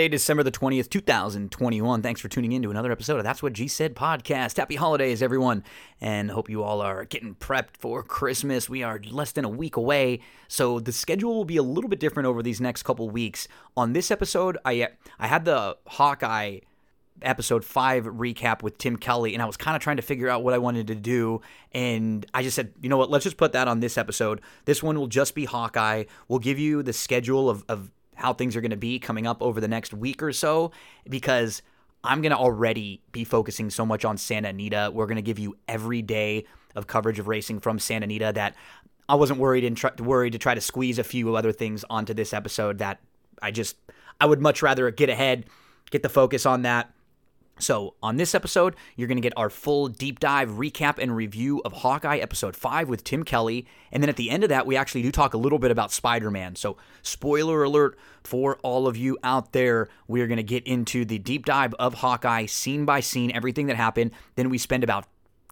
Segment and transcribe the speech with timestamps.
[0.00, 2.00] Monday, December the 20th, 2021.
[2.00, 4.56] Thanks for tuning in to another episode of That's What G Said podcast.
[4.56, 5.62] Happy holidays, everyone,
[6.00, 8.66] and hope you all are getting prepped for Christmas.
[8.66, 12.00] We are less than a week away, so the schedule will be a little bit
[12.00, 13.46] different over these next couple weeks.
[13.76, 16.60] On this episode, I I had the Hawkeye
[17.20, 20.42] episode five recap with Tim Kelly, and I was kind of trying to figure out
[20.42, 21.42] what I wanted to do.
[21.72, 24.40] And I just said, you know what, let's just put that on this episode.
[24.64, 26.04] This one will just be Hawkeye.
[26.26, 27.90] We'll give you the schedule of, of
[28.20, 30.70] how things are going to be coming up over the next week or so
[31.08, 31.62] because
[32.04, 34.90] I'm going to already be focusing so much on Santa Anita.
[34.92, 38.54] We're going to give you every day of coverage of racing from Santa Anita that
[39.08, 42.32] I wasn't worried and worried to try to squeeze a few other things onto this
[42.32, 43.00] episode that
[43.42, 43.76] I just
[44.20, 45.46] I would much rather get ahead,
[45.90, 46.92] get the focus on that
[47.62, 51.60] so, on this episode, you're going to get our full deep dive recap and review
[51.64, 53.66] of Hawkeye episode 5 with Tim Kelly.
[53.92, 55.92] And then at the end of that, we actually do talk a little bit about
[55.92, 56.56] Spider Man.
[56.56, 61.04] So, spoiler alert for all of you out there, we are going to get into
[61.04, 64.12] the deep dive of Hawkeye, scene by scene, everything that happened.
[64.36, 65.06] Then we spend about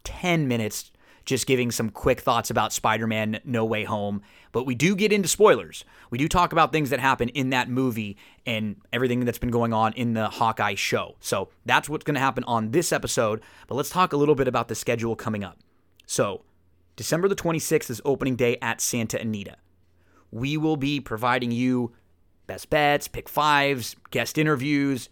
[0.05, 0.91] 10 minutes
[1.29, 4.23] just giving some quick thoughts about Spider Man No Way Home.
[4.51, 5.85] But we do get into spoilers.
[6.11, 9.75] We do talk about things that happen in that movie and everything that's been going
[9.75, 11.17] on in the Hawkeye show.
[11.21, 13.43] So that's what's going to happen on this episode.
[13.67, 15.59] But let's talk a little bit about the schedule coming up.
[16.07, 16.45] So,
[16.97, 19.57] December the 26th is opening day at Santa Anita.
[20.31, 21.93] We will be providing you
[22.47, 25.11] best bets, pick fives, guest interviews,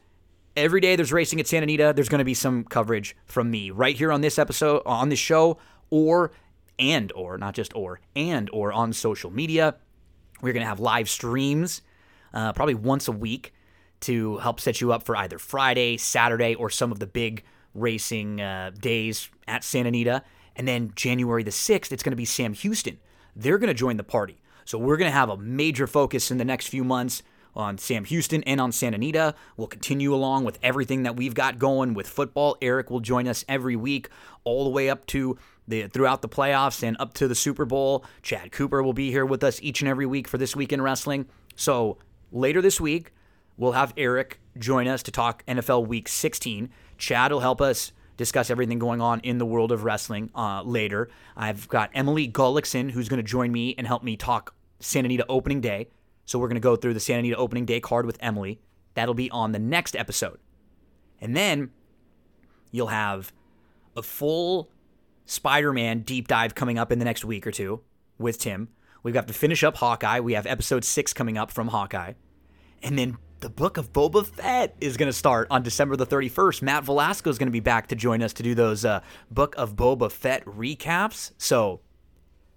[0.56, 3.70] every day there's racing at Santa Anita, there's going to be some coverage from me
[3.70, 5.58] right here on this episode, on this show,
[5.90, 6.32] or
[6.78, 9.76] and or not just or and or on social media.
[10.42, 11.82] We're going to have live streams
[12.34, 13.54] uh, probably once a week
[14.00, 17.42] to help set you up for either Friday, Saturday, or some of the big
[17.74, 20.22] racing uh, days at Santa Anita.
[20.54, 22.98] And then January the 6th, it's going to be Sam Houston.
[23.34, 24.40] They're going to join the party.
[24.64, 27.22] So we're going to have a major focus in the next few months
[27.54, 29.34] on Sam Houston and on Santa Anita.
[29.56, 32.56] We'll continue along with everything that we've got going with football.
[32.60, 34.08] Eric will join us every week,
[34.44, 38.04] all the way up to the throughout the playoffs and up to the Super Bowl.
[38.22, 40.80] Chad Cooper will be here with us each and every week for this week in
[40.80, 41.26] wrestling.
[41.54, 41.98] So
[42.32, 43.12] later this week,
[43.56, 46.70] we'll have Eric join us to talk NFL Week 16.
[46.98, 51.08] Chad will help us discuss everything going on in the world of wrestling uh, later.
[51.36, 55.26] I've got Emily Gullickson who's going to join me and help me talk Santa Anita
[55.28, 55.88] opening day.
[56.24, 58.60] So we're going to go through the Santa Anita opening day card with Emily.
[58.94, 60.38] That'll be on the next episode.
[61.20, 61.70] And then
[62.70, 63.32] you'll have
[63.96, 64.70] a full
[65.26, 67.82] Spider Man deep dive coming up in the next week or two
[68.18, 68.68] with Tim.
[69.02, 70.20] We've got to finish up Hawkeye.
[70.20, 72.14] We have episode six coming up from Hawkeye.
[72.82, 76.62] And then the book of Boba Fett is going to start on December the 31st.
[76.62, 79.00] Matt Velasco is going to be back to join us to do those uh,
[79.30, 81.32] book of Boba Fett recaps.
[81.38, 81.80] So,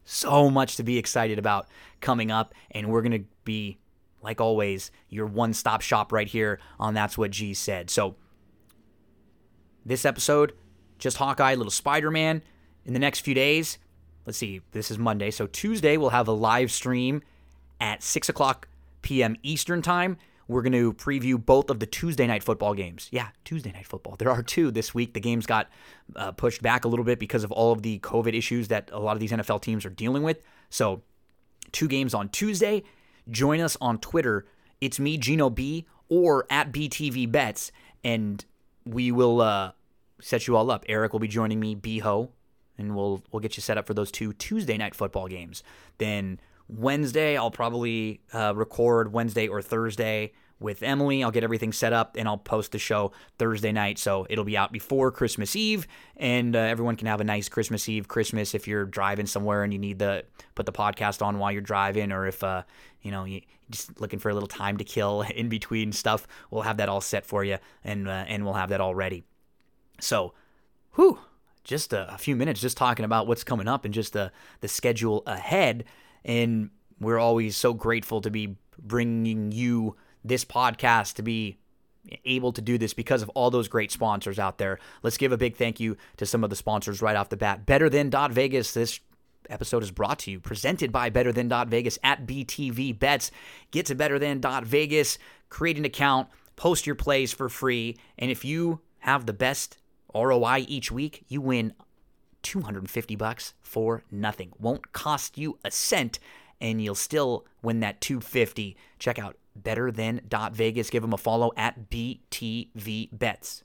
[0.05, 1.67] so much to be excited about
[2.01, 2.53] coming up.
[2.71, 3.77] And we're going to be,
[4.21, 7.89] like always, your one stop shop right here on That's What G Said.
[7.89, 8.15] So,
[9.85, 10.53] this episode,
[10.97, 12.41] just Hawkeye, little Spider Man
[12.85, 13.77] in the next few days.
[14.25, 15.31] Let's see, this is Monday.
[15.31, 17.21] So Tuesday, we'll have a live stream
[17.79, 18.67] at 6 o'clock
[19.01, 19.35] p.m.
[19.43, 20.17] Eastern Time.
[20.47, 23.07] We're going to preview both of the Tuesday night football games.
[23.11, 24.15] Yeah, Tuesday night football.
[24.17, 25.13] There are two this week.
[25.13, 25.69] The games got
[26.15, 28.99] uh, pushed back a little bit because of all of the COVID issues that a
[28.99, 30.41] lot of these NFL teams are dealing with.
[30.71, 31.03] So,
[31.71, 32.83] two games on Tuesday.
[33.29, 34.47] Join us on Twitter.
[34.81, 37.71] It's me, Gino B, or at BTV Bets,
[38.03, 38.43] and
[38.85, 39.73] we will uh,
[40.19, 40.83] set you all up.
[40.89, 42.31] Eric will be joining me, Ho
[42.79, 45.61] and we'll we'll get you set up for those two Tuesday night football games.
[45.99, 51.23] Then Wednesday, I'll probably uh, record Wednesday or Thursday with Emily.
[51.23, 53.97] I'll get everything set up and I'll post the show Thursday night.
[53.97, 55.87] So it'll be out before Christmas Eve,
[56.17, 59.73] and uh, everyone can have a nice Christmas Eve, Christmas if you're driving somewhere and
[59.73, 60.23] you need to
[60.55, 62.63] put the podcast on while you're driving, or if uh,
[63.01, 66.27] you know you just looking for a little time to kill in between stuff.
[66.49, 69.23] We'll have that all set for you, and uh, and we'll have that all ready.
[69.99, 70.33] So,
[70.95, 71.19] whew
[71.69, 74.31] just a, a few minutes just talking about what's coming up and just the
[74.61, 75.85] the schedule ahead.
[76.25, 79.95] And we're always so grateful to be bringing you
[80.25, 81.59] this podcast to be
[82.25, 84.79] able to do this because of all those great sponsors out there.
[85.03, 87.67] Let's give a big thank you to some of the sponsors right off the bat.
[87.67, 88.73] Better Than Dot Vegas.
[88.73, 88.99] This
[89.47, 93.29] episode is brought to you, presented by Better Than Dot Vegas at BTV Bets.
[93.69, 95.19] Get to Better Than Dot Vegas,
[95.49, 99.77] create an account, post your plays for free, and if you have the best
[100.13, 101.73] ROI each week, you win
[102.43, 104.51] 250 bucks for nothing.
[104.59, 106.19] Won't cost you a cent
[106.61, 108.75] and you'll still win that 250.
[108.97, 110.21] Check out better than
[110.51, 110.89] Vegas.
[110.89, 113.63] Give them a follow at BTV Bets.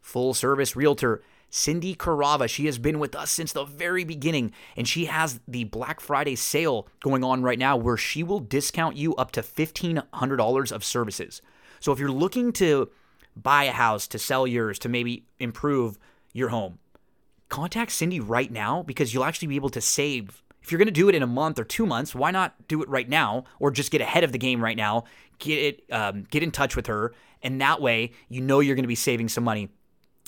[0.00, 2.48] Full service realtor Cindy Carava.
[2.48, 6.36] She has been with us since the very beginning, and she has the Black Friday
[6.36, 11.42] sale going on right now where she will discount you up to $1,500 of services.
[11.80, 12.90] So if you're looking to
[13.36, 15.98] buy a house, to sell yours, to maybe improve
[16.32, 16.78] your home,
[17.48, 20.42] contact Cindy right now because you'll actually be able to save.
[20.62, 22.82] If you're going to do it in a month or two months, why not do
[22.82, 25.04] it right now or just get ahead of the game right now?
[25.38, 28.84] Get it, um, get in touch with her, and that way you know you're going
[28.84, 29.68] to be saving some money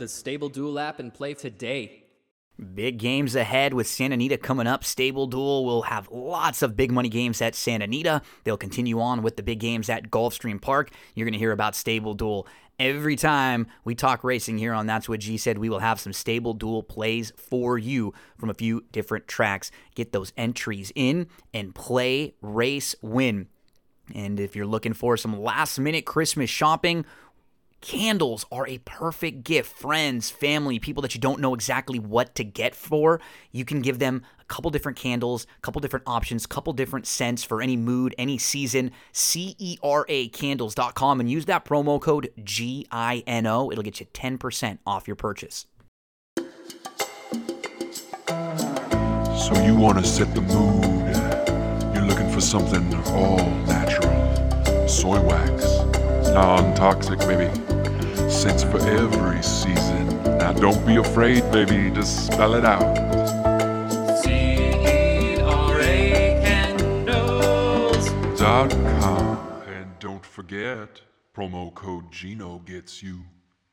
[0.07, 2.05] the Stable Duel app and play today.
[2.73, 4.85] Big games ahead with Santa Anita coming up.
[4.85, 8.21] Stable Duel will have lots of big money games at Santa Anita.
[8.45, 10.91] They'll continue on with the big games at Gulfstream Park.
[11.13, 12.47] You're going to hear about Stable Duel
[12.79, 15.57] every time we talk racing here on That's What G Said.
[15.57, 19.71] We will have some Stable Duel plays for you from a few different tracks.
[19.93, 23.49] Get those entries in and play, race, win.
[24.15, 27.05] And if you're looking for some last minute Christmas shopping,
[27.81, 29.71] Candles are a perfect gift.
[29.71, 33.21] Friends, family, people that you don't know exactly what to get for,
[33.51, 37.05] you can give them a couple different candles, a couple different options, a couple different
[37.05, 38.89] scents for any mood, any season.
[39.13, 43.71] CERAcandles.com and use that promo code GINO.
[43.71, 45.67] It'll get you 10% off your purchase.
[49.47, 50.83] So you want to set the mood.
[51.95, 54.87] You're looking for something all natural.
[54.87, 55.63] Soy wax,
[56.37, 57.49] non toxic, maybe
[58.29, 60.05] scents for every season.
[60.37, 62.95] Now don't be afraid, baby, just spell it out.
[68.37, 68.69] Com.
[69.67, 71.01] And don't forget,
[71.35, 73.21] promo code Gino gets you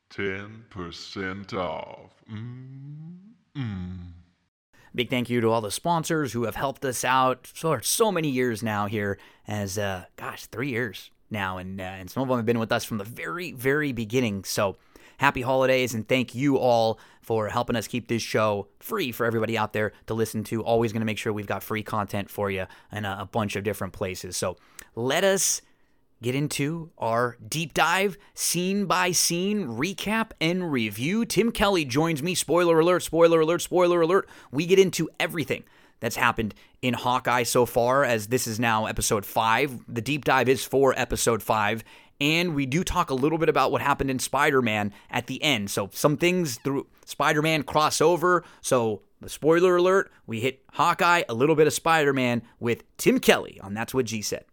[0.09, 2.11] 10% off.
[2.31, 3.97] Mm-mm.
[4.95, 8.29] Big thank you to all the sponsors who have helped us out for so many
[8.29, 12.37] years now here as, uh, gosh, three years now, and uh, and some of them
[12.37, 14.43] have been with us from the very very beginning.
[14.43, 14.77] So
[15.17, 19.57] happy holidays and thank you all for helping us keep this show free for everybody
[19.57, 20.63] out there to listen to.
[20.63, 23.55] Always going to make sure we've got free content for you in a, a bunch
[23.55, 24.37] of different places.
[24.37, 24.57] So
[24.95, 25.61] let us
[26.21, 31.25] get into our deep dive, scene by scene recap and review.
[31.25, 32.35] Tim Kelly joins me.
[32.35, 34.29] Spoiler alert, spoiler alert, spoiler alert.
[34.51, 35.63] We get into everything
[35.99, 39.79] that's happened in Hawkeye so far, as this is now episode five.
[39.87, 41.83] The deep dive is for episode five.
[42.21, 45.41] And we do talk a little bit about what happened in Spider Man at the
[45.43, 45.69] end.
[45.69, 48.43] So, some things through Spider Man crossover.
[48.61, 53.19] So, the spoiler alert, we hit Hawkeye, a little bit of Spider Man with Tim
[53.19, 54.45] Kelly on That's What G said.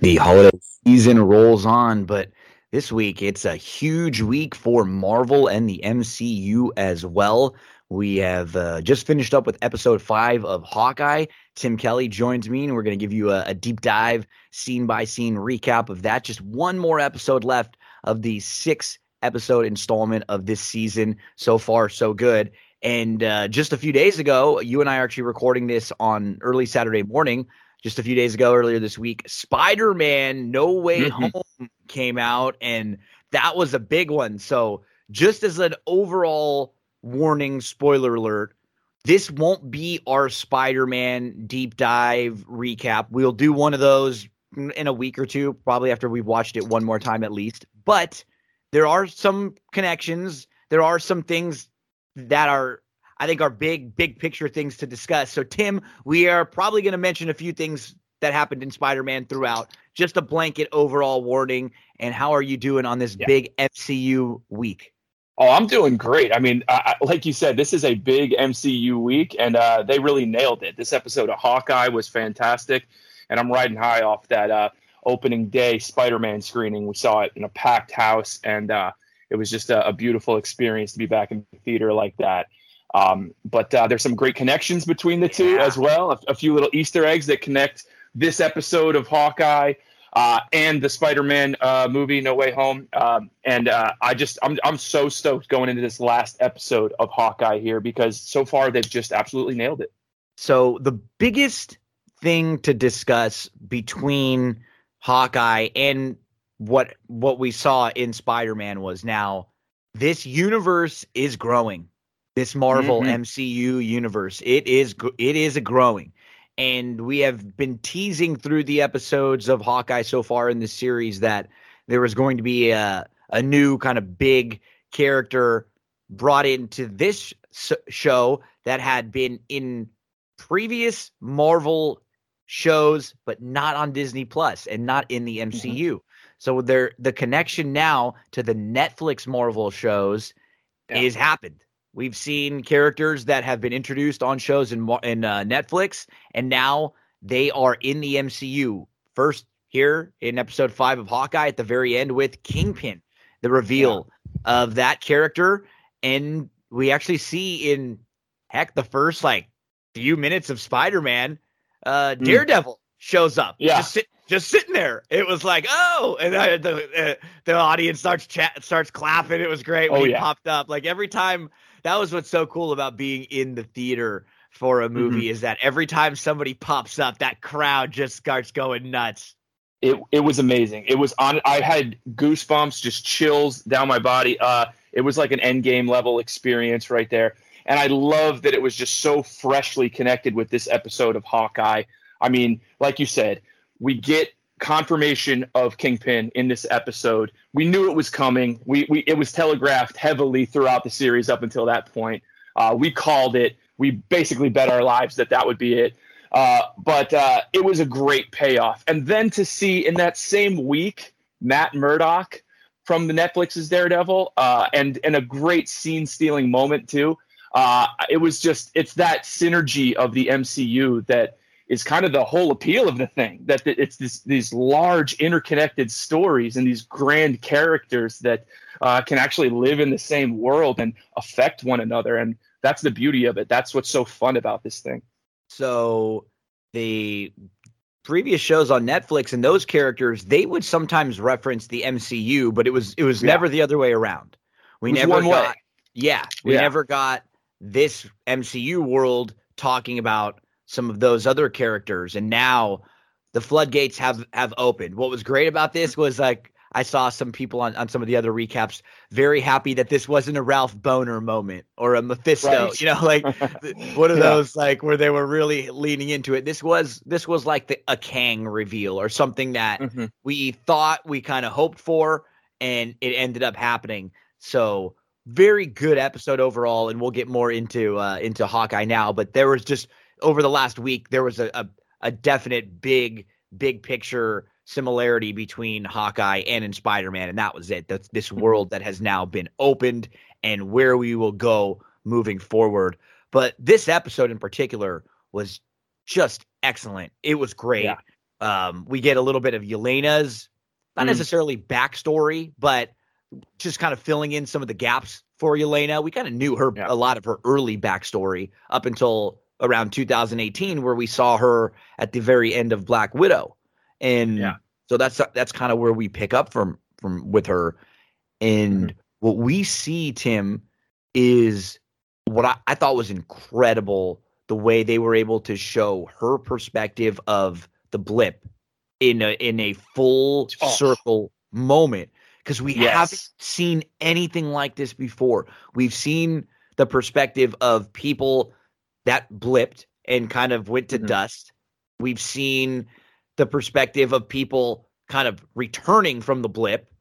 [0.00, 2.30] The holiday season rolls on, but
[2.72, 7.54] this week it's a huge week for Marvel and the MCU as well.
[7.88, 11.26] We have uh, just finished up with episode five of Hawkeye.
[11.54, 14.86] Tim Kelly joins me, and we're going to give you a, a deep dive, scene
[14.86, 16.24] by scene recap of that.
[16.24, 21.16] Just one more episode left of the six episode installment of this season.
[21.36, 22.50] So far, so good.
[22.82, 26.38] And uh, just a few days ago, you and I are actually recording this on
[26.40, 27.46] early Saturday morning.
[27.82, 31.22] Just a few days ago, earlier this week, Spider Man No Way mm-hmm.
[31.22, 32.98] Home came out, and
[33.30, 34.38] that was a big one.
[34.38, 36.74] So, just as an overall
[37.06, 38.54] warning, spoiler alert.
[39.04, 43.06] This won't be our Spider Man deep dive recap.
[43.10, 46.66] We'll do one of those in a week or two, probably after we've watched it
[46.66, 47.66] one more time at least.
[47.84, 48.24] But
[48.72, 50.46] there are some connections.
[50.70, 51.68] There are some things
[52.16, 52.82] that are,
[53.18, 55.30] I think, are big, big picture things to discuss.
[55.30, 59.02] So, Tim, we are probably going to mention a few things that happened in Spider
[59.02, 59.76] Man throughout.
[59.94, 61.70] Just a blanket overall warning.
[62.00, 63.26] And how are you doing on this yeah.
[63.26, 64.92] big MCU week?
[65.38, 66.34] Oh, I'm doing great.
[66.34, 69.98] I mean, I, like you said, this is a big MCU week, and uh, they
[69.98, 70.76] really nailed it.
[70.76, 72.86] This episode of Hawkeye was fantastic.
[73.28, 74.70] and I'm riding high off that uh,
[75.04, 76.86] opening day Spider-Man screening.
[76.86, 78.92] We saw it in a packed house, and uh,
[79.30, 82.46] it was just a, a, beautiful experience to be back in the theater like that.
[82.94, 85.64] Um, but uh, there's some great connections between the two yeah.
[85.64, 86.12] as well.
[86.12, 89.74] A, a, few little Easter eggs that connect this episode of Hawkeye
[90.16, 92.88] uh, and the Spider-Man uh, movie No Way Home.
[92.94, 97.10] Um, and uh, I just I'm I'm so stoked going into this last episode of
[97.10, 99.92] Hawkeye here because so far they've just absolutely nailed it.
[100.38, 101.76] So the biggest
[102.22, 104.64] thing to discuss between
[105.00, 106.16] Hawkeye and
[106.56, 109.48] what what we saw in Spider-Man was now
[109.94, 111.90] this universe is growing.
[112.36, 113.22] This Marvel mm-hmm.
[113.22, 116.12] MCU universe, it is it is a growing.
[116.58, 121.20] And we have been teasing through the episodes of Hawkeye so far in the series
[121.20, 121.48] that
[121.86, 124.60] there was going to be a a new kind of big
[124.92, 125.66] character
[126.08, 127.34] brought into this
[127.88, 129.88] show that had been in
[130.36, 132.00] previous Marvel
[132.46, 135.74] shows, but not on Disney Plus and not in the MCU.
[135.74, 135.96] Mm-hmm.
[136.38, 140.32] So there, the connection now to the Netflix Marvel shows
[140.88, 140.98] yeah.
[140.98, 141.64] is happened.
[141.96, 146.92] We've seen characters that have been introduced on shows in in uh, Netflix, and now
[147.22, 148.86] they are in the MCU.
[149.14, 153.00] First, here in episode five of Hawkeye, at the very end with Kingpin,
[153.40, 154.10] the reveal
[154.44, 154.62] yeah.
[154.62, 155.64] of that character,
[156.02, 157.98] and we actually see in
[158.48, 159.48] heck the first like
[159.94, 161.38] few minutes of Spider Man,
[161.86, 162.24] uh, hmm.
[162.24, 162.78] Daredevil mm.
[162.98, 163.56] shows up.
[163.58, 165.02] Yeah, just, sit, just, sitting there.
[165.08, 167.14] It was like, oh, and I, the uh,
[167.46, 169.40] the audience starts chat starts clapping.
[169.40, 170.20] It was great when oh, he yeah.
[170.20, 170.68] popped up.
[170.68, 171.48] Like every time,
[171.86, 175.30] that was what's so cool about being in the theater for a movie mm-hmm.
[175.30, 179.36] is that every time somebody pops up, that crowd just starts going nuts.
[179.80, 180.86] It it was amazing.
[180.88, 181.40] It was on.
[181.44, 184.36] I had goosebumps, just chills down my body.
[184.40, 187.36] Uh, it was like an end game level experience right there.
[187.66, 191.84] And I love that it was just so freshly connected with this episode of Hawkeye.
[192.20, 193.42] I mean, like you said,
[193.78, 197.32] we get confirmation of Kingpin in this episode.
[197.52, 198.60] We knew it was coming.
[198.64, 202.22] We, we it was telegraphed heavily throughout the series up until that point.
[202.54, 203.56] Uh, we called it.
[203.78, 205.96] We basically bet our lives that that would be it.
[206.32, 208.82] Uh, but uh, it was a great payoff.
[208.86, 212.42] And then to see in that same week Matt Murdock
[212.84, 217.18] from the Netflix's Daredevil, uh, and and a great scene stealing moment too
[217.56, 222.24] uh, it was just it's that synergy of the MCU that is kind of the
[222.24, 223.40] whole appeal of the thing.
[223.44, 228.46] That it's this, these large interconnected stories and these grand characters that
[228.80, 232.90] uh, can actually live in the same world and affect one another, and that's the
[232.90, 233.48] beauty of it.
[233.48, 235.02] That's what's so fun about this thing.
[235.48, 236.26] So
[236.72, 237.32] the
[238.04, 242.70] previous shows on Netflix and those characters, they would sometimes reference the MCU, but it
[242.70, 243.28] was it was yeah.
[243.28, 244.36] never the other way around.
[244.80, 245.54] We never got way.
[245.94, 246.60] yeah, we yeah.
[246.60, 247.24] never got
[247.60, 252.82] this MCU world talking about some of those other characters and now
[253.32, 254.94] the floodgates have have opened.
[254.94, 258.08] What was great about this was like I saw some people on, on some of
[258.08, 262.66] the other recaps very happy that this wasn't a Ralph Bohner moment or a Mephisto,
[262.66, 262.80] right.
[262.80, 263.24] you know, like
[263.96, 264.22] one of yeah.
[264.22, 266.44] those like where they were really leaning into it.
[266.44, 270.06] This was this was like the, a Kang reveal or something that mm-hmm.
[270.22, 272.24] we thought we kind of hoped for
[272.60, 274.10] and it ended up happening.
[274.38, 274.96] So
[275.26, 279.12] very good episode overall, and we'll get more into uh, into Hawkeye now.
[279.12, 279.88] But there was just
[280.22, 281.68] over the last week, there was a, a,
[282.00, 287.70] a definite big big picture similarity between Hawkeye and in Spider Man, and that was
[287.70, 287.88] it.
[287.88, 288.40] That's this mm-hmm.
[288.40, 290.08] world that has now been opened
[290.42, 292.96] and where we will go moving forward.
[293.30, 295.60] But this episode in particular was
[296.04, 297.12] just excellent.
[297.22, 297.84] It was great.
[297.84, 297.98] Yeah.
[298.40, 300.48] Um, we get a little bit of Yelena's,
[300.96, 301.08] not mm.
[301.08, 302.92] necessarily backstory, but
[303.58, 306.02] just kind of filling in some of the gaps for Yelena.
[306.02, 306.86] We kind of knew her yeah.
[306.88, 312.12] a lot of her early backstory up until around 2018, where we saw her at
[312.12, 313.56] the very end of Black Widow,
[314.00, 314.56] and yeah.
[314.88, 317.76] so that's that's kind of where we pick up from from with her.
[318.40, 318.98] And mm-hmm.
[319.20, 320.62] what we see, Tim,
[321.14, 321.78] is
[322.26, 327.20] what I, I thought was incredible the way they were able to show her perspective
[327.26, 328.44] of the blip
[329.00, 330.68] in a in a full oh.
[330.68, 332.10] circle moment
[332.44, 332.92] because we yes.
[332.92, 335.46] haven't seen anything like this before.
[335.74, 336.46] We've seen
[336.76, 338.52] the perspective of people
[339.06, 341.06] that blipped and kind of went to mm-hmm.
[341.06, 341.52] dust.
[341.98, 342.86] We've seen
[343.36, 346.92] the perspective of people kind of returning from the blip.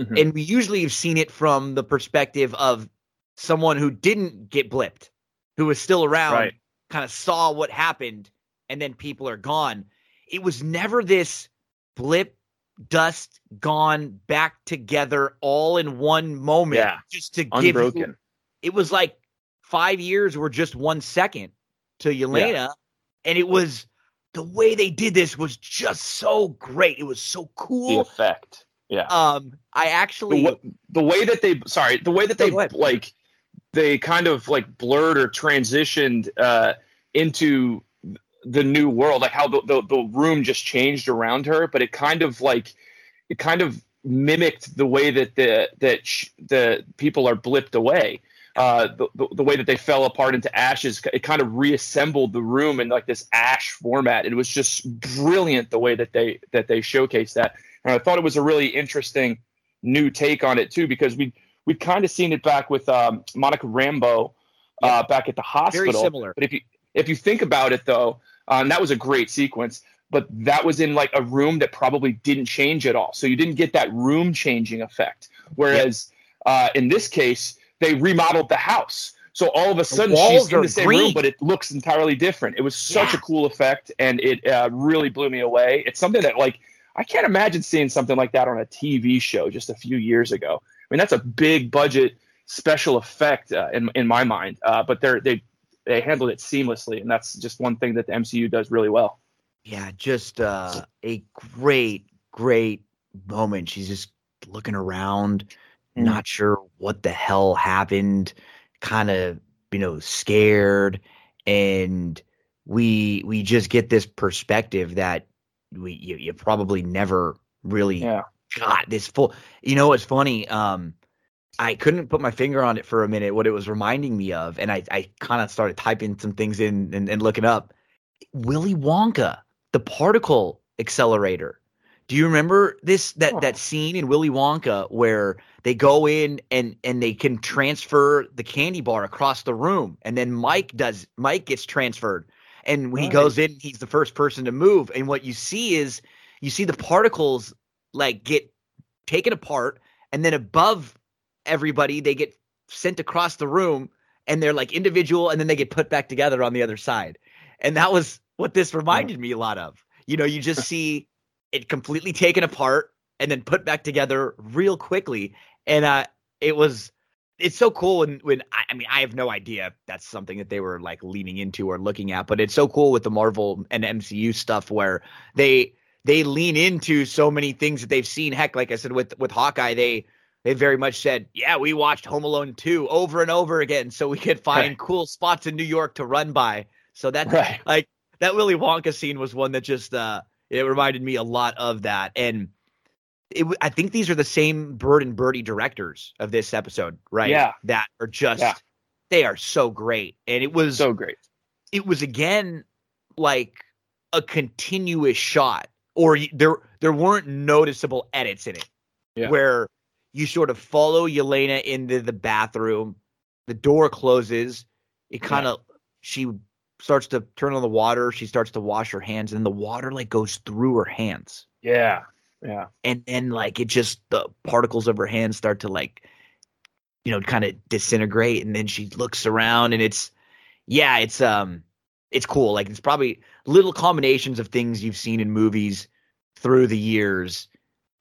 [0.00, 0.16] Mm-hmm.
[0.16, 2.88] And we usually have seen it from the perspective of
[3.36, 5.10] someone who didn't get blipped,
[5.56, 6.54] who was still around, right.
[6.88, 8.30] kind of saw what happened,
[8.68, 9.84] and then people are gone.
[10.30, 11.48] It was never this
[11.96, 12.36] blip
[12.88, 16.98] dust gone back together all in one moment yeah.
[17.10, 18.00] just to Unbroken.
[18.00, 18.14] give you,
[18.62, 19.19] it was like
[19.70, 21.52] five years were just one second
[22.00, 22.68] to Yelena yeah.
[23.24, 23.86] and it was
[24.34, 26.98] the way they did this was just so great.
[26.98, 27.88] It was so cool.
[27.88, 28.64] The effect.
[28.88, 29.06] Yeah.
[29.06, 30.58] Um, I the, actually
[30.90, 33.12] the way that they sorry the way that they like
[33.72, 36.74] they kind of like blurred or transitioned uh
[37.14, 37.82] into
[38.44, 41.92] the new world like how the, the, the room just changed around her but it
[41.92, 42.74] kind of like
[43.28, 48.20] it kind of mimicked the way that the that sh- the people are blipped away
[48.56, 52.32] uh the, the, the way that they fell apart into ashes it kind of reassembled
[52.32, 56.38] the room in like this ash format it was just brilliant the way that they
[56.52, 57.54] that they showcased that
[57.84, 59.38] and i thought it was a really interesting
[59.82, 61.32] new take on it too because we
[61.66, 64.32] we'd kind of seen it back with um, Monica Rambeau
[64.82, 65.92] uh, back at the hospital.
[65.92, 66.34] very similar.
[66.34, 66.60] But if you
[66.94, 69.82] if you think about it though, um, that was a great sequence.
[70.10, 73.36] But that was in like a room that probably didn't change at all, so you
[73.36, 75.28] didn't get that room changing effect.
[75.54, 76.10] Whereas
[76.46, 79.12] uh, in this case, they remodeled the house.
[79.32, 81.00] So all of a sudden she's in the same green.
[81.00, 82.56] room, but it looks entirely different.
[82.58, 83.18] It was such Yeah.
[83.18, 85.82] a cool effect, and it uh, really blew me away.
[85.86, 86.58] It's something that like
[86.96, 90.32] I can't imagine seeing something like that on a TV show just a few years
[90.32, 90.60] ago.
[90.64, 94.58] I mean, that's a big budget special effect uh, in in my mind.
[94.62, 95.42] Uh, but they're they
[95.86, 99.20] they handled it seamlessly, and that's just one thing that the MCU does really well.
[99.64, 102.82] Yeah, just uh, a great, great
[103.28, 103.68] moment.
[103.68, 104.10] She's just
[104.48, 105.44] looking around,
[105.96, 106.04] Mm.
[106.04, 108.32] not sure what the hell happened,
[108.80, 109.40] kind of,
[109.72, 111.00] you know, scared,
[111.46, 112.20] and
[112.66, 115.26] we we just get this perspective that
[115.72, 118.22] we you, you probably never really Yeah.
[118.56, 119.34] got this full.
[119.62, 120.46] You know, what's funny.
[120.48, 120.94] Um,
[121.58, 123.34] I couldn't put my finger on it for a minute.
[123.34, 126.60] What it was reminding me of, and I I kind of started typing some things
[126.60, 127.74] in and, and looking up.
[128.32, 129.38] Willy Wonka,
[129.72, 131.59] the particle accelerator.
[132.10, 133.38] Do you remember this that Oh.
[133.40, 138.42] that scene in Willy Wonka where they go in and and they can transfer the
[138.42, 142.28] candy bar across the room and then Mike does Mike gets transferred
[142.64, 145.76] and when he goes in he's the first person to move and what you see
[145.76, 146.02] is
[146.40, 147.54] you see the particles
[147.94, 148.52] like get
[149.06, 149.78] taken apart
[150.10, 150.98] and then above
[151.46, 152.34] everybody they get
[152.66, 153.88] sent across the room
[154.26, 157.18] and they're like individual and then they get put back together on the other side.
[157.60, 159.84] And that was what this reminded me a lot of.
[160.06, 161.06] You know you just see
[161.52, 165.34] it completely taken apart and then put back together real quickly
[165.66, 166.04] and uh
[166.40, 166.92] it was
[167.38, 170.38] it's so cool when when I, I mean I have no idea if that's something
[170.38, 173.10] that they were like leaning into or looking at, but it's so cool with the
[173.10, 175.02] Marvel and MCU stuff where
[175.34, 178.32] they they lean into so many things that they've seen.
[178.32, 180.06] Heck, like I said with with Hawkeye, they
[180.44, 184.08] they very much said, yeah, we watched Home Alone 2 over and over again so
[184.08, 184.78] we could find Right.
[184.78, 186.66] cool spots in New York to run by.
[186.94, 187.60] So that Right.
[187.66, 187.88] like
[188.20, 191.82] that Willy Wonka scene was one that just uh it reminded me a lot of
[191.82, 192.48] that and
[193.30, 197.30] it, I think these are the same Bert and Bertie directors of this episode, right?
[197.30, 197.52] Yeah.
[197.62, 198.54] That are just Yeah.
[199.10, 200.16] they are so great.
[200.26, 201.16] And it was So great.
[201.70, 202.64] it was again
[203.16, 203.54] like
[204.12, 208.68] a continuous shot or there there weren't noticeable edits in it
[209.14, 209.30] Yeah.
[209.30, 209.68] where
[210.12, 212.96] you sort of follow Yelena into the bathroom
[213.46, 214.64] the door closes
[215.10, 215.60] it kind of
[216.00, 216.26] she
[216.80, 219.90] starts to turn on the water she starts to wash her hands and the water
[219.92, 222.02] like goes through her hands Yeah.
[222.42, 222.66] Yeah.
[222.84, 226.08] and then like it just the particles of her hands start to like
[227.04, 230.10] you know kind of disintegrate and then she looks around and it's
[230.66, 231.62] yeah it's um
[232.10, 235.88] it's cool like it's probably little combinations of things you've seen in movies
[236.36, 237.48] through the years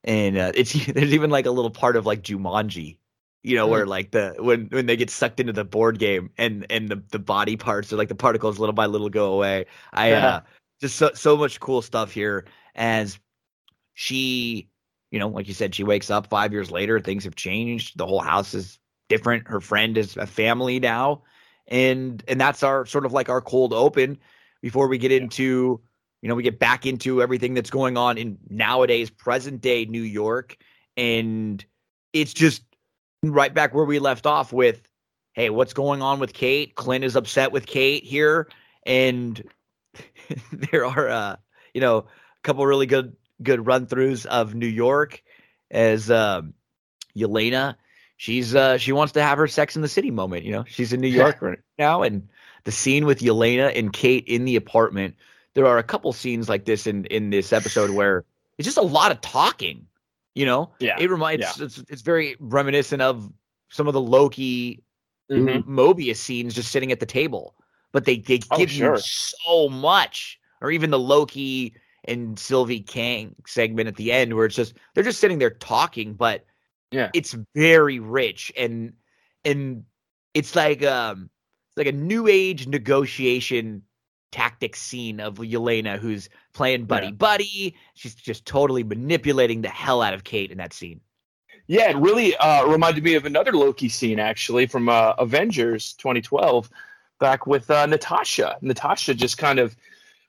[0.06, 2.98] and uh, it's there's even like a little part of like Jumanji
[3.44, 6.66] you know where like the when when they get sucked into the board game and
[6.70, 9.66] and the the body parts or like the particles little by little go away.
[9.94, 10.28] I Yeah.
[10.28, 10.42] uh
[10.82, 12.46] just so, so much cool stuff here.
[12.76, 13.20] As
[13.94, 14.70] she
[15.12, 18.06] you know like you said she wakes up five years later things have changed the
[18.06, 21.22] whole house is different her friend is a family now
[21.68, 24.18] and and that's our sort of like our cold open
[24.62, 25.82] before we get into
[26.22, 30.02] you know we get back into everything that's going on in nowadays present day new
[30.02, 30.56] york
[30.96, 31.66] and
[32.14, 32.64] it's just
[33.24, 34.82] right back where we left off with
[35.34, 36.76] hey what's going on with kate?
[36.76, 38.48] Clint is upset with kate here.
[38.86, 39.42] And
[40.52, 41.36] there are uh
[41.74, 42.06] you know a
[42.44, 45.24] couple really good good run throughs of new york
[45.72, 46.54] as um
[47.16, 47.76] yelena
[48.18, 50.64] she's uh she wants to have her sex in the city moment you know?
[50.68, 52.28] She's in new york right now and
[52.66, 55.16] the scene with yelena and kate in the apartment
[55.54, 58.26] there are a couple scenes like this in in this episode where
[58.58, 59.88] it's just a lot of talking
[60.40, 60.98] you know Yeah.
[61.00, 63.30] it reminds it's, it's very reminiscent of
[63.70, 64.82] some of the loki
[65.30, 65.66] Mhm.
[65.66, 67.56] mobius scenes just sitting at the table
[67.92, 68.96] but they, they Oh, give sure.
[68.96, 71.76] you so much or even the loki
[72.06, 76.14] and sylvie kang segment at the end where it's just they're just sitting there talking
[76.14, 76.46] but
[76.92, 77.12] Yeah.
[77.14, 78.94] it's very rich and
[79.44, 79.84] and
[80.34, 81.30] it's like um
[81.70, 83.84] it's like a new age negotiation
[84.32, 87.12] tactics scene of Yelena who's playing buddy Yeah.
[87.14, 87.76] buddy.
[87.96, 91.02] She's just totally manipulating the hell out of Kate in that scene.
[91.68, 96.70] Yeah, it really uh, reminded me of another Loki scene actually from uh, Avengers 2012,
[97.20, 98.58] back with uh, Natasha.
[98.62, 99.76] Natasha just kind of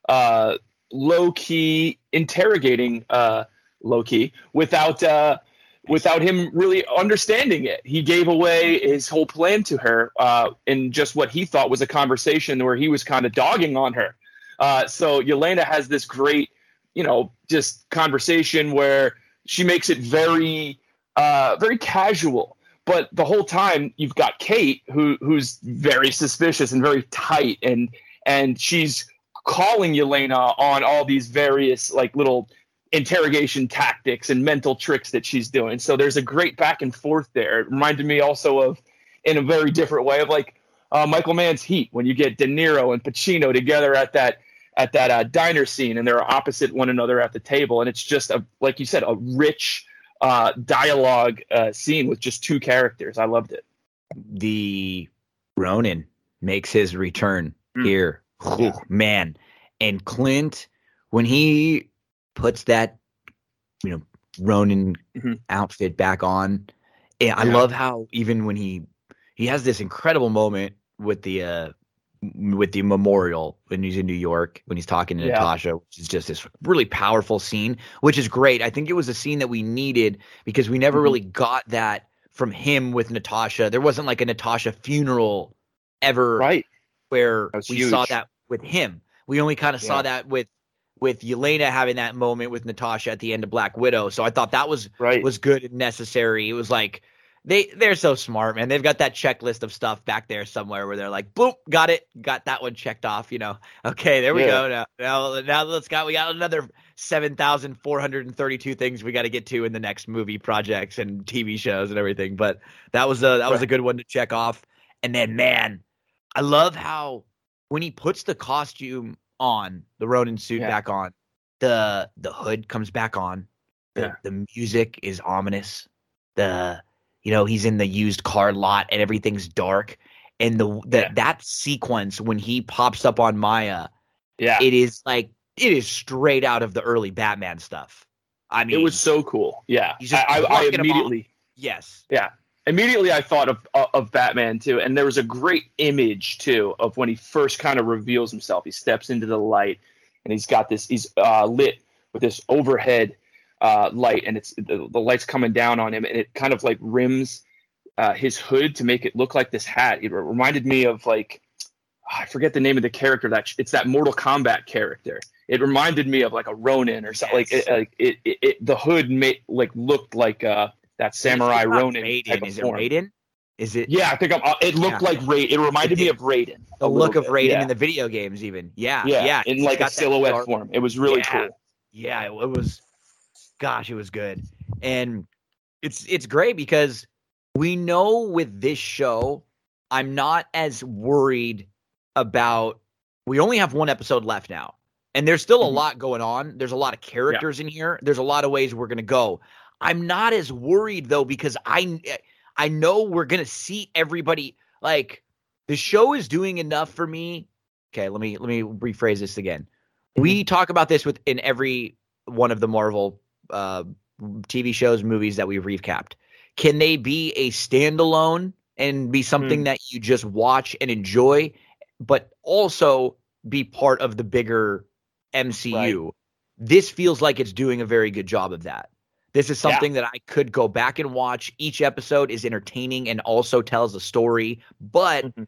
[0.08, 0.56] uh,
[0.92, 3.44] low key interrogating uh,
[3.82, 5.38] Loki without uh,
[5.88, 7.80] without him really understanding it.
[7.84, 11.80] He gave away his whole plan to her uh, in just what he thought was
[11.80, 14.14] a conversation where he was kind of dogging on her.
[14.58, 16.50] Uh, so Yelena has this great,
[16.94, 19.14] you know, just conversation where
[19.46, 20.78] she makes it very
[21.16, 22.56] uh, very casual.
[22.84, 27.88] But the whole time you've got Kate, who who's very suspicious and very tight, and
[28.26, 29.06] and she's
[29.46, 32.48] calling Yelena on all these various like little
[32.92, 35.78] interrogation tactics and mental tricks that she's doing.
[35.78, 37.60] So there's a great back and forth there.
[37.60, 38.80] It reminded me also of,
[39.24, 40.60] in a very different way, of like
[40.92, 44.38] uh, Michael Mann's Heat when you get De Niro and Pacino together at that
[44.76, 48.02] at that uh, diner scene and they're opposite one another at the table, and it's
[48.02, 49.84] just a like you said a rich
[50.20, 53.18] uh, dialogue uh, scene with just two characters.
[53.18, 53.64] I loved it.
[54.32, 55.08] The
[55.56, 56.06] Ronin
[56.40, 57.84] makes his return Mm.
[57.84, 58.22] here.
[58.58, 58.72] Yeah.
[58.88, 59.36] Man.
[59.80, 60.66] And Clint,
[61.10, 61.88] when he
[62.40, 62.98] puts that,
[63.84, 64.02] you know,
[64.40, 65.40] Ronin Mhm.
[65.48, 66.68] outfit back on,
[67.20, 67.54] and I Yeah.
[67.54, 68.82] love how even when he
[69.34, 71.72] he has this incredible moment with the uh
[72.34, 75.30] with the memorial when he's in New York when he's talking to Yeah.
[75.32, 78.60] Natasha, which is just this really powerful scene, which is great.
[78.60, 81.02] I think it was a scene that we needed because we never Mhm.
[81.02, 83.70] really got that from him with Natasha.
[83.70, 85.56] There wasn't like a Natasha funeral
[86.02, 86.66] ever Right.
[87.08, 89.00] where we saw that with him.
[89.26, 90.46] We only kind of saw that with
[91.00, 94.08] with Yelena having that moment with Natasha at the end of Black Widow.
[94.10, 95.22] So I thought that was Right.
[95.22, 96.48] was good and necessary.
[96.48, 97.02] It was like
[97.44, 98.68] they they're so smart, man.
[98.68, 102.06] They've got that checklist of stuff back there somewhere where they're like, boop, got it,
[102.20, 103.32] got that one checked off.
[103.32, 104.46] You know, okay, there we Yeah.
[104.46, 104.68] go.
[104.68, 108.74] Now, now, now let's got we got another seven thousand four hundred and thirty two
[108.74, 111.98] things we got to get to in the next movie projects and TV shows and
[111.98, 112.36] everything.
[112.36, 112.60] But
[112.92, 114.62] that was a that was a good one to check off.
[115.02, 115.80] And then, man,
[116.36, 117.24] I love how
[117.70, 120.68] when he puts the costume on, the Ronin suit Yeah.
[120.68, 121.12] back on,
[121.58, 123.48] the the hood comes back on.
[123.94, 124.12] The, Yeah.
[124.22, 125.88] the music is ominous.
[126.36, 126.80] The
[127.22, 129.98] you know he's in the used car lot and everything's dark.
[130.38, 131.12] And the, the Yeah.
[131.14, 133.88] that sequence when he pops up on Maya,
[134.38, 134.58] Yeah.
[134.62, 138.06] it is like it is straight out of the early Batman stuff.
[138.50, 139.64] I mean, it was so cool.
[139.66, 139.96] Yeah.
[140.00, 140.86] He's just I, I, I plucking 'em off.
[140.86, 142.04] immediately yes,
[142.66, 146.74] immediately I thought of uh, of Batman too, and there was a great image too
[146.78, 148.64] of when he first kind of reveals himself.
[148.64, 149.78] He steps into the light,
[150.24, 150.86] and he's got this.
[150.86, 153.16] He's uh, lit with this overhead
[153.60, 156.62] uh, light, and it's the, the light's coming down on him, and it kind of
[156.62, 157.42] like rims
[157.98, 160.02] uh, his hood to make it look like this hat.
[160.02, 161.40] It reminded me of like
[162.10, 165.20] I forget the name of the character that it's that Mortal Kombat character.
[165.48, 167.46] It reminded me of like a Ronin or something.
[167.50, 167.52] Yes.
[167.52, 170.68] Like it, like it, it, it, the hood made like looked like uh,
[171.00, 172.46] that samurai Ronin Raiden.
[172.46, 172.64] Is it.
[172.64, 173.10] Raiden?
[173.58, 175.08] Is it Yeah, I think I'm, uh, it looked Yeah.
[175.08, 175.50] like Raiden.
[175.50, 176.58] It reminded It me of Raiden.
[176.78, 177.62] the look of Raiden yeah.
[177.62, 178.44] in the video games?
[178.44, 180.70] Even yeah, yeah, yeah, in like a silhouette dark- form.
[180.72, 181.48] It was really cool.
[181.92, 182.80] yeah, it was.
[183.58, 184.42] Gosh, it was good,
[184.82, 185.26] and
[185.82, 187.06] it's it's great because
[187.54, 189.42] we know with this show,
[189.90, 191.66] I'm not as worried
[192.16, 192.80] about.
[193.26, 194.76] We only have one episode left now,
[195.14, 195.74] and there's still a Mhm.
[195.74, 196.56] lot going on.
[196.56, 197.98] There's a lot of characters in here.
[198.02, 199.40] There's a lot of ways we're gonna go.
[199.80, 202.16] I'm not as worried though because I eh,
[202.56, 205.22] I know we're gonna see everybody like
[205.68, 207.48] the show is doing enough for me.
[207.92, 209.66] Okay, let me let me rephrase this again.
[210.16, 210.54] We mm-hmm.
[210.54, 213.84] talk about this with in every one of the Marvel uh,
[214.20, 216.12] TV shows, movies that we've recapped.
[216.56, 219.64] Can they be a standalone and be something mm.
[219.64, 221.52] that you just watch and enjoy,
[221.98, 223.16] but also
[223.48, 224.84] be part of the bigger
[225.32, 226.10] MCU?
[226.58, 228.90] This feels like it's doing a very good job of that.
[229.32, 229.70] This is Yeah.
[229.70, 231.52] something that I could go back and watch.
[231.58, 235.46] Each episode is entertaining and also tells a story, but Mhm.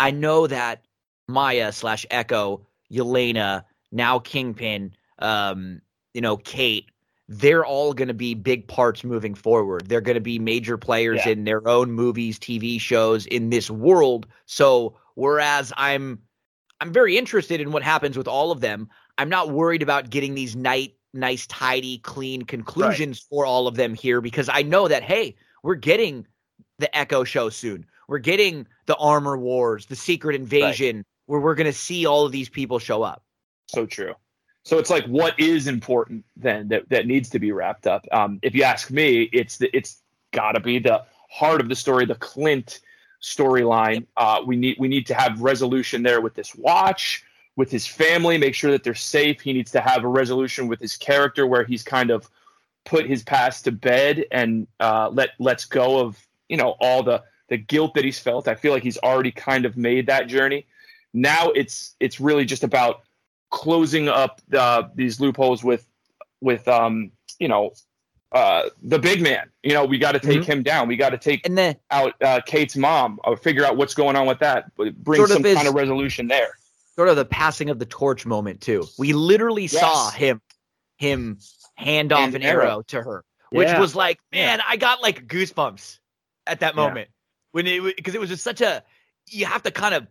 [0.00, 0.84] I know that
[1.28, 5.80] Maya slash Echo, Yelena, now Kingpin, um,
[6.12, 6.90] you know, Kate,
[7.28, 9.88] they're all going to be big parts moving forward.
[9.88, 11.32] They're going to be major players Yeah.
[11.32, 14.26] in their own movies, TV shows in this world.
[14.46, 16.20] So whereas I'm
[16.80, 20.34] I'm very interested in what happens with all of them, I'm not worried about getting
[20.34, 25.02] these night nice tidy clean conclusions for all of them here because I know that
[25.02, 26.26] hey, we're getting
[26.78, 27.86] the Echo show soon.
[28.08, 32.32] We're getting the Armor Wars, the Secret Invasion, where we're going to see all of
[32.32, 33.24] these people show up.
[33.68, 34.14] So true.
[34.64, 38.06] So it's like what is important then that, that needs to be wrapped up.
[38.12, 41.76] Um, if you ask me, it's the, it's got to be the heart of the
[41.76, 42.80] story, the Clint
[43.22, 44.06] storyline.
[44.16, 47.24] Uh, we need we need to have resolution there with this watch,
[47.56, 49.40] with his family, make sure that they're safe.
[49.40, 52.28] He needs to have a resolution with his character where he's kind of
[52.84, 57.22] put his past to bed and uh, let lets go of you know all the
[57.48, 58.48] the guilt that he's felt.
[58.48, 60.66] I feel like he's already kind of made that journey.
[61.12, 63.02] Now it's it's really just about
[63.50, 65.86] closing up the, these loopholes with
[66.40, 67.72] with um you know
[68.32, 69.48] uh the big man.
[69.62, 70.44] You know we got to take Mhm.
[70.46, 70.88] him down.
[70.88, 74.16] We got to take And then out uh, Kate's mom or figure out what's going
[74.16, 74.74] on with that.
[74.76, 76.58] Bring some is- kind of resolution there.
[76.96, 78.86] Sort of the passing of the torch moment too.
[78.98, 79.80] We literally Yes.
[79.80, 80.40] saw him
[80.98, 81.38] him
[81.76, 82.64] hand off Hand an an arrow.
[82.64, 83.80] arrow to her, which Yeah.
[83.80, 85.98] was like, man, I got like goosebumps
[86.46, 86.80] at that Yeah.
[86.82, 87.08] moment
[87.52, 88.82] when it because it was just such a
[89.28, 90.06] you have to kind of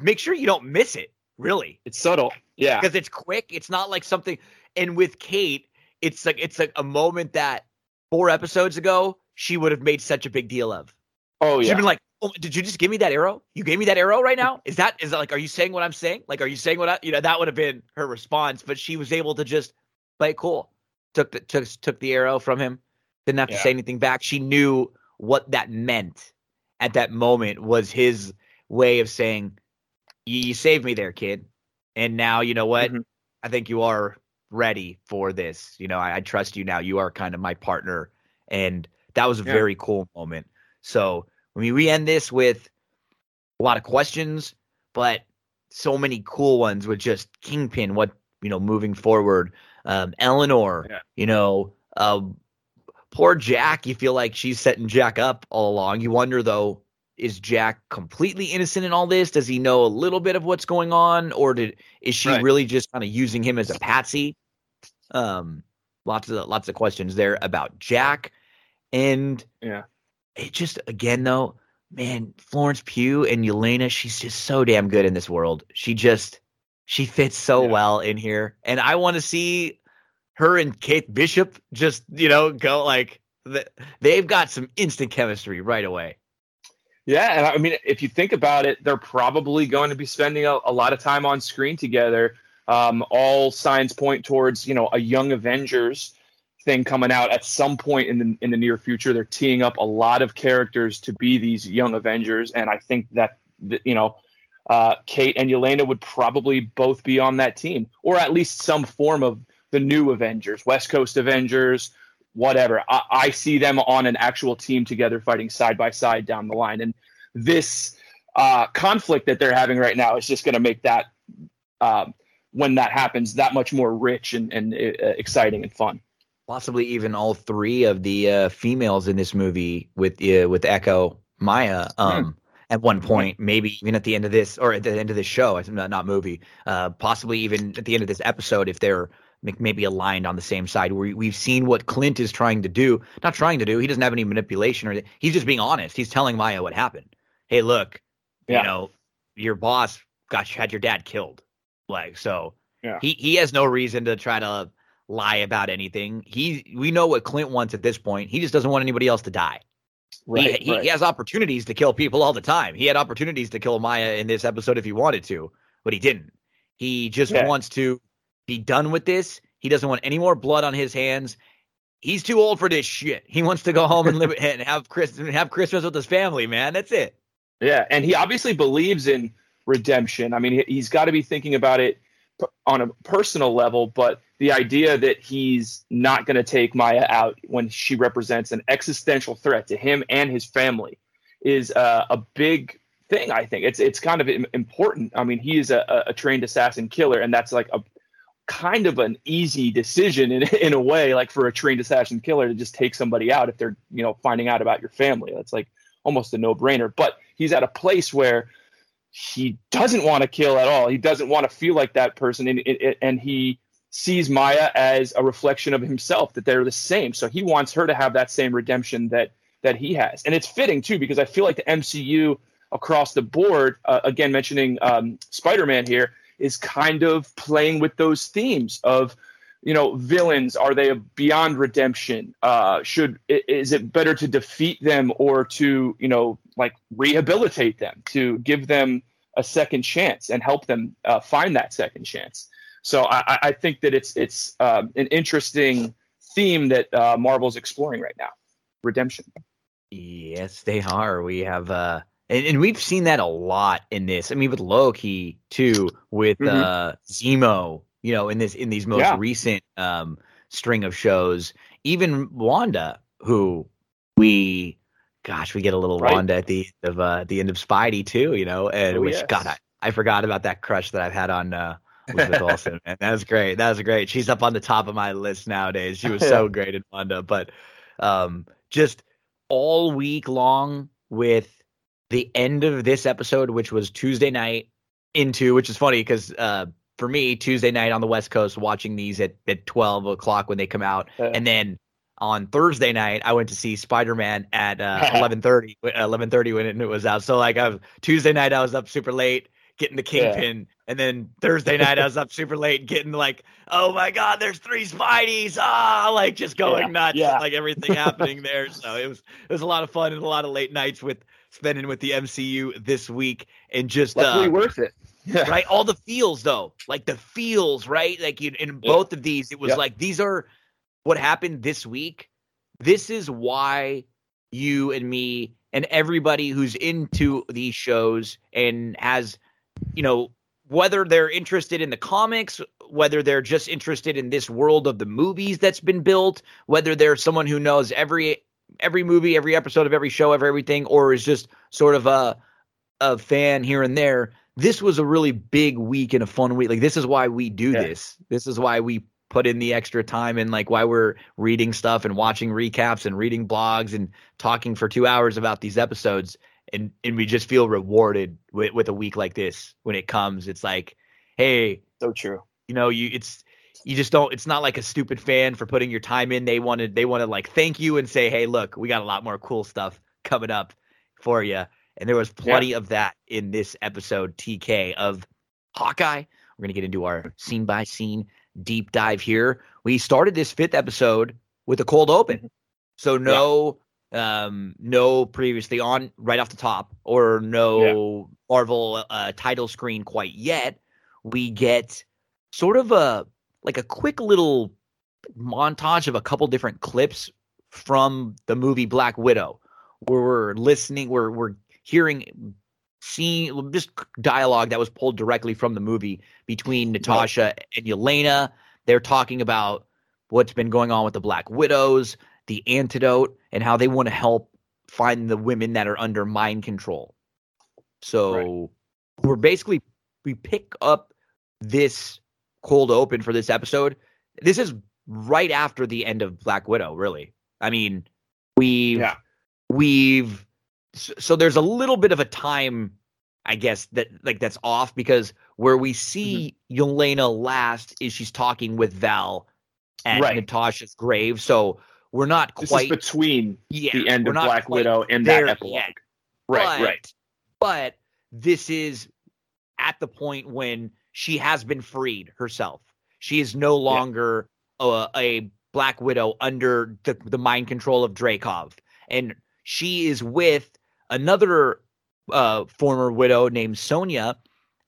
[0.00, 2.32] make sure you don't miss it, really, It's subtle.
[2.56, 2.80] Yeah.
[2.80, 3.46] because it's quick.
[3.50, 4.38] It's not like something.
[4.74, 5.68] And with Kate,
[6.00, 7.64] it's like it's like a moment that
[8.10, 10.94] four episodes ago she would have made such a big deal of.
[11.40, 13.42] Oh yeah, she'd been like, oh, "Did you just give me that arrow?
[13.54, 14.60] You gave me that arrow right now?
[14.64, 15.32] Is that is that like?
[15.32, 16.24] Are you saying what I'm saying?
[16.26, 16.98] Like, are you saying what I?
[17.02, 19.74] You know, that would have been her response, but she was able to just
[20.18, 20.70] play cool.
[21.14, 22.80] Took the took took the arrow from him.
[23.26, 23.62] Didn't have to Yeah.
[23.62, 24.22] say anything back.
[24.22, 26.32] She knew what that meant
[26.80, 28.34] at that moment was his
[28.68, 29.58] way of saying,
[30.26, 31.46] "You, saved me there, kid,
[31.96, 32.90] and now you know what?
[32.90, 33.04] Mhm.
[33.42, 34.16] I think you are
[34.50, 35.74] ready for this.
[35.78, 36.78] You know, I, I trust you now.
[36.78, 38.10] You are kind of my partner,
[38.48, 39.52] and that was a Yeah.
[39.52, 40.48] very cool moment.
[40.82, 42.68] So, I mean, we end this with
[43.60, 44.54] a lot of questions,
[44.92, 45.22] but
[45.70, 47.94] so many cool ones with just Kingpin.
[47.94, 48.10] What
[48.42, 49.52] you know, moving forward,
[49.86, 50.86] um, Eleanor.
[50.90, 50.98] Yeah.
[51.16, 52.36] You know, um,
[53.10, 53.86] poor Jack.
[53.86, 56.02] You feel like she's setting Jack up all along.
[56.02, 56.82] You wonder though,
[57.16, 59.30] is Jack completely innocent in all this?
[59.30, 62.42] Does he know a little bit of what's going on, or did is she Right.
[62.42, 64.36] really just kind of using him as a patsy?
[65.12, 65.62] Um,
[66.04, 68.32] lots of lots of questions there about Jack,
[68.92, 69.84] and Yeah.
[70.36, 71.54] It just again though,
[71.90, 75.64] man, Florence Pugh and Yelena, she's just so damn good in this world.
[75.74, 76.40] She just
[76.86, 77.70] she fits so Yeah.
[77.70, 79.80] well in here, and I want to see
[80.34, 83.20] her and Kate Bishop just you know go like
[84.00, 86.16] they've got some instant chemistry right away.
[87.06, 90.46] Yeah, and I mean, if you think about it, they're probably going to be spending
[90.46, 92.34] a, a lot of time on screen together.
[92.66, 96.14] Um, all signs point towards, you know, a Young Avengers
[96.64, 99.12] thing coming out at some point in the in the near future.
[99.12, 103.06] They're teeing up a lot of characters to be these Young Avengers, and I think
[103.12, 103.38] that
[103.84, 104.16] you know,
[104.68, 108.84] uh, Kate and Yelena would probably both be on that team, or at least some
[108.84, 111.90] form of the new Avengers, West Coast Avengers,
[112.34, 112.82] whatever.
[112.88, 116.56] I, I see them on an actual team together, fighting side by side down the
[116.56, 116.94] line, and
[117.34, 117.96] this
[118.36, 121.06] uh, conflict that they're having right now is just going to make that
[121.80, 122.14] um,
[122.52, 126.00] when that happens that much more rich and, and uh, exciting and fun.
[126.46, 131.18] Possibly even all three of the uh, females in this movie with uh, with Echo
[131.38, 131.88] Maya.
[131.96, 132.36] Um,
[132.70, 135.16] at one point, maybe even at the end of this or at the end of
[135.16, 136.40] this show, not, not movie.
[136.66, 139.10] Uh, possibly even at the end of this episode, if they're
[139.58, 140.92] maybe aligned on the same side.
[140.92, 143.02] We, we've seen what Clint is trying to do.
[143.22, 143.78] Not trying to do.
[143.78, 145.96] He doesn't have any manipulation or he's just being honest.
[145.96, 147.14] He's telling Maya what happened.
[147.48, 148.00] Hey, look,
[148.48, 148.58] Yeah.
[148.58, 148.90] you know,
[149.36, 151.42] your boss got had your dad killed.
[151.88, 152.98] Like so, Yeah.
[153.02, 154.70] he he has no reason to try to
[155.08, 156.22] lie about anything.
[156.26, 158.30] He we know what Clint wants at this point.
[158.30, 159.60] He just doesn't want anybody else to die.
[160.26, 160.82] Right, he, right.
[160.82, 162.74] he has opportunities to kill people all the time.
[162.74, 165.50] He had opportunities to kill Maya in this episode if he wanted to,
[165.82, 166.32] but he didn't.
[166.76, 167.46] He just Yeah.
[167.46, 168.00] wants to
[168.46, 169.40] be done with this.
[169.58, 171.36] He doesn't want any more blood on his hands.
[172.00, 173.24] He's too old for this shit.
[173.26, 176.46] He wants to go home and live and have Chris have Christmas with his family,
[176.46, 176.72] man.
[176.72, 177.18] That's it.
[177.60, 179.32] Yeah, and he obviously believes in
[179.66, 180.32] redemption.
[180.32, 181.98] I mean, he, he's got to be thinking about it
[182.66, 187.38] on a personal level, but the idea that he's not going to take Maya out
[187.46, 190.98] when she represents an existential threat to him and his family
[191.42, 192.78] is uh, a big
[193.08, 193.30] thing.
[193.30, 195.12] I think it's it's kind of important.
[195.14, 197.80] I mean, he is a, a- trained assassin killer, and that's like a
[198.46, 202.48] kind of an easy decision in in a way, like for a trained assassin killer
[202.48, 205.32] to just take somebody out if they're you know finding out about your family.
[205.34, 205.68] That's like
[206.02, 206.92] almost a no brainer.
[206.94, 208.48] But he's at a place where
[209.16, 210.88] he doesn't want to kill at all.
[210.88, 212.60] He doesn't want to feel like that person, and,
[213.00, 216.32] and, he sees Maya as a reflection of himself.
[216.32, 217.14] That they're the same.
[217.14, 219.30] So he wants her to have that same redemption that
[219.62, 222.36] that he has, and it's fitting too because I feel like the MCU
[222.72, 228.26] across the board, uh, again mentioning um, Spider-Man here, is kind of playing with those
[228.26, 229.14] themes of
[229.64, 235.12] you know villains are they beyond redemption uh should is it better to defeat them
[235.16, 239.02] or to you know like rehabilitate them to give them
[239.36, 242.48] a second chance and help them uh, find that second chance
[242.82, 245.94] so i I- think that it's it's um, an interesting
[246.34, 248.30] theme that uh, marvel's exploring right now
[248.82, 249.24] redemption
[249.90, 251.22] Yes, they are.
[251.22, 254.32] We have uh And, and we've seen that a lot in this.
[254.32, 256.48] I mean, with Loki too, with Mhm.
[256.48, 259.16] uh Zemo, you know, in this in these most Yeah.
[259.16, 260.18] recent um
[260.50, 261.54] string of shows.
[261.84, 263.66] Even Wanda, who
[264.18, 264.78] we
[265.24, 266.12] gosh, we get a little Right.
[266.12, 268.98] Wanda at the end of uh at the end of Spidey too, you know, and
[268.98, 269.24] Oh, which yes.
[269.26, 271.78] God, I, I forgot about that crush that I've had on uh
[272.12, 272.78] Elizabeth Olsen.
[272.84, 273.54] That was great.
[273.56, 274.10] That was great.
[274.10, 275.98] She's up on the top of my list nowadays.
[275.98, 277.50] She was so great in Wanda, but
[277.98, 279.02] um just
[279.48, 281.62] all week long with
[282.10, 284.68] the end of this episode, which was Tuesday night
[285.14, 286.66] into, which is funny because uh,
[286.98, 290.58] for me, Tuesday night on the West Coast, watching these at, at 12 o'clock when
[290.58, 291.08] they come out.
[291.18, 291.24] Uh.
[291.24, 291.78] And then
[292.18, 296.86] on Thursday night, I went to see Spider Man at uh, 11:30, 11:30 when it,
[296.86, 297.22] was out.
[297.22, 300.30] So like, I was, Tuesday night, I was up super late getting the Yeah.
[300.32, 304.38] Kingpin, and then Thursday night, I was up super late getting like, oh my god,
[304.38, 306.92] there's three Spideys, ah, like just going Yeah.
[306.92, 307.38] nuts, Yeah.
[307.40, 308.70] like everything happening there.
[308.70, 311.02] So it was it was a lot of fun and a lot of late nights
[311.02, 314.94] with spending with the MCU this week and just Luckily uh, worth it.
[315.26, 315.48] Yeah.
[315.48, 318.92] right all the feels though like the feels right like in, in Yeah.
[318.92, 319.78] both of these it was Yep.
[319.78, 320.46] like these are
[321.04, 322.28] what happened this week
[322.78, 324.04] this is why
[324.52, 329.38] you and me and everybody who's into these shows and has
[329.94, 330.30] you know
[330.68, 335.06] whether they're interested in the comics whether they're just interested in this world of the
[335.06, 338.38] movies that's been built whether they're someone who knows every
[338.80, 342.36] every movie every episode of every show of everything or is just sort of a
[343.00, 346.68] a fan here and there this was a really big week and a fun week.
[346.68, 347.82] Like this is why we do Yeah.
[347.82, 348.16] this.
[348.28, 352.04] This is why we put in the extra time and like why we're reading stuff
[352.04, 356.36] and watching recaps and reading blogs and talking for two hours about these episodes.
[356.72, 360.46] And and we just feel rewarded with, with a week like this when it comes.
[360.48, 360.96] It's like
[361.36, 362.42] hey So true.
[362.68, 363.42] you know you it's
[363.84, 366.44] you just don't it's not like a stupid fan for putting your time in.
[366.44, 369.04] They wanted they want to like thank you and say hey look we got a
[369.04, 370.72] lot more cool stuff coming up
[371.20, 371.64] for you
[371.96, 375.26] and there was plenty of that in this episode tk of
[375.74, 376.24] hawkeye.
[376.56, 378.26] We're going to get into our scene by scene
[378.62, 379.62] deep dive here.
[379.82, 382.50] We started this fifth episode with a cold open.
[382.96, 383.78] So no
[384.12, 390.34] um no previously on right off the top or no marvel uh title screen quite
[390.34, 390.78] yet.
[391.24, 392.04] We get
[392.52, 393.26] sort of a
[393.64, 394.72] like a quick little
[395.36, 397.30] montage of a couple different clips
[397.70, 399.58] from the movie Black Widow,
[400.00, 402.54] where we're listening, we're we're hearing,
[403.00, 408.50] seeing just dialogue that was pulled directly from the movie between Natasha and Yelena.
[408.86, 409.86] They're talking about
[410.30, 412.16] what's been going on with the Black Widows,
[412.48, 414.50] the antidote, and how they want to help
[414.88, 417.14] find the women that are under mind control.
[418.02, 418.70] So
[419.22, 419.80] we're basically
[420.24, 421.14] we pick up
[421.60, 422.20] this
[422.62, 423.96] cold open for this episode.
[424.42, 424.74] This is
[425.06, 427.32] right after the end of Black Widow, really.
[427.60, 428.06] I mean,
[428.56, 429.16] we've Yeah.
[429.70, 430.46] we've
[430.94, 432.92] so there's a little bit of a time
[433.46, 436.82] I guess that like that's off because where we see mm-hmm.
[436.82, 439.46] Yelena last is she's talking with Val
[440.04, 440.36] at Right.
[440.36, 441.40] Natasha's grave.
[441.40, 441.78] So
[442.12, 445.74] we're not This quite is between yeah, the end of Black Widow and that epilogue.
[445.74, 445.94] yet.
[446.48, 447.14] Right, but, right.
[447.60, 447.94] But
[448.32, 449.08] this is
[449.78, 452.80] at the point when she has been freed herself.
[453.18, 454.48] She is no longer
[454.80, 458.72] a, a Black Widow under the, the mind control of Dreykov.
[459.08, 460.70] And she is with
[461.10, 461.80] another
[462.32, 464.36] uh, former widow named Sonia.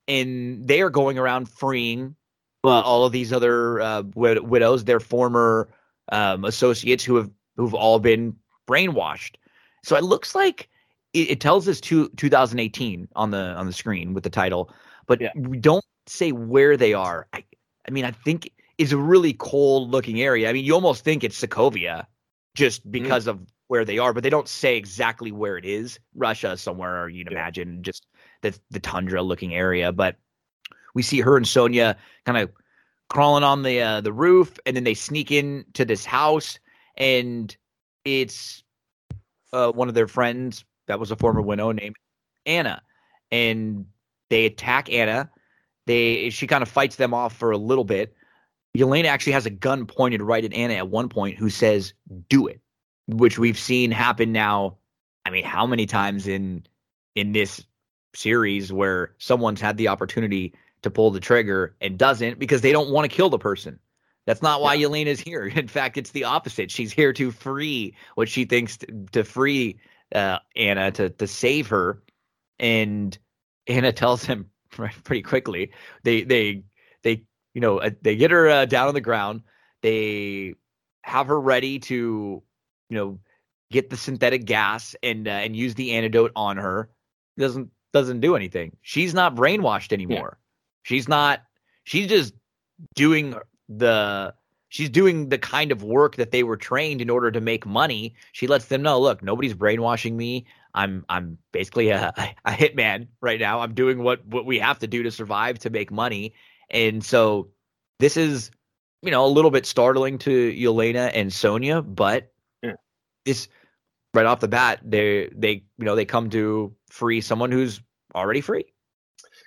[0.09, 2.15] And they are going around freeing
[2.63, 5.69] uh, all of these other uh, wid- widows, their former
[6.13, 8.37] um, associates who have who've all been
[8.69, 9.35] brainwashed.
[9.83, 10.69] So it looks like
[11.13, 14.71] it, it tells us two, 2018 on the on the screen with the title,
[15.07, 15.31] but Yeah.
[15.35, 17.27] we don't say where they are.
[17.33, 17.45] I,
[17.89, 20.49] I mean, I think it's a really cold looking area.
[20.49, 22.07] I mean, you almost think it's Sokovia
[22.55, 25.99] just because of where they are, but they don't say exactly where it is.
[26.15, 27.39] Russia somewhere, you'd Yeah.
[27.39, 28.07] imagine, just
[28.43, 29.93] the the tundra looking area.
[29.93, 30.17] But
[30.95, 32.51] we see her and Sonia kind of
[33.09, 36.59] crawling on the uh, the roof, and then they sneak in to this house,
[36.97, 37.57] and
[38.05, 38.63] it's
[39.53, 41.97] uh, one of their friends that was a former widow named
[42.47, 42.83] Anna,
[43.31, 43.87] and
[44.31, 45.31] they attack Anna.
[45.87, 48.15] They she kind of fights them off for a little bit.
[48.77, 51.95] Yelena actually has a gun pointed right at Anna at one point, who says,
[52.29, 52.61] "Do it,"
[53.07, 54.79] which we've seen happen now.
[55.25, 56.65] I mean, how many times in
[57.15, 57.65] in this
[58.15, 62.91] series where someone's had the opportunity to pull the trigger and doesn't because they don't
[62.91, 63.79] want to kill the person.
[64.27, 65.47] That's not why Yelena's here.
[65.47, 66.71] In fact, it's the opposite.
[66.71, 69.79] She's here to free what she thinks to, to free
[70.15, 72.03] uh, Anna to to save her,
[72.59, 73.17] and
[73.67, 75.73] Anna tells him pretty quickly.
[76.03, 76.63] They they
[77.03, 79.43] they you know uh, they get her uh, down on the ground.
[79.83, 80.55] They
[81.03, 82.43] have her ready to
[82.91, 83.19] you know
[83.71, 86.89] get the synthetic gas and uh, and use the antidote on her.
[87.39, 88.77] doesn't doesn't do anything.
[88.83, 90.39] She's not brainwashed anymore.
[90.83, 91.43] She's not.
[91.85, 92.35] She's just
[92.95, 93.35] doing
[93.69, 94.35] the.
[94.69, 98.15] She's doing the kind of work that they were trained in order to make money.
[98.33, 100.47] She lets them know, look, nobody's brainwashing me.
[100.75, 102.13] I'm I'm basically a,
[102.45, 103.61] a hitman right now.
[103.61, 106.35] I'm doing what what we have to do to survive to make money.
[106.69, 107.49] And so
[108.01, 108.51] this is,
[109.03, 112.33] you know, a little bit startling to Yelena and Sonia, but
[114.15, 117.81] Right off the bat, they they you know they come to free someone who's
[118.15, 118.65] already free.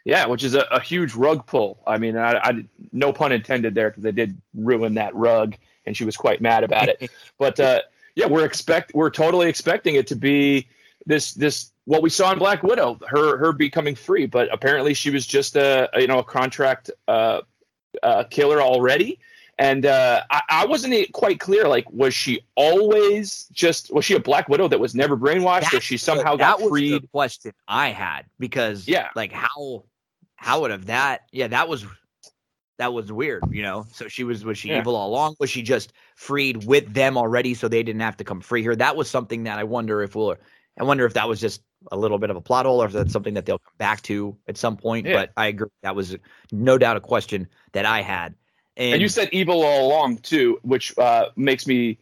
[0.05, 1.81] Yeah, which is a, a huge rug pull.
[1.85, 5.55] I mean, I, I no pun intended there because they did ruin that rug,
[5.85, 7.11] and she was quite mad about it.
[7.37, 7.81] but uh,
[8.15, 10.67] yeah, we're expect we're totally expecting it to be
[11.05, 14.27] this this what we saw in Black Widow, her her becoming free.
[14.27, 17.41] But apparently, she was just a, a, you know a contract uh,
[18.03, 19.19] uh, killer already.
[19.59, 21.67] And uh, I, I wasn't quite clear.
[21.67, 25.81] Like, was she always just was she a Black Widow that was never brainwashed, or
[25.81, 27.03] she somehow that got was freed?
[27.03, 29.09] the question I had because Yeah.
[29.15, 29.83] like how
[30.37, 31.85] how would have that yeah that was
[32.77, 34.77] that was weird you know so she was was she Yeah.
[34.77, 38.23] evil all along was she just freed with them already so they didn't have to
[38.23, 40.37] come free her that was something that I wonder if we'll
[40.79, 42.93] I wonder if that was just a little bit of a plot hole or if
[42.93, 45.15] that's something that they'll come back to at some point Yeah.
[45.15, 46.15] but I agree that was
[46.53, 48.33] no doubt a question that I had
[48.79, 51.99] and, and you said evil all along too, which uh, makes me.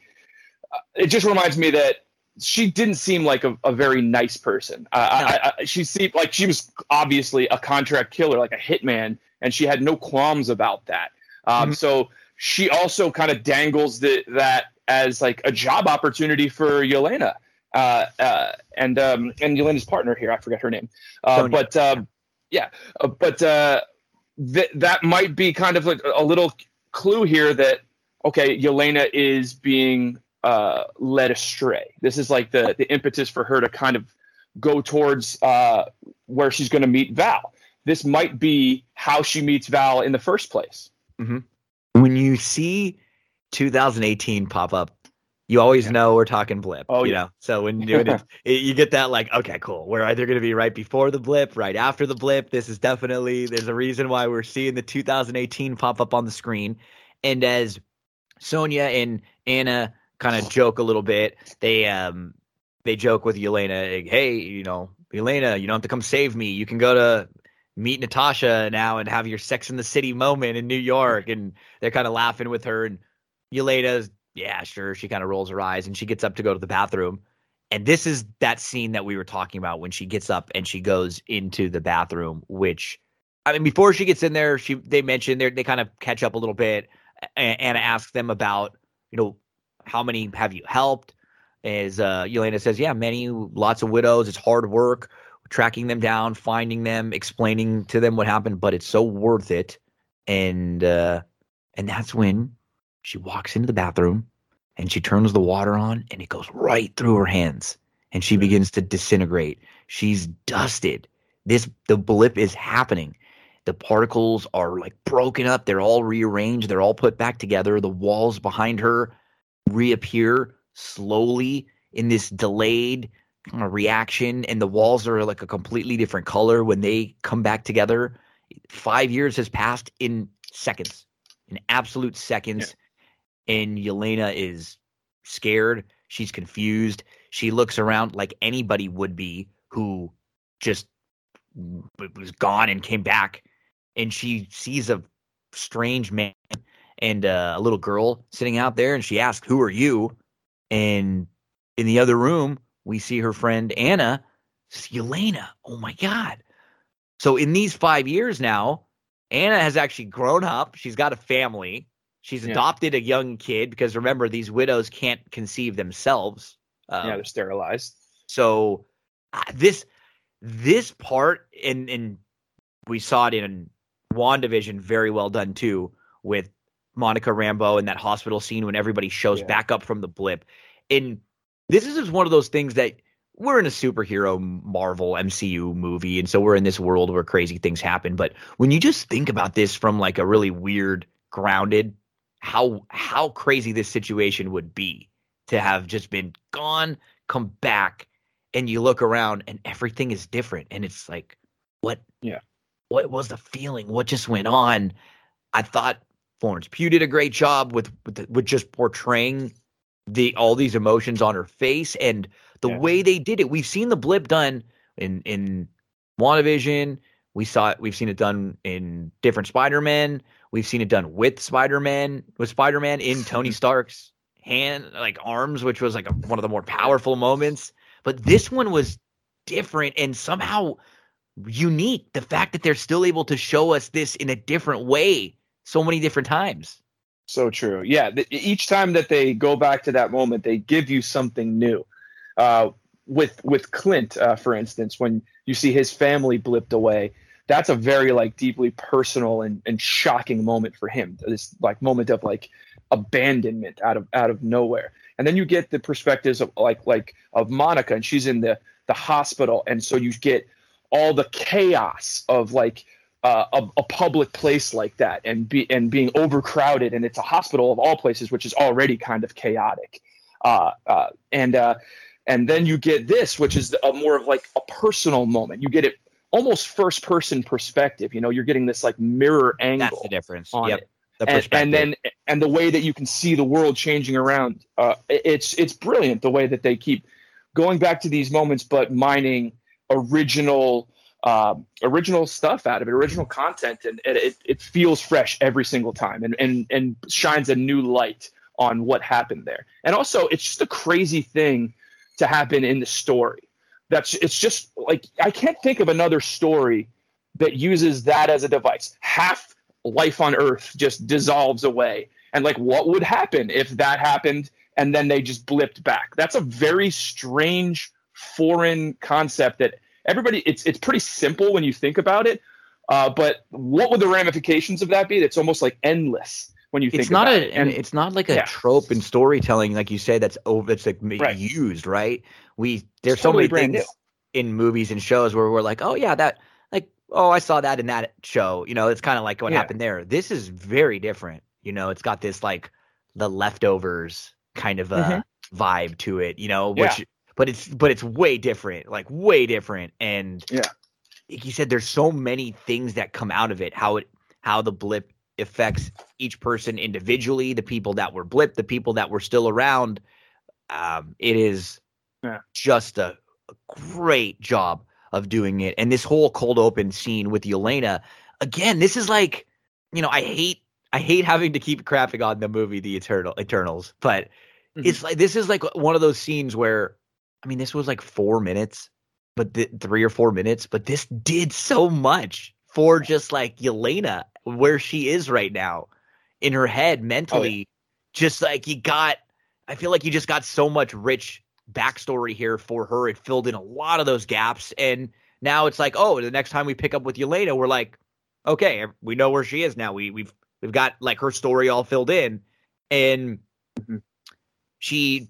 [0.71, 2.05] uh, It just reminds me that
[2.39, 4.87] she didn't seem like a, a very nice person.
[4.93, 9.17] Uh, I, I, she seemed like she was obviously a contract killer, like a hitman,
[9.41, 11.09] and she had no qualms about that.
[11.45, 11.75] Um, Mhm.
[11.75, 17.33] So she also kind of dangles the, that as like a job opportunity for Yelena.
[17.73, 20.89] Uh, uh, and um, and Yelena's partner here, I forget her name,
[21.23, 22.07] uh, but um,
[22.49, 22.69] yeah,
[23.01, 23.81] uh, but uh,
[24.53, 26.53] th- that might be kind of like a little
[26.91, 27.79] clue here that
[28.25, 31.93] okay, Yelena is being uh, led astray.
[32.01, 34.13] This is like the the impetus for her to kind of
[34.59, 35.85] go towards uh,
[36.25, 37.53] where she's going to meet Val.
[37.85, 40.89] This might be how she meets Val in the first place.
[41.93, 42.99] when you see
[43.51, 44.96] 2018 pop up,
[45.47, 45.91] you always Yeah.
[45.91, 46.85] know we're talking blip.
[46.89, 47.23] Oh, you yeah.
[47.23, 47.29] know.
[47.39, 48.07] So when you it,
[48.45, 49.87] it- you get that, like, okay, cool.
[49.87, 52.49] We're either going to be right before the blip, right after the blip.
[52.49, 56.31] This is definitely there's a reason why we're seeing the 2018 pop up on the
[56.31, 56.77] screen.
[57.23, 57.79] And as
[58.39, 62.33] Sonia and Anna kind of joke a little bit, they um
[62.83, 66.35] they joke with Yelena, like, hey, you know, Yelena, you don't have to come save
[66.35, 66.51] me.
[66.51, 67.29] You can go to
[67.75, 71.29] meet Natasha now and have your Sex in the City moment in New York.
[71.29, 72.85] And they're kind of laughing with her.
[72.85, 72.99] And
[73.53, 74.95] Yelena's, yeah, sure.
[74.95, 77.19] She kind of rolls her eyes and she gets up to go to the bathroom.
[77.69, 80.65] And this is that scene that we were talking about when she gets up and
[80.65, 82.99] she goes into the bathroom, which
[83.45, 86.23] I mean, before she gets in there, she they mentioned they they kind of catch
[86.23, 86.87] up a little bit.
[87.35, 88.77] And Anna asks them about,
[89.11, 89.37] you know,
[89.85, 91.13] how many have you helped?
[91.63, 94.27] As uh, Yelena says, yeah, many, lots of widows.
[94.27, 95.09] It's hard work
[95.49, 99.77] tracking them down, finding them, explaining to them what happened, but it's so worth it.
[100.27, 101.21] And uh
[101.75, 102.56] and that's when
[103.07, 104.27] she walks into the bathroom
[104.75, 107.77] and she turns the water on and it goes right through her hands
[108.11, 109.59] and she begins to disintegrate.
[109.87, 111.07] She's dusted.
[111.45, 113.15] This the blip is happening.
[113.63, 115.65] The particles are like broken up.
[115.65, 116.67] They're all rearranged.
[116.67, 117.79] They're all put back together.
[117.79, 119.15] The walls behind her
[119.69, 123.09] reappear slowly in this delayed
[123.49, 127.41] kind of reaction and the walls are like a completely different color when they come
[127.41, 128.19] back together.
[128.67, 131.05] Five years has passed in seconds,
[131.47, 132.75] in absolute seconds.
[133.47, 134.77] And Yelena is
[135.23, 135.83] scared.
[136.07, 137.03] She's confused.
[137.29, 140.11] She looks around like anybody would be who
[140.59, 140.87] just
[142.15, 143.43] was gone and came back.
[143.95, 145.01] And she sees a
[145.53, 146.33] strange man
[146.99, 148.95] and a little girl sitting out there.
[148.95, 150.15] And she asks, Who are you?
[150.69, 151.27] And
[151.77, 154.23] in the other room, we see her friend Anna.
[154.69, 155.47] It's Yelena.
[155.65, 156.43] Oh my God.
[157.19, 158.83] So in these five years now,
[159.31, 160.75] Anna has actually grown up.
[160.75, 161.87] She's got a family.
[162.27, 162.51] She's Yeah.
[162.51, 166.57] adopted a young kid because remember, these widows can't conceive themselves.
[166.89, 167.95] Um, yeah, they're sterilized.
[168.27, 168.85] so
[169.31, 169.85] uh, this
[170.41, 172.17] this part, and and
[172.85, 173.69] we saw it in
[174.13, 176.49] WandaVision very well done too, with
[176.95, 179.45] Monica Rambeau and that hospital scene when everybody shows Yeah.
[179.45, 180.43] back up from the blip.
[180.89, 181.21] And
[181.69, 182.95] this is just one of those things that
[183.37, 187.57] we're in a superhero Marvel MCU movie, and so we're in this world where crazy
[187.57, 188.17] things happen.
[188.17, 191.95] But when you just think about this from like a really weird, grounded,
[192.47, 195.09] how how crazy this situation would be
[195.47, 198.07] to have just been gone, come back,
[198.53, 201.37] and you look around and everything is different, and it's like,
[201.81, 201.99] what?
[202.21, 202.39] Yeah.
[202.87, 203.89] What was the feeling?
[203.89, 204.93] What just went on?
[205.53, 206.01] I thought
[206.39, 209.53] Florence Pugh did a great job with with, the, with just portraying
[210.07, 212.29] the all these emotions on her face and
[212.61, 212.79] the Yeah.
[212.79, 213.49] way they did it.
[213.49, 214.63] We've seen the blip done
[214.95, 215.67] in in
[216.17, 216.97] WandaVision.
[217.33, 217.81] We saw it.
[217.81, 220.21] We've seen it done in different Spider-Man.
[220.51, 225.81] We've seen it done with Spider-Man, with Spider-Man in Tony Stark's hand, like arms, which
[225.81, 227.73] was like a, one of the more powerful moments.
[228.03, 228.97] But this one was
[229.45, 230.75] different and somehow
[231.45, 232.07] unique.
[232.13, 235.83] The fact that they're still able to show us this in a different way so
[235.83, 236.81] many different times.
[237.25, 237.81] So true.
[237.81, 238.09] Yeah.
[238.09, 241.85] The, each time that they go back to that moment, they give you something new.
[242.37, 242.69] Uh,
[243.05, 247.13] with with Clint, uh, for instance, when you see his family blipped away,
[247.47, 251.17] that's a very like deeply personal and, and shocking moment for him.
[251.25, 252.49] This like moment of like
[252.91, 254.91] abandonment out of out of nowhere.
[255.17, 258.59] And then you get the perspectives of like like of Monica, and she's in the
[258.87, 260.47] the hospital, and so you get
[260.89, 262.85] all the chaos of like
[263.23, 267.21] uh, a, a, public place like that and be and being overcrowded and it's a
[267.21, 270.01] hospital of all places which is already kind of chaotic
[270.45, 271.75] uh, uh, and uh,
[272.27, 275.67] and then you get this which is a more of like a personal moment you
[275.67, 275.95] get it
[276.37, 280.53] almost first person perspective you know you're getting this like mirror angle that's the difference
[280.53, 280.79] on yep.
[280.79, 281.95] it the and, and, then
[282.27, 286.21] and the way that you can see the world changing around uh, it's it's brilliant
[286.21, 287.07] the way that they keep
[287.55, 289.51] going back to these moments but mining
[289.89, 290.87] original
[291.23, 295.91] uh, original stuff out of it, original content, and it, it feels fresh every single
[295.91, 298.29] time, and and and shines a new light
[298.59, 299.65] on what happened there.
[299.83, 301.73] And also, it's just a crazy thing
[302.17, 303.46] to happen in the story.
[303.89, 306.87] That's it's just like I can't think of another story
[307.35, 308.95] that uses that as a device.
[308.99, 314.49] Half life on Earth just dissolves away, and like what would happen if that happened,
[314.75, 316.15] and then they just blipped back?
[316.15, 319.75] That's a very strange foreign concept that
[320.05, 322.41] everybody it's it's pretty simple when you think about it.
[322.89, 325.17] Uh, but what would the ramifications of that be?
[325.17, 327.51] It's almost like endless when you think it's not a.
[327.53, 328.45] And it's not like a yeah.
[328.45, 331.35] trope in storytelling, like you say, that's over it's like right.
[331.35, 332.23] used, right?
[332.55, 333.83] We there's so many things new.
[334.33, 336.39] in movies and shows where we're like, oh yeah, that
[336.71, 338.65] like oh I saw that in that show.
[338.67, 339.57] You know, it's kind of like what yeah.
[339.57, 340.05] happened there.
[340.05, 341.43] This is very different.
[341.63, 342.71] You know, it's got this like
[343.15, 345.57] the leftovers kind of a mm-hmm.
[345.57, 346.37] vibe to it.
[346.37, 347.05] You know, which yeah
[347.37, 349.93] but it's but it's way different, like way different.
[350.01, 350.61] And yeah,
[351.29, 353.73] like you said, there's so many things that come out of it.
[353.73, 354.09] How it
[354.41, 359.09] how the blip affects each person individually, the people that were blipped, the people that
[359.09, 359.99] were still around.
[360.69, 361.79] Um, it is
[362.23, 362.39] yeah.
[362.53, 363.17] just a,
[363.49, 364.83] a great job
[365.13, 365.75] of doing it.
[365.77, 368.01] And this whole cold open scene with Yelena,
[368.41, 369.47] again, this is like,
[369.91, 370.61] you know, I hate
[370.93, 374.81] I hate having to keep crapping on the movie The Eternal Eternals, but mm-hmm.
[374.85, 376.95] it's like this is like one of those scenes where
[377.43, 378.89] I mean, this was like four minutes,
[379.35, 384.23] but th- three or four minutes, but this did so much for just like Yelena,
[384.55, 385.87] where she is right now
[386.41, 387.49] in her head mentally.
[387.49, 387.63] Oh, yeah.
[388.13, 389.17] Just like you got,
[389.67, 393.07] I feel like you just got so much rich backstory here for her.
[393.07, 394.73] It filled in a lot of those gaps.
[394.77, 395.09] And
[395.41, 397.99] now it's like, oh, the next time we pick up with Yelena, we're like,
[398.45, 399.93] okay, we know where she is now.
[399.93, 402.41] We we've we've got like her story all filled in.
[402.89, 403.39] And
[403.79, 403.97] mm-hmm.
[404.79, 405.29] she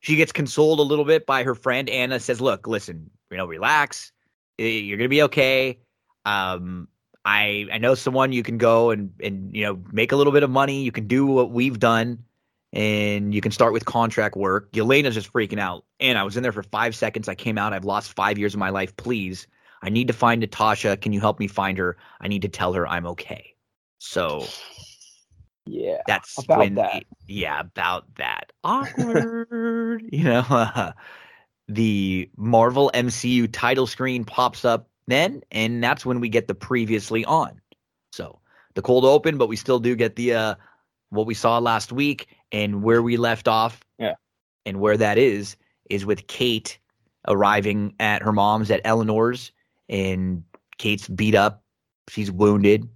[0.00, 2.20] she gets consoled a little bit by her friend Anna.
[2.20, 4.12] Says, "Look, listen, you know, relax.
[4.56, 5.80] You're gonna be okay.
[6.24, 6.88] Um,
[7.24, 10.42] I I know someone you can go and and you know make a little bit
[10.42, 10.82] of money.
[10.82, 12.22] You can do what we've done,
[12.72, 15.84] and you can start with contract work." Yelena's just freaking out.
[16.00, 17.28] And I was in there for five seconds.
[17.28, 17.72] I came out.
[17.72, 18.94] I've lost five years of my life.
[18.96, 19.46] Please,
[19.82, 20.96] I need to find Natasha.
[20.96, 21.96] Can you help me find her?
[22.20, 23.54] I need to tell her I'm okay.
[23.98, 24.46] So
[25.66, 27.04] yeah, that's about when, that.
[27.26, 28.52] Yeah, about that.
[28.64, 30.02] Awkward.
[30.12, 30.92] you know, uh,
[31.68, 37.24] the Marvel MCU title screen pops up then, and that's when we get the previously
[37.24, 37.60] on.
[38.12, 38.40] So
[38.74, 40.54] the cold open, but we still do get the uh
[41.10, 43.80] what we saw last week and where we left off.
[43.98, 44.14] Yeah.
[44.66, 45.56] And where that is
[45.90, 46.78] is with Kate
[47.28, 49.52] arriving at her mom's at Eleanor's
[49.88, 50.42] and
[50.78, 51.62] Kate's beat up,
[52.08, 52.88] she's wounded,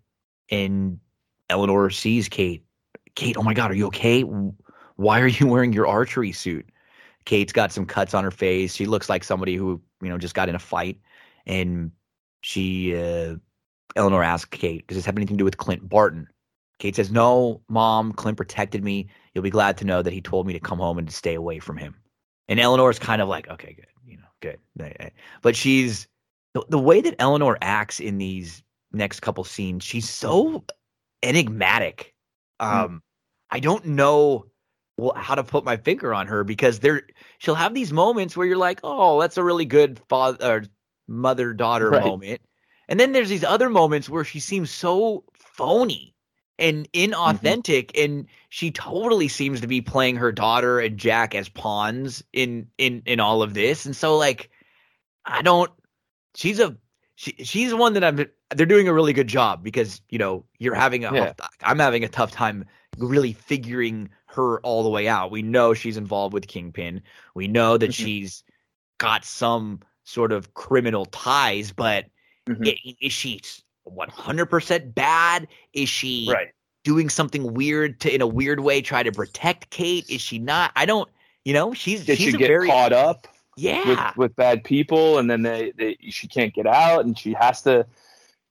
[0.51, 0.99] and
[1.51, 2.65] Eleanor sees Kate.
[3.15, 4.23] Kate, oh my God, are you okay?
[4.23, 6.69] Why are you wearing your archery suit?
[7.25, 8.75] Kate's got some cuts on her face.
[8.75, 10.99] She looks like somebody who, you know, just got in a fight.
[11.47, 11.93] And
[12.41, 13.37] she, uh,
[13.97, 16.29] Eleanor asks Kate, does this have anything to do with Clint Barton?
[16.79, 19.09] Kate says, no, mom, Clint protected me.
[19.35, 21.35] You'll be glad to know that he told me to come home and to stay
[21.35, 21.97] away from him.
[22.49, 24.61] And Eleanor's kind of like, okay, good, you know, good.
[25.43, 26.07] But she's,
[26.55, 28.63] the, the way that Eleanor acts in these
[28.93, 30.65] next couple scenes, she's so
[31.23, 32.15] enigmatic.
[32.61, 32.67] Hmm.
[32.67, 33.01] Um, mm.
[33.51, 34.47] I don't know
[34.99, 37.03] well, how to put my finger on her because there
[37.39, 40.65] she'll have these moments where you're like, oh, that's a really good father
[41.09, 42.05] mother daughter right.
[42.05, 42.41] moment,
[42.89, 46.15] and then there's these other moments where she seems so phony
[46.59, 47.13] and mm-hmm.
[47.13, 48.05] inauthentic mm-hmm.
[48.05, 53.03] and she totally seems to be playing her daughter and Jack as pawns in in
[53.07, 54.51] in all of this and so like
[55.25, 55.71] I don't
[56.35, 56.77] she's a
[57.15, 60.75] she she's one that I'm they're doing a really good job because you know you're
[60.75, 61.33] having a Yeah.
[61.63, 62.65] I'm having a tough time
[62.99, 65.31] really figuring her all the way out.
[65.31, 67.03] We know she's involved with Kingpin.
[67.35, 67.95] We know that Mhm.
[67.95, 68.45] she's
[68.99, 72.07] got some sort of criminal ties, but
[72.49, 72.67] Mhm.
[72.69, 73.41] i- is she
[73.85, 75.47] 100% bad?
[75.75, 76.49] Is she Right.
[76.83, 80.09] doing something weird to in a weird way try to protect Kate?
[80.09, 80.73] Is she not?
[80.77, 81.09] I don't
[81.45, 83.89] you know, she's Did she's she get very caught up yeah.
[83.89, 87.63] with, with bad people and then they, they she can't get out and she has
[87.63, 87.87] to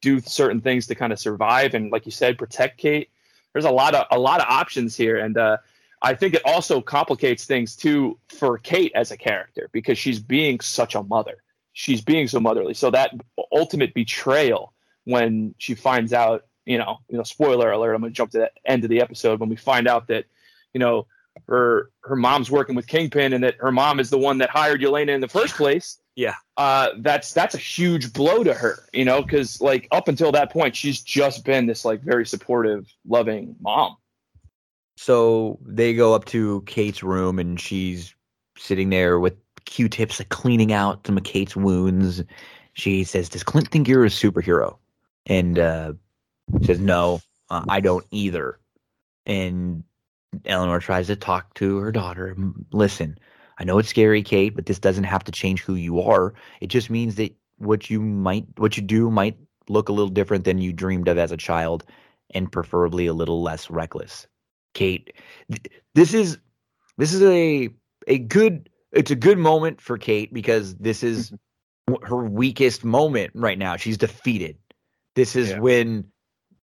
[0.01, 3.09] do certain things to kind of survive and like you said protect Kate
[3.53, 5.57] there's a lot of a lot of options here and uh
[6.01, 10.59] I think it also complicates things too for Kate as a character because she's being
[10.59, 11.43] such a mother
[11.77, 13.11] she's being so motherly so that
[13.51, 14.73] ultimate betrayal
[15.03, 18.39] when she finds out you know you know spoiler alert I'm going to jump to
[18.39, 20.25] the end of the episode when we find out that
[20.73, 21.05] you know
[21.47, 24.81] her her mom's working with Kingpin and that her mom is the one that hired
[24.81, 25.99] Yelena in the first place.
[26.15, 26.33] Yeah.
[26.57, 30.51] Uh, that's that's a huge blow to her, you know, because like up until that
[30.51, 33.97] point, she's just been this like very supportive, loving mom.
[34.95, 38.15] So they go up to Kate's room and she's
[38.57, 39.35] sitting there with
[39.67, 42.23] Q-tips like cleaning out some of Kate's wounds.
[42.73, 44.77] She says, "Does Clint think you're a superhero?"
[45.25, 45.93] And uh,
[46.63, 48.59] says, "No, uh, I don't either."
[49.25, 49.83] And
[50.45, 52.35] Eleanor tries to talk to her daughter.
[52.71, 53.17] Listen,
[53.59, 56.33] I know it's scary, Kate, but this doesn't have to change who you are.
[56.61, 59.37] It just means that what you might, what you do, might
[59.67, 61.83] look a little different than you dreamed of as a child,
[62.33, 64.27] and preferably a little less reckless.
[64.73, 65.13] Kate,
[65.51, 66.37] th- this is
[66.97, 67.69] this is a
[68.07, 71.31] a good it's a good moment for Kate because this is
[72.03, 73.77] her weakest moment right now.
[73.77, 74.57] She's defeated.
[75.15, 75.59] This is Yeah.
[75.59, 76.05] when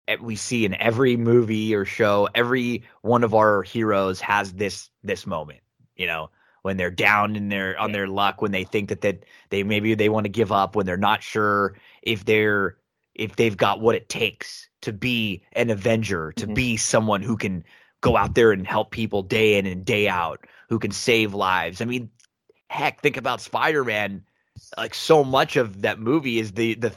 [0.07, 4.89] eh, we see in every movie or show, every one of our heroes has this
[5.03, 5.59] this moment.
[5.95, 6.31] You know,
[6.63, 9.93] when they're down in their on their luck, when they think that that they maybe
[9.93, 12.77] they want to give up, when they're not sure if they're
[13.15, 16.55] if they've got what it takes to be an avenger, to Mhm.
[16.55, 17.63] be someone who can
[18.01, 21.81] go out there and help people day in and day out, who can save lives.
[21.81, 22.09] I mean,
[22.71, 24.23] heck, think about Spider-Man.
[24.77, 26.93] Like so much of that movie is the the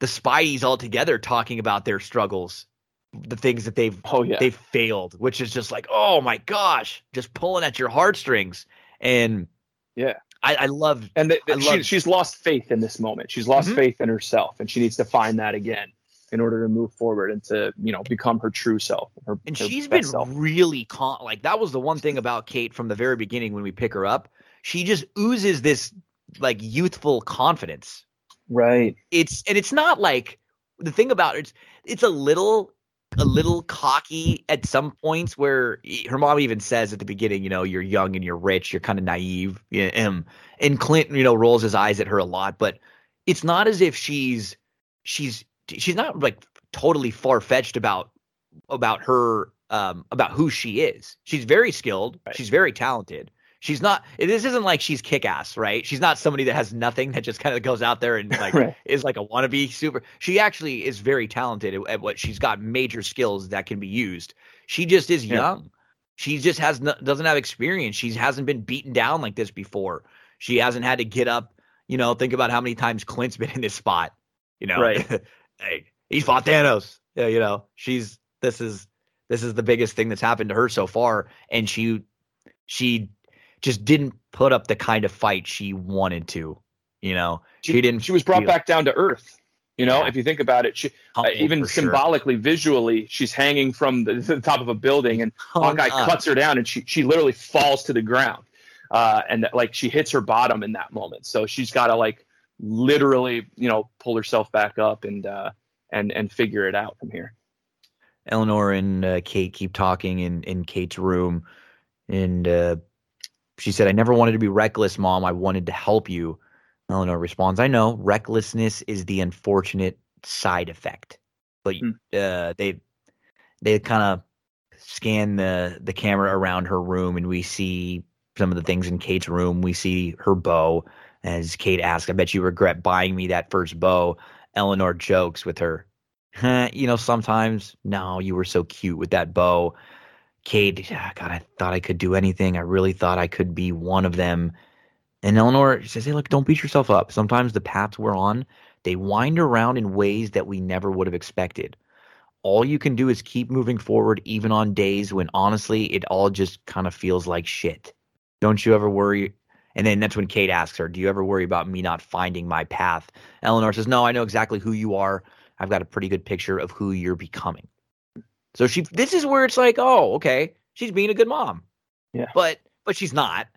[0.00, 2.66] the Spideys all together talking about their struggles,
[3.12, 7.02] the things that they've Oh yeah, they've failed, which is just like, oh my gosh,
[7.12, 8.66] just pulling at your heartstrings.
[9.00, 9.48] And
[9.96, 10.14] Yeah.
[10.42, 13.30] I, I love and th- th- I she, she's lost faith in this moment.
[13.30, 13.76] She's lost Mhm.
[13.76, 15.90] faith in herself, and she needs to find that again
[16.32, 19.10] in order to move forward and to you know become her true self.
[19.26, 20.28] Her, and her she's been self.
[20.32, 21.18] really calm.
[21.22, 23.94] Like that was the one thing about Kate from the very beginning when we pick
[23.94, 24.28] her up.
[24.64, 25.92] She just oozes this
[26.38, 28.06] like youthful confidence.
[28.48, 28.96] right.
[29.10, 30.38] It's and it's not like
[30.78, 31.52] the thing about it's
[31.84, 32.72] it's a little
[33.18, 37.50] a little cocky at some points where her mom even says at the beginning, you
[37.50, 39.62] know, you're young and you're rich, you're kind of naive.
[39.70, 40.24] Yeah, um,
[40.60, 42.78] and Clinton, you know, rolls his eyes at her a lot, but
[43.26, 44.56] it's not as if she's
[45.02, 46.42] she's she's not like
[46.72, 48.12] totally far fetched about
[48.70, 51.18] about her um about who she is.
[51.24, 52.18] She's very skilled.
[52.24, 52.34] Right.
[52.34, 53.30] She's very talented.
[53.64, 54.04] She's not.
[54.18, 55.86] This isn't like she's kick ass, right?
[55.86, 58.52] She's not somebody that has nothing that just kind of goes out there and like
[58.52, 58.76] Right.
[58.84, 60.02] is like a wannabe super.
[60.18, 63.86] She actually is very talented at, at what she's got major skills that can be
[63.86, 64.34] used.
[64.66, 65.36] She just is Yeah.
[65.36, 65.70] young.
[66.16, 67.96] She just has no, doesn't have experience.
[67.96, 70.04] She hasn't been beaten down like this before.
[70.36, 71.54] She hasn't had to get up.
[71.88, 74.12] You know, think about how many times Clint's been in this spot.
[74.60, 75.06] You know, Right.
[75.58, 76.98] hey, he fought Thanos.
[77.14, 78.86] Yeah, you know, she's this is
[79.30, 82.02] this is the biggest thing that's happened to her so far, and she
[82.66, 83.08] she
[83.64, 86.58] just didn't put up the kind of fight she wanted to.
[87.00, 88.00] You know, she, didn't.
[88.00, 89.38] She was brought back down to earth.
[89.78, 90.08] You know, Yeah.
[90.08, 91.82] if you think about it, she, uh, even for sure.
[91.84, 96.26] symbolically, visually, she's hanging from the, the top of a building, and Hung Hawkeye cuts
[96.26, 98.44] her down, and she she literally falls to the ground,
[98.90, 101.24] uh, and like she hits her bottom in that moment.
[101.24, 102.26] So she's got to like
[102.60, 105.50] literally, you know, pull herself back up and uh,
[105.90, 107.32] and and figure it out from here.
[108.26, 111.44] Eleanor and uh, Kate keep talking in in Kate's room,
[112.08, 112.76] and uh,
[113.58, 115.24] she said, "I never wanted to be reckless, Mom.
[115.24, 116.38] I wanted to help you."
[116.90, 121.18] Eleanor responds, "I know recklessness is the unfortunate side effect,
[121.64, 121.90] but Hmm.
[122.12, 122.80] uh, they
[123.62, 124.22] they kind of
[124.78, 128.04] scan the the camera around her room, and we see
[128.36, 129.62] some of the things in Kate's room.
[129.62, 130.84] We see her bow."
[131.22, 134.16] As Kate asks, "I bet you regret buying me that first bow."
[134.54, 135.86] Eleanor jokes with her,
[136.72, 139.74] you know, sometimes, no, you were so cute with that bow.
[140.44, 142.56] Kate, God, I thought I could do anything.
[142.56, 144.52] I really thought I could be one of them.
[145.22, 147.12] And Eleanor says, Hey, look, don't beat yourself up.
[147.12, 148.46] Sometimes the paths we're on,
[148.84, 151.76] they wind around in ways that we never would have expected.
[152.42, 156.30] All you can do is keep moving forward, even on days when honestly it all
[156.30, 157.94] just kind of feels like shit.
[158.40, 159.34] Don't you ever worry
[159.76, 162.48] And then that's when Kate asks her, Do you ever worry about me not finding
[162.48, 163.10] my path?
[163.42, 165.24] Eleanor says, No, I know exactly who you are.
[165.58, 167.68] I've got a pretty good picture of who you're becoming.
[168.54, 171.62] So she this is where it's like, oh, okay, she's being a good mom.
[172.12, 172.30] Yeah.
[172.34, 173.48] But but she's not.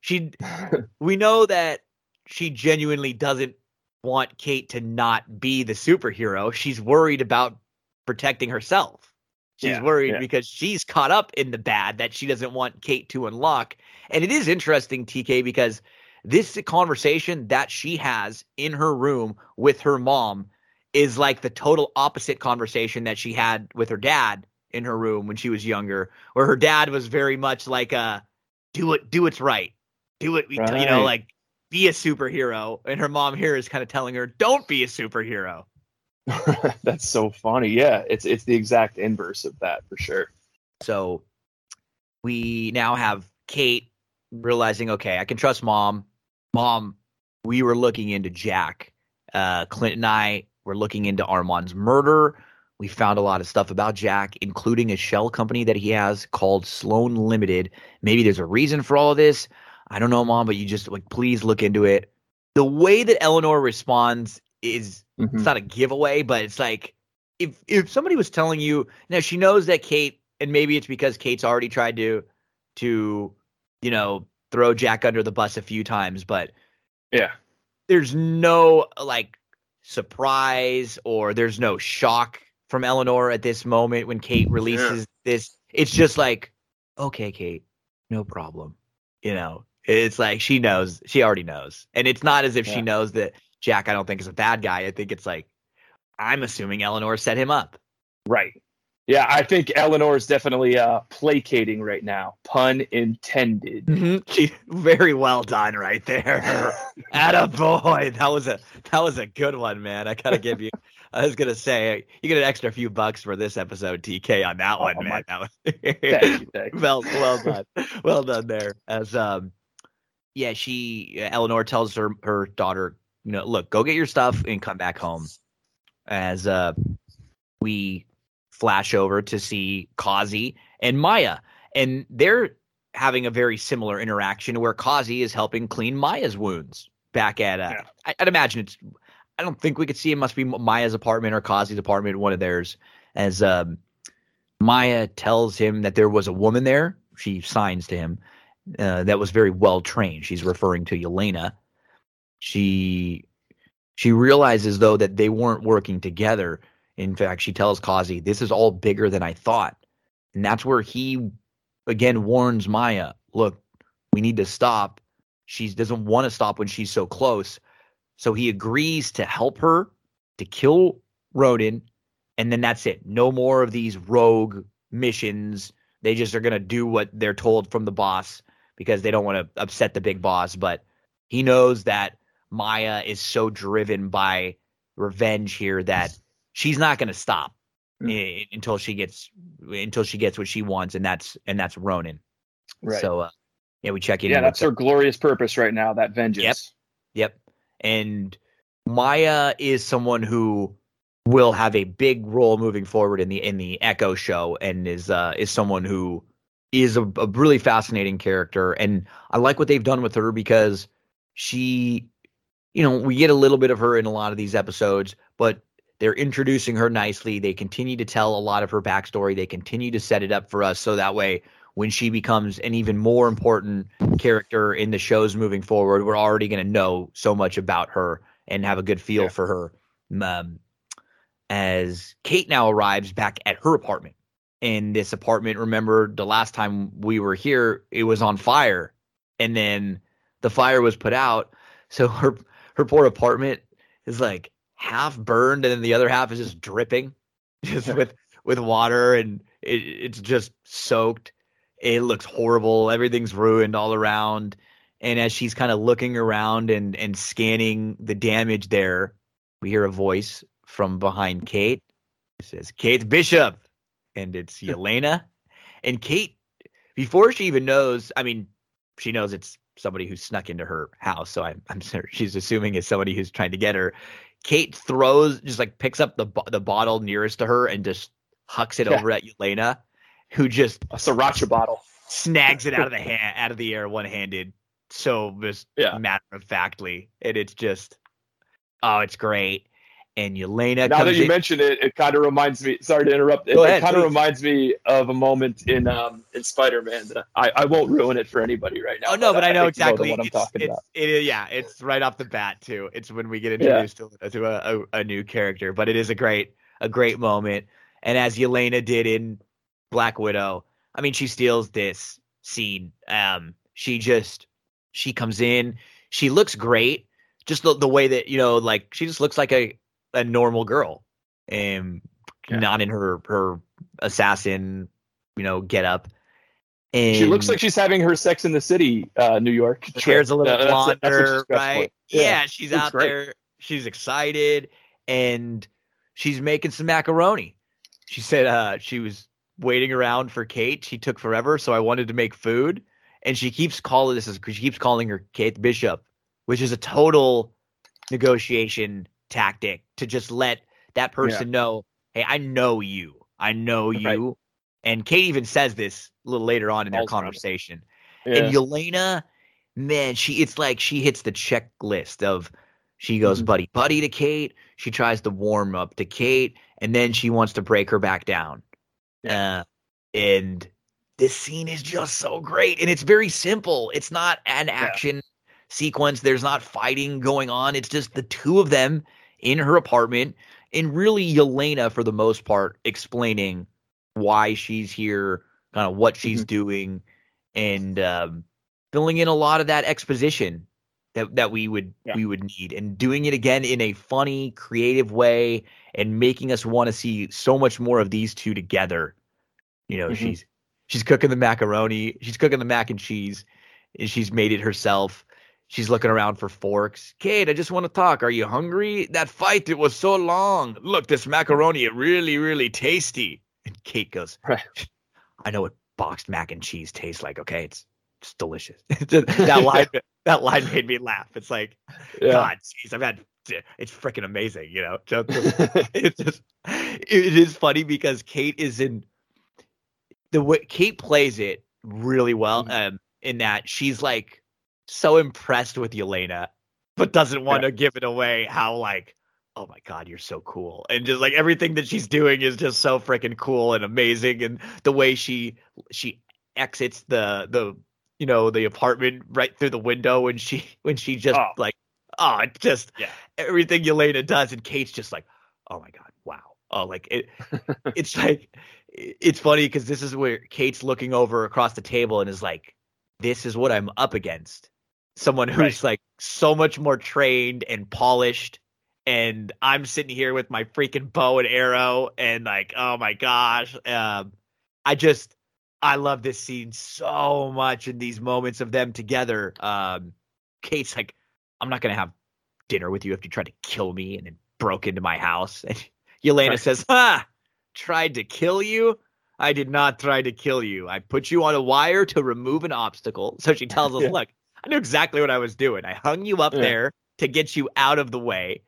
[0.00, 0.32] She
[1.00, 1.80] we know that
[2.26, 3.54] she genuinely doesn't
[4.02, 6.52] want Kate to not be the superhero.
[6.52, 7.58] She's worried about
[8.06, 9.12] protecting herself.
[9.56, 10.18] She's Yeah, worried yeah.
[10.18, 13.76] because she's caught up in the bad that she doesn't want Kate to unlock.
[14.10, 15.82] And it is interesting, TK, because
[16.24, 20.46] this conversation that she has in her room with her mom
[20.92, 25.26] is like the total opposite conversation that she had with her dad in her room
[25.26, 28.24] when she was younger, where her dad was very much like a
[28.74, 29.72] do it, do what's right,
[30.20, 31.26] do it, tell you know, like
[31.70, 32.80] be a superhero.
[32.84, 35.64] And her mom here is kind of telling her, don't be a superhero.
[36.84, 37.68] That's so funny.
[37.68, 40.30] Yeah, it's it's the exact inverse of that for sure.
[40.82, 41.22] So
[42.22, 43.88] we now have Kate
[44.30, 46.04] realizing, okay, I can trust mom.
[46.54, 46.96] Mom,
[47.44, 48.92] we were looking into Jack.
[49.34, 52.36] Uh, Clint and I were looking into Armand's murder.
[52.78, 56.26] We found a lot of stuff about Jack, including a shell company that he has
[56.26, 57.70] called Sloan Limited.
[58.02, 59.48] Maybe there's a reason for all of this.
[59.90, 62.12] I don't know, mom, but you just like please look into it.
[62.54, 65.34] The way that Eleanor responds is Mhm.
[65.34, 66.94] it's not a giveaway, but it's like
[67.38, 71.16] if if somebody was telling you now she knows that Kate and maybe it's because
[71.16, 72.24] Kate's already tried to
[72.76, 73.32] to
[73.82, 76.52] you know throw Jack under the bus a few times, but
[77.12, 77.32] Yeah.
[77.88, 79.38] there's no like
[79.82, 85.56] surprise or there's no shock from Eleanor at this moment when Kate releases this.
[85.72, 86.52] It's just like,
[86.98, 87.64] okay, Kate,
[88.10, 88.74] no problem.
[89.22, 91.86] You know, it's like she knows, she already knows.
[91.94, 94.62] And it's not as if she knows that Jack, I don't think, is a bad
[94.62, 94.86] guy.
[94.86, 95.46] I think it's like,
[96.18, 97.78] I'm assuming Eleanor set him up.
[98.28, 98.61] Right.
[99.08, 102.36] Yeah, I think Eleanor is definitely uh, placating right now.
[102.44, 104.22] Pun intended.
[104.28, 106.72] She very well done right there.
[107.12, 110.06] Atta boy, that was a that was a good one, man.
[110.06, 110.70] I gotta give you.
[111.12, 114.58] I was gonna say you get an extra few bucks for this episode, TK, on
[114.58, 115.10] that one, Oh, man.
[115.10, 115.50] my- That was
[116.00, 116.80] Thank you, thank you.
[116.80, 117.64] well, well done,
[118.04, 118.74] well done there.
[118.86, 119.50] As um,
[120.34, 124.62] yeah, she Eleanor tells her her daughter, you know, look, go get your stuff and
[124.62, 125.26] come back home.
[126.06, 126.72] As uh,
[127.60, 128.06] we
[128.62, 131.38] flash over to see Kazi and Maya,
[131.74, 132.50] and they're
[132.94, 137.58] having a very similar interaction where Kazi is helping clean Maya's wounds back at.
[137.58, 137.82] Uh, Yeah.
[138.06, 138.78] I, I'd imagine it's.
[139.36, 140.16] I don't think we could see it.
[140.16, 142.76] Must be Maya's apartment or Kazi's apartment, one of theirs.
[143.16, 143.78] As um,
[144.60, 146.96] Maya tells him that there was a woman there.
[147.16, 148.20] She signs to him
[148.78, 150.24] uh, that was very well trained.
[150.24, 151.50] She's referring to Yelena.
[152.38, 153.24] She
[153.96, 156.60] she realizes though that they weren't working together.
[157.02, 159.76] In fact, she tells Kazi, "This is all bigger than I thought,"
[160.34, 161.30] and that's where he
[161.86, 163.62] again warns Maya, "Look,
[164.12, 165.00] we need to stop.
[165.46, 167.60] She doesn't want to stop when she's so close."
[168.16, 169.90] So he agrees to help her
[170.38, 171.00] to kill
[171.34, 171.82] Ronin.
[172.38, 173.04] and then that's it.
[173.04, 175.72] No more of these rogue missions.
[176.02, 178.42] They just are going to do what they're told from the boss
[178.76, 180.56] because they don't want to upset the big boss.
[180.56, 180.84] But
[181.28, 182.18] he knows that
[182.50, 184.56] Maya is so driven by
[184.96, 186.18] revenge here that
[186.52, 187.52] she's not going to stop
[188.02, 189.30] i- until she gets
[189.70, 192.20] until she gets what she wants, and that's and that's Ronin.
[192.82, 193.00] Right.
[193.00, 193.30] So uh,
[193.82, 194.30] yeah, we check in.
[194.30, 195.92] yeah, that's her glorious purpose right now.
[195.94, 196.72] That vengeance.
[197.14, 197.38] Yep.
[197.80, 198.36] And
[198.86, 200.74] Maya is someone who
[201.26, 205.10] will have a big role moving forward in the in the Echo show and is
[205.10, 206.24] uh is someone who
[206.72, 210.88] is a, a really fascinating character and I like what they've done with her because
[211.34, 212.08] she
[212.74, 215.14] you know, we get a little bit of her in a lot of these episodes,
[215.36, 215.60] but
[216.02, 217.38] they're introducing her nicely.
[217.38, 219.36] They continue to tell a lot of her backstory.
[219.36, 221.42] They continue to set it up for us so that way
[221.74, 223.86] when she becomes an even more important
[224.18, 228.20] character in the shows moving forward, we're already going to know so much about her
[228.48, 229.28] and have a good feel Yeah.
[229.28, 229.72] for her.
[230.20, 230.58] Um,
[231.48, 234.16] as Kate now arrives back at her apartment.
[234.60, 238.92] In this apartment, remember the last time we were here, it was on fire,
[239.38, 240.00] and then
[240.40, 241.54] the fire was put out.
[241.90, 242.36] So her
[242.74, 243.60] her poor apartment
[244.06, 244.51] is like
[244.82, 247.14] half burned, and then the other half is just dripping,
[247.64, 248.14] just with
[248.44, 251.32] with water, and it, it's just soaked.
[251.80, 252.90] It looks horrible.
[252.90, 254.56] Everything's ruined all around.
[255.00, 259.14] And as she's kind of looking around and and scanning the damage there,
[259.60, 261.82] we hear a voice from behind Kate.
[262.40, 263.58] It says, Kate Bishop.
[264.14, 265.24] And it's Yelena.
[265.84, 266.36] And Kate,
[266.94, 268.48] before she even knows, I mean,
[268.98, 271.30] she knows it's somebody who snuck into her house.
[271.30, 273.94] So I'm, I'm sure she's assuming it's somebody who's trying to get her.
[274.42, 278.10] Kate throws, just like picks up the the bottle nearest to her and just
[278.46, 278.98] hucks it Yeah.
[278.98, 279.78] over at Yelena,
[280.32, 281.80] who just A sriracha bottle.
[282.08, 284.52] snags it out of the hand, out of the air, one handed,
[284.90, 285.96] so just Yeah.
[285.98, 287.96] matter of factly, and it's just
[288.82, 289.68] oh, it's great.
[290.14, 292.76] And Yelena now that you in- mention it, it kind of reminds me.
[292.82, 293.48] Sorry to interrupt.
[293.48, 297.04] It, ahead, kind of reminds me of a moment in um in Spider Man.
[297.34, 299.12] I, I won't ruin it for anybody right now.
[299.12, 300.84] Oh no, but I know think you exactly what I'm it's, talking it's, about.
[300.92, 302.90] It yeah, it's right off the bat too.
[302.92, 303.80] It's when we get Yeah.
[303.80, 307.18] introduced to, to a, a, a new character, but it is a great a great
[307.18, 307.66] moment.
[308.02, 309.40] And as Yelena did in
[309.90, 312.92] Black Widow, I mean, she steals this scene.
[313.08, 314.46] Um, she just
[314.90, 315.78] she comes in,
[316.10, 317.06] she looks great,
[317.46, 319.78] just the the way that you know, like she just looks like a
[320.14, 321.02] a normal girl,
[321.48, 322.00] and
[322.50, 322.58] Yeah.
[322.58, 323.60] not in her her
[324.00, 324.88] assassin,
[325.36, 326.08] you know, get up.
[326.94, 329.86] And She looks like she's having her Sex in the City, uh, New York.
[329.94, 331.92] her hair's a little Yeah, that's- that's blonder, right?
[332.08, 332.20] Yeah.
[332.22, 333.06] Yeah, she's looks out great.
[333.08, 333.34] there.
[333.60, 334.68] She's excited
[335.08, 335.66] and
[336.14, 337.56] she's making some macaroni.
[338.06, 339.26] She said uh, she was
[339.58, 340.84] waiting around for Kate.
[340.84, 342.82] She took forever, so I wanted to make food.
[343.22, 346.04] And she keeps calling this is she keeps calling her Kate Bishop,
[346.46, 347.54] which is a total
[348.10, 350.60] negotiation tactic to just let
[350.94, 353.14] that person know, hey, I know you.
[353.38, 354.00] I know Right.
[354.00, 354.36] you.
[354.84, 357.82] And Kate even says this a little later on in their conversation.
[358.26, 358.38] Yeah.
[358.38, 359.22] And Yelena,
[359.74, 362.52] man, she it's like she hits the checklist of
[362.98, 363.46] she goes Mhm.
[363.46, 364.54] buddy buddy to Kate.
[364.76, 368.24] She tries to warm up to Kate, and then she wants to break her back
[368.24, 368.62] down.
[369.28, 369.64] Uh,
[370.14, 370.68] and
[371.18, 373.90] this scene is just so great, and it's very simple.
[373.94, 375.22] It's not an action
[375.68, 376.20] sequence.
[376.20, 377.74] There's not fighting going on.
[377.76, 379.04] It's just the two of them
[379.42, 380.36] in her apartment,
[380.72, 383.66] and really Yelena for the most part explaining
[384.14, 385.42] why she's here,
[385.74, 387.02] kind of what she's doing,
[387.54, 388.44] and um,
[388.92, 390.66] filling in a lot of that exposition
[391.14, 392.14] that that we would Yeah.
[392.14, 395.64] we would need, and doing it again in a funny, creative way,
[395.94, 399.14] and making us want to see so much more of these two together.
[399.88, 400.16] You know, Mhm.
[400.16, 400.46] she's
[400.86, 403.44] she's cooking the macaroni, she's cooking the mac and cheese,
[403.98, 405.26] and she's made it herself.
[405.72, 407.14] She's looking around for forks.
[407.18, 408.22] Kate, I just want to talk.
[408.22, 409.06] Are you hungry?
[409.06, 410.76] That fight, it was so long.
[410.82, 413.40] Look, this macaroni, it really, really tasty.
[413.64, 414.60] And Kate goes, Right.
[415.46, 417.38] I know what boxed mac and cheese tastes like.
[417.38, 417.86] Okay, it's
[418.20, 418.82] it's delicious.
[418.90, 419.86] that line,
[420.26, 421.28] that line made me laugh.
[421.36, 421.74] It's like,
[422.20, 422.32] Yeah.
[422.32, 423.24] God, jeez, I've had,
[423.78, 424.68] it's freaking amazing.
[424.70, 425.26] You know, just,
[425.94, 429.06] it's just, it is funny because Kate is in
[430.32, 432.70] the way Kate plays it really well.
[432.70, 434.41] Um, in that she's like
[434.88, 436.48] so impressed with Yelena,
[436.96, 438.46] but doesn't want to give it away.
[438.48, 439.14] How like,
[439.56, 442.80] oh my god, you're so cool, and just like everything that she's doing is just
[442.80, 445.56] so freaking cool and amazing, and the way she
[445.90, 446.20] she
[446.56, 447.74] exits the the
[448.18, 451.48] you know the apartment right through the window when she when she just Oh.
[451.56, 451.74] like
[452.18, 453.08] oh it just Yeah.
[453.38, 455.24] everything Yelena does and Kate's just like
[455.70, 457.28] oh my god wow oh like it
[457.96, 458.54] it's like
[458.88, 462.74] it's funny because this is where Kate's looking over across the table and is like
[463.20, 464.68] this is what I'm up against
[465.16, 468.58] someone who's like so much more trained and polished
[469.04, 473.76] and I'm sitting here with my freaking bow and arrow and like oh my gosh
[473.86, 474.32] um
[474.84, 475.36] I just
[475.82, 479.52] I love this scene so much in these moments of them together.
[479.58, 480.12] Um,
[480.62, 481.12] Kate's like,
[481.60, 482.12] I'm not gonna have
[482.68, 485.64] dinner with you if you try to kill me and then broke into my house.
[485.68, 485.84] And
[486.24, 486.60] Yelena Right.
[486.60, 487.26] says, ah
[487.74, 488.98] Tried to kill you?
[489.40, 490.88] I did not try to kill you.
[490.88, 493.36] I put you on a wire to remove an obstacle.
[493.40, 494.10] So she tells us, Yeah.
[494.10, 494.28] Look,
[494.64, 495.84] I knew exactly what I was doing.
[495.84, 496.60] I hung you up Yeah.
[496.60, 498.62] there to get you out of the way.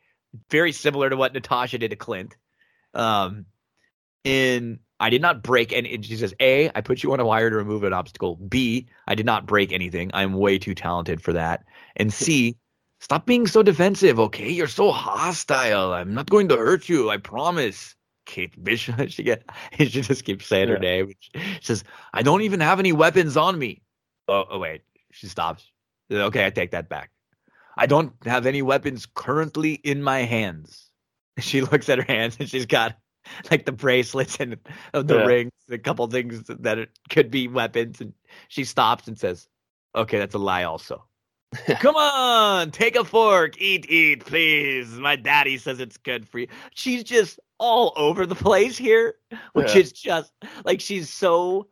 [0.51, 2.37] Very similar to what Natasha did to Clint.
[2.93, 3.47] Um,
[4.25, 5.95] and I did not break any.
[5.95, 8.37] And she says, A, I put you on a wire to remove an obstacle.
[8.37, 10.11] B, I did not break anything.
[10.15, 11.65] I'm way too talented for that.
[11.97, 12.57] And C,
[13.01, 14.51] stop being so defensive, okay?
[14.51, 15.93] You're so hostile.
[15.93, 17.11] I'm not going to hurt you.
[17.11, 17.95] I promise.
[18.27, 18.97] Kate Bishop.
[19.11, 19.45] She get.
[19.79, 21.13] She just keeps saying her name.
[21.35, 23.83] She says, I don't even have any weapons on me.
[24.29, 24.83] Oh, oh wait.
[25.13, 25.71] She stops.
[26.11, 27.11] Okay, I take that back.
[27.77, 30.91] I don't have any weapons currently in my hands.
[31.41, 32.97] She looks at her hands and she's got
[33.51, 34.57] like the bracelets and
[34.93, 35.27] the Yeah.
[35.27, 38.01] rings, a couple things that it could be weapons.
[38.01, 38.13] And
[38.47, 39.49] she stops and says,
[39.97, 41.05] Okay, that's a lie, also.
[41.81, 44.91] Come on, take a fork, eat, eat, please.
[44.91, 46.49] My daddy says it's good for you.
[46.75, 49.15] She's just all over the place here,
[49.55, 49.81] which Yeah.
[49.83, 50.33] is just
[50.65, 51.69] like she's so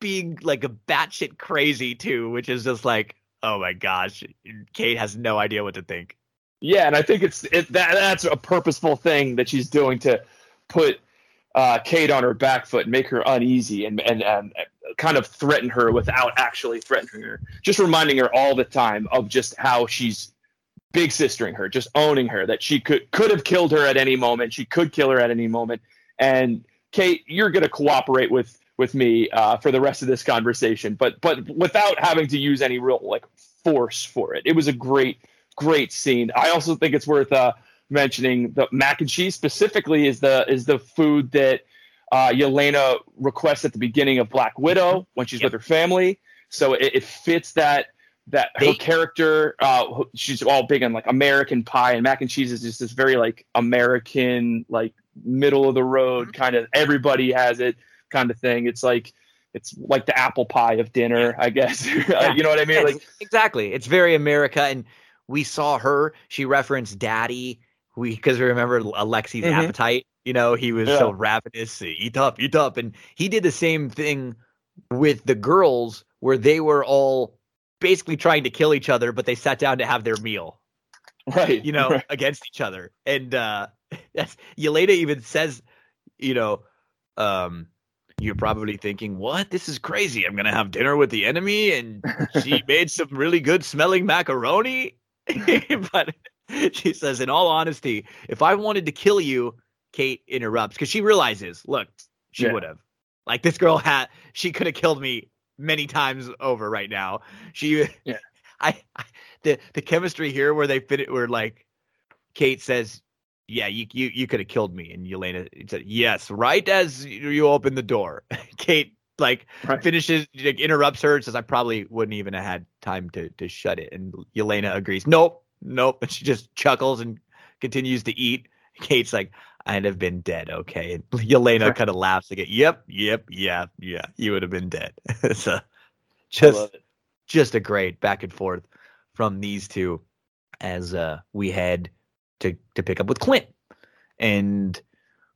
[0.00, 4.24] being like a batshit crazy too, which is just like, oh my gosh,
[4.72, 6.16] Kate has no idea what to think.
[6.60, 10.22] Yeah, and I think it's it, that that's a purposeful thing that she's doing to
[10.68, 11.00] put
[11.54, 14.52] uh, Kate on her back foot and make her uneasy and, and and
[14.96, 17.40] kind of threaten her without actually threatening her.
[17.62, 20.32] Just reminding her all the time of just how she's
[20.92, 24.16] big sistering her, just owning her that she could could have killed her at any
[24.16, 24.52] moment.
[24.52, 25.80] She could kill her at any moment.
[26.18, 30.22] And Kate, you're going to cooperate with with me uh, for the rest of this
[30.22, 33.26] conversation, but but without having to use any real like
[33.64, 34.42] force for it.
[34.46, 35.18] It was a great,
[35.56, 36.30] great scene.
[36.34, 37.52] I also think it's worth uh,
[37.90, 41.62] mentioning the mac and cheese specifically is the is the food that
[42.10, 45.52] uh, Yelena requests at the beginning of Black Widow when she's yep.
[45.52, 46.18] with her family.
[46.48, 47.88] So it, it fits that
[48.28, 52.52] that her character uh she's all big on like american pie and mac and cheese
[52.52, 54.92] is just this very like american like
[55.24, 56.38] middle of the road mm-hmm.
[56.38, 57.74] kind of everybody has it
[58.10, 59.12] kind of thing it's like
[59.54, 62.32] it's like the apple pie of dinner i guess yeah.
[62.34, 64.84] you know what i mean like exactly it's very america and
[65.26, 67.60] we saw her she referenced daddy
[67.96, 69.60] we because we remember Alexei's mm-hmm.
[69.60, 70.98] appetite you know he was yeah.
[70.98, 74.34] so ravenous eat up eat up and he did the same thing
[74.90, 77.38] with the girls where they were all
[77.80, 80.60] basically trying to kill each other, but they sat down to have their meal.
[81.34, 81.64] Right.
[81.64, 82.04] You know, right.
[82.08, 82.90] against each other.
[83.06, 83.68] And uh
[84.14, 85.62] that's Yelena even says,
[86.18, 86.62] you know,
[87.16, 87.68] um,
[88.20, 89.50] you're probably thinking, What?
[89.50, 90.26] This is crazy.
[90.26, 92.04] I'm gonna have dinner with the enemy and
[92.42, 94.96] she made some really good smelling macaroni.
[95.92, 96.14] but
[96.72, 99.54] she says, in all honesty, if I wanted to kill you,
[99.92, 101.88] Kate interrupts because she realizes, look,
[102.32, 102.52] she yeah.
[102.52, 102.78] would have.
[103.26, 107.20] Like this girl had she could have killed me many times over right now.
[107.52, 108.18] She, yeah.
[108.60, 109.04] I, I
[109.42, 111.66] the the chemistry here where they fit it, where like
[112.34, 113.02] Kate says,
[113.48, 117.48] "Yeah, you you you could have killed me," and Yelena said, "Yes." Right as you
[117.48, 118.24] open the door,
[118.56, 119.82] Kate like right.
[119.82, 123.48] finishes, like, interrupts her, and says, "I probably wouldn't even have had time to to
[123.48, 127.18] shut it." And Yelena agrees, "Nope, nope," and she just chuckles and
[127.60, 128.48] continues to eat.
[128.80, 129.32] Kate's like,
[129.66, 130.50] I'd have been dead.
[130.50, 130.94] Okay.
[130.94, 132.46] And Yelena kind of laughs again.
[132.48, 132.84] Yep.
[132.88, 133.24] Yep.
[133.30, 133.66] Yeah.
[133.78, 134.06] Yeah.
[134.16, 134.92] You would have been dead.
[135.32, 135.58] so
[136.30, 136.76] just,
[137.26, 138.62] just a great back and forth
[139.14, 140.00] from these two
[140.60, 141.90] as uh, we head
[142.40, 143.46] to, to pick up with Clint.
[144.18, 144.80] And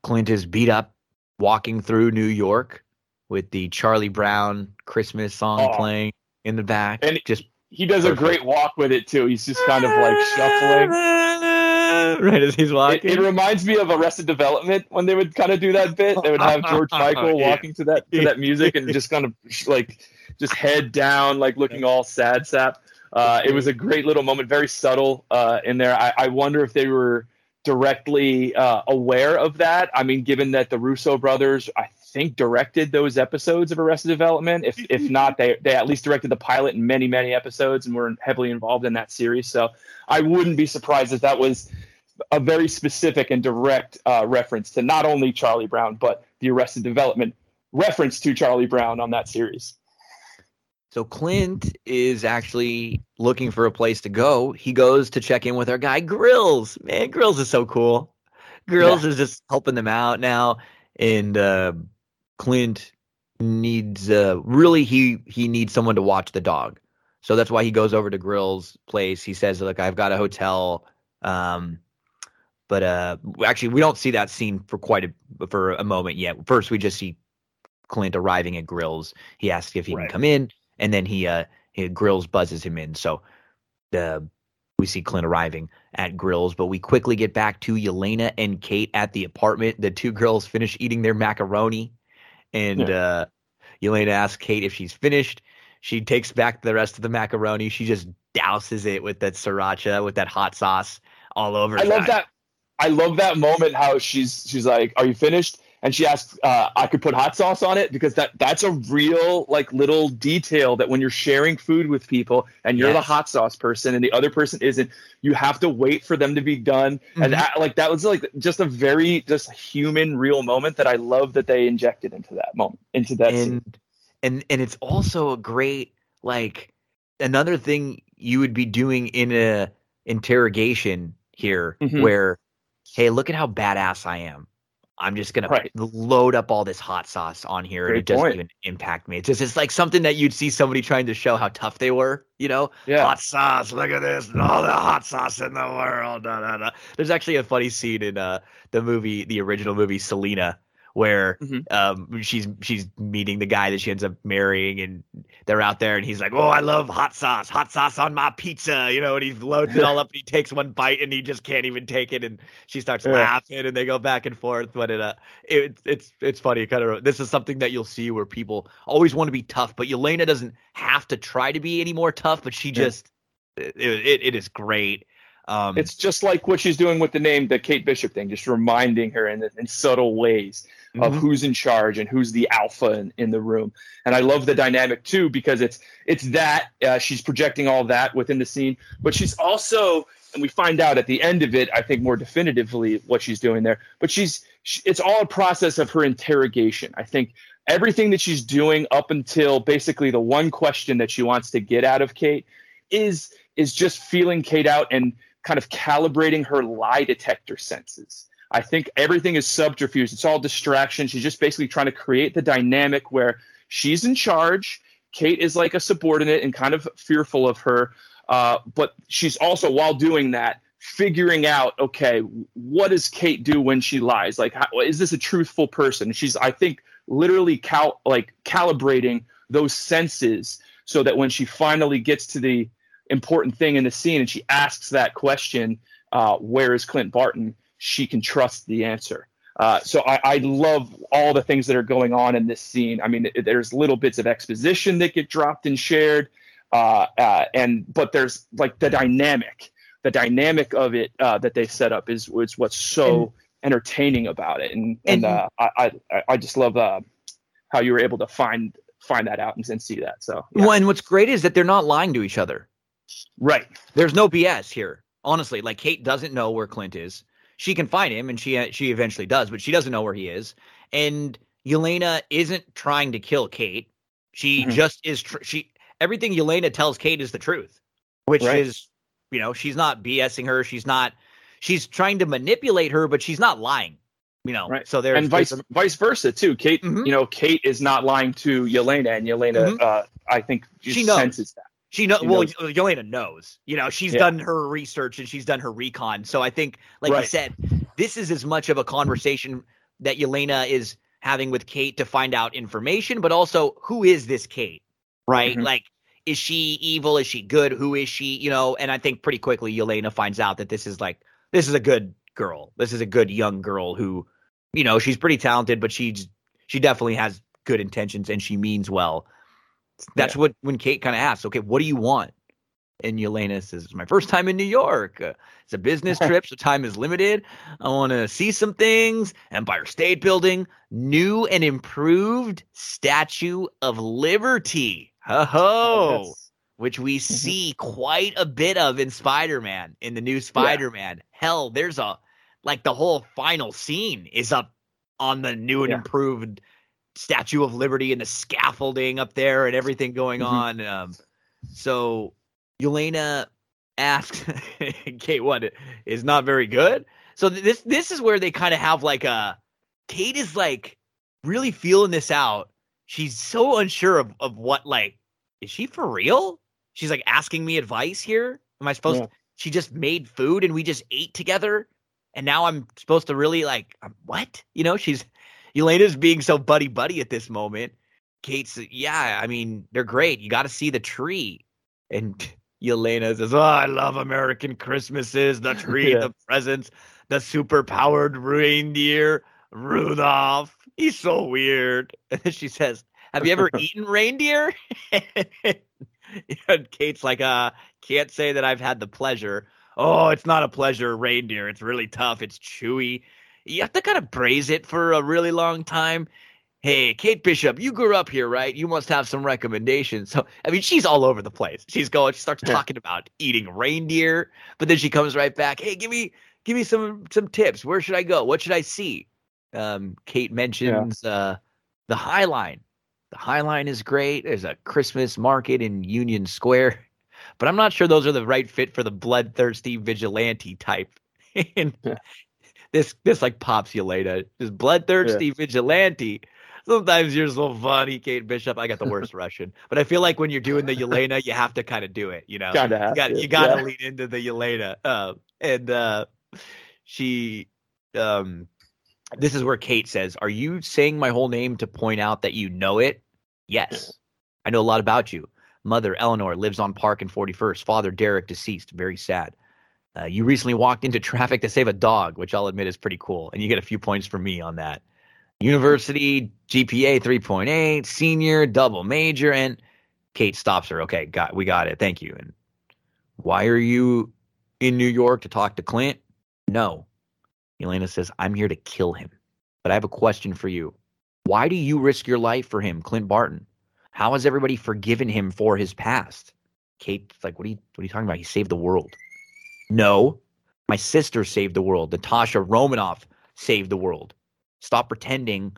[0.02, 0.94] Clint is beat up
[1.38, 2.84] walking through New York
[3.28, 5.76] with the Charlie Brown Christmas song oh.
[5.76, 6.12] playing
[6.44, 7.00] in the back.
[7.02, 8.20] And just he does perfect.
[8.20, 9.26] a great walk with it too.
[9.26, 10.90] He's just kind of like shuffling.
[12.20, 13.10] right as he's walking.
[13.10, 16.18] It, it, reminds me of Arrested Development when they would kind of do that bit.
[16.22, 19.32] They would have George Michael walking to that to that music and just kind of
[19.66, 20.06] like
[20.38, 22.82] just head down, like looking all sad sap.
[23.12, 25.94] Uh, it was a great little moment, very subtle uh, in there.
[25.94, 27.26] I, I, wonder if they were
[27.62, 29.90] directly uh, aware of that.
[29.94, 34.64] I mean, given that the Russo brothers, I think, directed those episodes of Arrested Development.
[34.64, 37.94] If if not, they they at least directed the pilot and many many episodes and
[37.94, 39.48] were heavily involved in that series.
[39.48, 39.70] So
[40.08, 41.70] I wouldn't be surprised if that was
[42.30, 46.82] a very specific and direct uh, reference to not only Charlie Brown but the Arrested
[46.82, 47.34] Development
[47.72, 49.74] reference to Charlie Brown on that series.
[50.92, 54.52] So Clint is actually looking for a place to go.
[54.52, 56.76] He goes to check in with our guy Grills.
[56.82, 58.14] Man, Grills is so cool.
[58.68, 59.08] Grills yeah.
[59.08, 60.58] is just helping them out now,
[60.96, 61.72] and uh,
[62.36, 62.92] Clint
[63.40, 66.78] needs uh, really he he needs someone to watch the dog.
[67.22, 69.22] So that's why he goes over to Grills' place.
[69.22, 70.84] He says, "Look, I've got a hotel."
[71.22, 71.78] Um,
[72.68, 73.16] but uh,
[73.46, 76.46] actually, we don't see that scene for quite a for a moment yet.
[76.46, 77.16] First, we just see
[77.88, 79.14] Clint arriving at Grills.
[79.38, 80.02] He asks if he right.
[80.02, 80.50] can come in,
[80.82, 82.94] and then he uh he, Grills buzzes him in.
[82.94, 83.22] So
[83.92, 84.28] the
[84.78, 88.90] we see Clint arriving at Grills, but we quickly get back to Yelena and Kate
[88.94, 89.80] at the apartment.
[89.80, 91.92] The two girls finish eating their macaroni,
[92.52, 92.96] and yeah.
[92.96, 93.24] uh,
[93.80, 95.40] Yelena asks Kate if she's finished.
[95.80, 97.68] She takes back the rest of the macaroni.
[97.68, 101.00] She just douses it with that sriracha, with that hot sauce
[101.36, 101.78] all over.
[101.78, 102.26] I love that.
[102.78, 106.70] I love that moment how she's she's like, "Are you finished?" And she asked uh,
[106.76, 110.76] "I could put hot sauce on it because that that's a real like little detail
[110.76, 112.96] that when you're sharing food with people and you're yes.
[112.96, 114.90] the hot sauce person and the other person isn't,
[115.22, 116.98] you have to wait for them to be done.
[116.98, 117.22] Mm-hmm.
[117.22, 120.94] And that, like that was like just a very just human, real moment that I
[120.94, 123.34] love that they injected into that moment into that.
[123.34, 123.74] And scene.
[124.22, 126.72] and and it's also a great like
[127.18, 129.68] another thing you would be doing in a
[130.06, 132.02] interrogation here mm-hmm.
[132.02, 132.38] where
[132.94, 134.46] hey, look at how badass I am.
[135.02, 135.70] I'm just gonna right.
[135.74, 138.34] load up all this hot sauce on here, Great and it doesn't point.
[138.34, 139.18] even impact me.
[139.18, 141.90] It's just it's like something that you'd see somebody trying to show how tough they
[141.90, 142.24] were.
[142.38, 143.04] You know, yeah.
[143.04, 143.72] hot sauce.
[143.72, 146.22] Look at this, all the hot sauce in the world.
[146.22, 146.70] Da, da, da.
[146.96, 148.38] There's actually a funny scene in uh,
[148.70, 150.58] the movie, the original movie Selena,
[150.94, 151.60] where mm-hmm.
[151.70, 155.02] um, she's she's meeting the guy that she ends up marrying, and
[155.46, 158.30] they're out there, and he's like, "Oh, I love hot sauce, hot sauce on my
[158.36, 161.12] pizza," you know, and he loads it all up, and he takes one bite, and
[161.12, 163.12] he just can't even take it, and she starts yeah.
[163.12, 164.72] laughing, and they go back and forth.
[164.72, 165.14] But it, uh,
[165.44, 167.04] it, it's it's funny, kind of.
[167.04, 170.26] This is something that you'll see where people always want to be tough, but Yelena
[170.26, 173.10] doesn't have to try to be any more tough, but she just
[173.56, 173.64] yeah.
[173.64, 175.06] it, it, it is great.
[175.48, 178.46] Um, it's just like what she's doing with the name, the Kate Bishop thing, just
[178.46, 180.66] reminding her in, in subtle ways
[181.00, 181.18] of Mhm.
[181.20, 183.72] who's in charge and who's the alpha in, in the room.
[184.04, 188.14] And I love the dynamic too because it's it's that uh, she's projecting all that
[188.14, 191.68] within the scene, but she's also and we find out at the end of it,
[191.74, 193.78] I think more definitively what she's doing there.
[194.00, 196.92] But she's she, it's all a process of her interrogation.
[196.96, 197.32] I think
[197.66, 201.84] everything that she's doing up until basically the one question that she wants to get
[201.84, 202.44] out of Kate
[202.90, 208.26] is is just feeling Kate out and kind of calibrating her lie detector senses.
[208.52, 210.12] I think everything is subterfuge.
[210.12, 211.06] It's all distraction.
[211.06, 213.38] She's just basically trying to create the dynamic where
[213.68, 214.80] she's in charge.
[215.12, 217.92] Kate is like a subordinate and kind of fearful of her.
[218.28, 222.20] Uh, but she's also, while doing that, figuring out, okay,
[222.54, 224.38] what does Kate do when she lies?
[224.38, 226.12] Like, how, is this a truthful person?
[226.12, 232.26] She's, I think, literally cal- like calibrating those senses so that when she finally gets
[232.28, 232.68] to the
[233.10, 235.78] important thing in the scene and she asks that question,
[236.12, 237.54] uh, where is Clint Barton?
[237.84, 239.26] She can trust the answer.
[239.58, 243.00] Uh, so I, I love all the things that are going on in this scene.
[243.02, 246.28] I mean, there's little bits of exposition that get dropped and shared,
[246.72, 249.72] uh, uh, and but there's like the dynamic,
[250.04, 253.32] the dynamic of it uh, that they set up is is what's so
[253.64, 257.00] entertaining about it, and and, And- uh, I, I I just love uh,
[257.70, 260.22] how you were able to find find that out and, and see that.
[260.22, 260.62] So yeah.
[260.62, 262.68] Well, and what's great is that they're not lying to each other.
[263.40, 265.02] right, There's no BS here.
[265.24, 267.24] Honestly, like Kate doesn't know where Clint is.
[267.62, 270.28] She can find him, and she she eventually does, but she doesn't know where he
[270.28, 270.56] is.
[270.92, 273.88] And Yelena isn't trying to kill Kate.
[274.32, 274.72] She Mhm.
[274.72, 275.22] just is.
[275.22, 277.80] Tr- she everything Yelena tells Kate is the truth,
[278.24, 278.58] which Right.
[278.58, 278.88] is
[279.30, 280.64] you know she's not BSing her.
[280.64, 281.12] She's not.
[281.60, 283.96] She's trying to manipulate her, but she's not lying.
[284.44, 284.66] You know.
[284.66, 284.88] Right.
[284.88, 286.56] So there's and vice there's vice versa too.
[286.56, 287.06] Kate, Mhm.
[287.06, 289.80] you know, Kate is not lying to Yelena, and Yelena, Mhm.
[289.80, 291.66] uh, I think, She senses that.
[291.92, 292.54] She know She well, knows.
[292.54, 293.58] Yelena knows.
[293.66, 294.20] You know, she's Yeah.
[294.20, 296.24] done her research and she's done her recon.
[296.24, 297.54] So I think, like you said,
[297.98, 299.62] this is as much of a conversation
[300.00, 304.46] that Yelena is having with Kate to find out information, but also who is this
[304.46, 304.82] Kate?
[305.28, 305.54] Right?
[305.54, 305.64] Mhm.
[305.64, 305.84] Like,
[306.24, 307.18] is she evil?
[307.18, 307.72] Is she good?
[307.72, 308.36] Who is she?
[308.36, 311.20] You know, and I think pretty quickly Yelena finds out that this is like
[311.52, 312.72] this is a good girl.
[312.78, 314.26] This is a good young girl who,
[314.72, 316.26] you know, she's pretty talented, but she's
[316.68, 319.26] she definitely has good intentions and she means well.
[320.16, 322.32] That's what when Kate kind of asks, okay, what do you want?
[323.04, 325.20] And Yelena says, it's my first time in New York.
[325.20, 325.32] Uh,
[325.64, 327.42] it's a business trip, so time is limited.
[327.80, 329.34] I want to see some things.
[329.50, 335.12] Empire State Building, new and improved Statue of Liberty.
[335.24, 336.22] Ho ho!
[336.24, 336.50] Yes.
[336.76, 341.22] Which we see quite a bit of in Spider Man, in the new Spider Man.
[341.30, 342.18] Hell, there's a,
[342.64, 344.72] like the whole final scene is up
[345.20, 345.96] on the new and Yeah.
[345.98, 346.60] improved
[347.14, 350.46] Statue of Liberty and the scaffolding up there and everything going Mhm.
[350.46, 350.80] on.
[350.80, 351.12] Um,
[351.72, 352.34] so
[352.80, 353.46] Yelena
[353.98, 354.44] asked
[355.20, 355.72] Kate what
[356.06, 357.04] is not very good.
[357.34, 359.58] So th- this this is where they kind of have like a
[360.08, 360.96] Kate is like
[361.44, 362.70] really feeling this out.
[363.06, 365.18] She's so unsure of, of what like
[365.60, 366.60] is she for real?
[366.94, 368.60] She's like asking me advice here.
[368.80, 369.26] Am I supposed Yeah.
[369.56, 371.88] she just made food and we just ate together
[372.34, 373.94] and now I'm supposed to really like
[374.24, 374.64] what?
[374.74, 375.24] You know, she's
[375.76, 377.92] Elena's being so buddy buddy at this moment.
[378.42, 380.40] Kate's yeah, I mean, they're great.
[380.40, 381.64] You got to see the tree.
[382.10, 382.34] And
[382.82, 386.20] Yelena says, "Oh, I love American Christmases, the tree, Yeah.
[386.20, 386.90] the presents,
[387.28, 390.76] the super powered reindeer, Rudolph.
[390.96, 394.72] He's so weird." And she says, "Have you ever eaten reindeer?"
[396.68, 397.70] and Kate's like, "Uh,
[398.06, 399.68] can't say that I've had the pleasure.
[399.96, 401.68] Oh, it's not a pleasure, reindeer.
[401.68, 402.42] It's really tough.
[402.42, 403.22] It's chewy.
[403.64, 406.28] You have to kind of braise it for a really long time."
[406.82, 408.74] Hey, Kate Bishop, you grew up here, right?
[408.74, 410.32] You must have some recommendations.
[410.32, 411.84] So, I mean, she's all over the place.
[411.88, 415.78] She's going, she starts talking about eating reindeer, but then she comes right back.
[415.78, 416.32] Hey, give me,
[416.64, 417.84] give me some, some tips.
[417.84, 418.42] Where should I go?
[418.42, 419.28] What should I see?
[419.72, 421.56] Um, Kate mentions uh,
[422.08, 422.80] the High Line.
[423.30, 424.42] The High Line is great.
[424.42, 426.98] There's a Christmas market in Union Square,
[427.58, 431.20] but I'm not sure those are the right fit for the bloodthirsty vigilante type.
[431.76, 432.16] and Yeah.
[432.92, 434.44] This, this like pops you later.
[434.58, 436.42] This bloodthirsty vigilante.
[436.86, 438.76] Sometimes you're so funny, Kate Bishop.
[438.76, 441.52] I got the worst Russian, but I feel like when you're doing the Yelena, you
[441.52, 442.44] have to kind of do it.
[442.48, 443.82] You know, Kinda you got to, you got to yeah.
[443.82, 444.96] lean into the Yelena.
[445.04, 446.26] Uh, and uh,
[447.04, 447.68] she,
[448.16, 448.66] um,
[449.38, 452.54] this is where Kate says, "Are you saying my whole name to point out that
[452.54, 453.22] you know it?"
[453.68, 454.12] Yes,
[454.64, 455.48] I know a lot about you.
[455.84, 457.84] Mother Eleanor lives on Park and 41st.
[457.84, 458.90] Father Derek deceased.
[458.90, 459.54] Very sad.
[460.18, 463.16] Uh, you recently walked into traffic to save a dog, which I'll admit is pretty
[463.18, 465.02] cool, and you get a few points from me on that.
[465.60, 469.80] University GPA 3.8, senior, double major, and
[470.34, 471.02] Kate stops her.
[471.02, 471.98] Okay, got we got it.
[471.98, 472.34] Thank you.
[472.38, 472.52] And
[473.36, 474.32] why are you
[474.80, 476.18] in New York to talk to Clint?
[476.68, 477.06] No.
[477.80, 479.30] Elena says, I'm here to kill him.
[479.82, 480.94] but I have a question for you.
[481.44, 483.66] Why do you risk your life for him, Clint Barton?
[484.12, 486.52] How has everybody forgiven him for his past?
[487.00, 488.36] Kate's like, what are you what are you talking about?
[488.36, 489.14] He saved the world.
[489.92, 490.40] No.
[490.88, 492.12] My sister saved the world.
[492.12, 494.34] Natasha Romanoff saved the world.
[494.80, 495.76] Stop pretending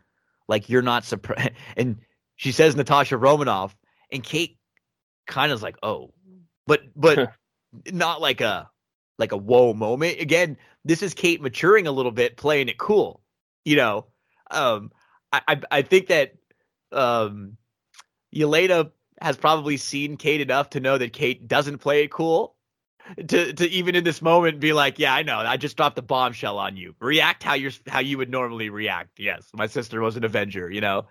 [0.48, 1.50] like you're not surprised.
[1.76, 1.98] And
[2.36, 3.76] she says Natasha Romanoff,
[4.10, 4.58] and Kate
[5.26, 6.12] kind of is like, oh,
[6.66, 7.32] but but
[7.92, 8.68] not like a
[9.18, 10.20] like a whoa moment.
[10.20, 13.20] Again, this is Kate maturing a little bit, playing it cool.
[13.64, 14.06] You know,
[14.50, 14.90] um,
[15.32, 16.34] I I, I think that
[16.92, 17.56] um,
[18.34, 22.53] Yelena has probably seen Kate enough to know that Kate doesn't play it cool.
[23.28, 26.02] To to even in this moment be like, yeah, I know, I just dropped a
[26.02, 26.94] bombshell on you.
[27.00, 29.18] React how you're how you would normally react.
[29.18, 31.06] Yes, my sister was an Avenger, you know,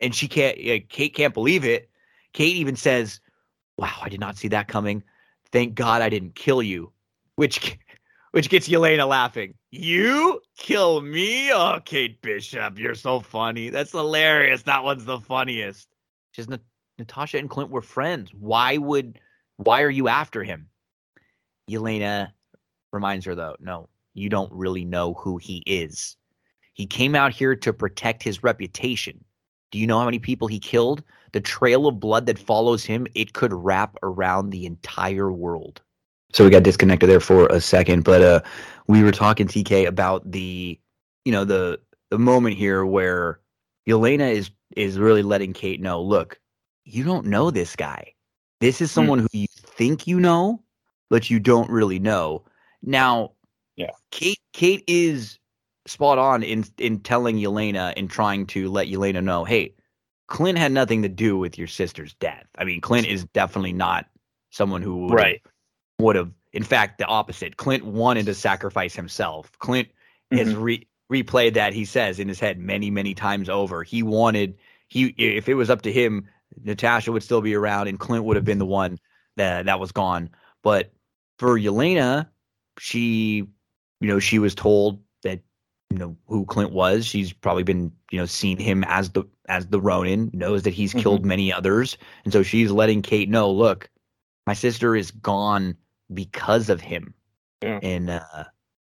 [0.00, 0.56] and she can't.
[0.58, 1.90] Yeah, Kate can't believe it.
[2.32, 3.20] Kate even says,
[3.76, 5.02] "Wow, I did not see that coming.
[5.50, 6.92] Thank God I didn't kill you,"
[7.34, 7.76] which
[8.30, 9.54] which gets Yelena laughing.
[9.72, 11.50] You kill me?
[11.52, 13.70] Oh, Kate Bishop, you're so funny.
[13.70, 14.62] That's hilarious.
[14.62, 15.88] That one's the funniest.
[16.32, 16.50] Just
[16.98, 18.32] Natasha and Clint were friends.
[18.32, 19.18] Why would
[19.56, 20.68] why are you after him?
[21.70, 22.32] Yelena
[22.92, 26.16] reminds her though, no, you don't really know who he is.
[26.74, 29.24] He came out here to protect his reputation.
[29.70, 31.02] Do you know how many people he killed?
[31.32, 35.80] The trail of blood that follows him, it could wrap around the entire world.
[36.32, 38.40] So we got disconnected there for a second, but uh
[38.86, 40.78] we were talking TK about the
[41.24, 41.78] you know the
[42.10, 43.40] the moment here where
[43.88, 46.38] Yelena is is really letting Kate know, look,
[46.84, 48.14] you don't know this guy.
[48.60, 49.22] This is someone mm.
[49.22, 50.62] who you think you know,
[51.12, 52.42] but you don't really know.
[52.82, 53.32] Now,
[53.76, 55.38] yeah, Kate Kate is
[55.86, 59.74] spot on in in telling Yelena and trying to let Yelena know, hey,
[60.28, 62.46] Clint had nothing to do with your sister's death.
[62.56, 64.06] I mean, Clint is definitely not
[64.52, 65.42] someone who would right
[65.98, 66.30] would have.
[66.54, 67.58] In fact, the opposite.
[67.58, 69.52] Clint wanted to sacrifice himself.
[69.58, 69.88] Clint
[70.32, 70.38] mm-hmm.
[70.38, 73.82] has re- replayed that he says in his head many many times over.
[73.82, 74.56] He wanted
[74.88, 76.26] he if it was up to him,
[76.64, 78.98] Natasha would still be around and Clint would have been the one
[79.36, 80.30] that that was gone.
[80.62, 80.90] But
[81.42, 82.28] for Yelena,
[82.78, 83.48] she
[84.00, 85.40] you know, she was told that
[85.90, 87.04] you know who Clint was.
[87.04, 90.90] She's probably been, you know, seen him as the as the Ronin, knows that he's
[90.90, 91.00] mm-hmm.
[91.00, 91.98] killed many others.
[92.22, 93.90] And so she's letting Kate know, look,
[94.46, 95.76] my sister is gone
[96.14, 97.12] because of him.
[97.60, 97.80] Yeah.
[97.82, 98.44] And uh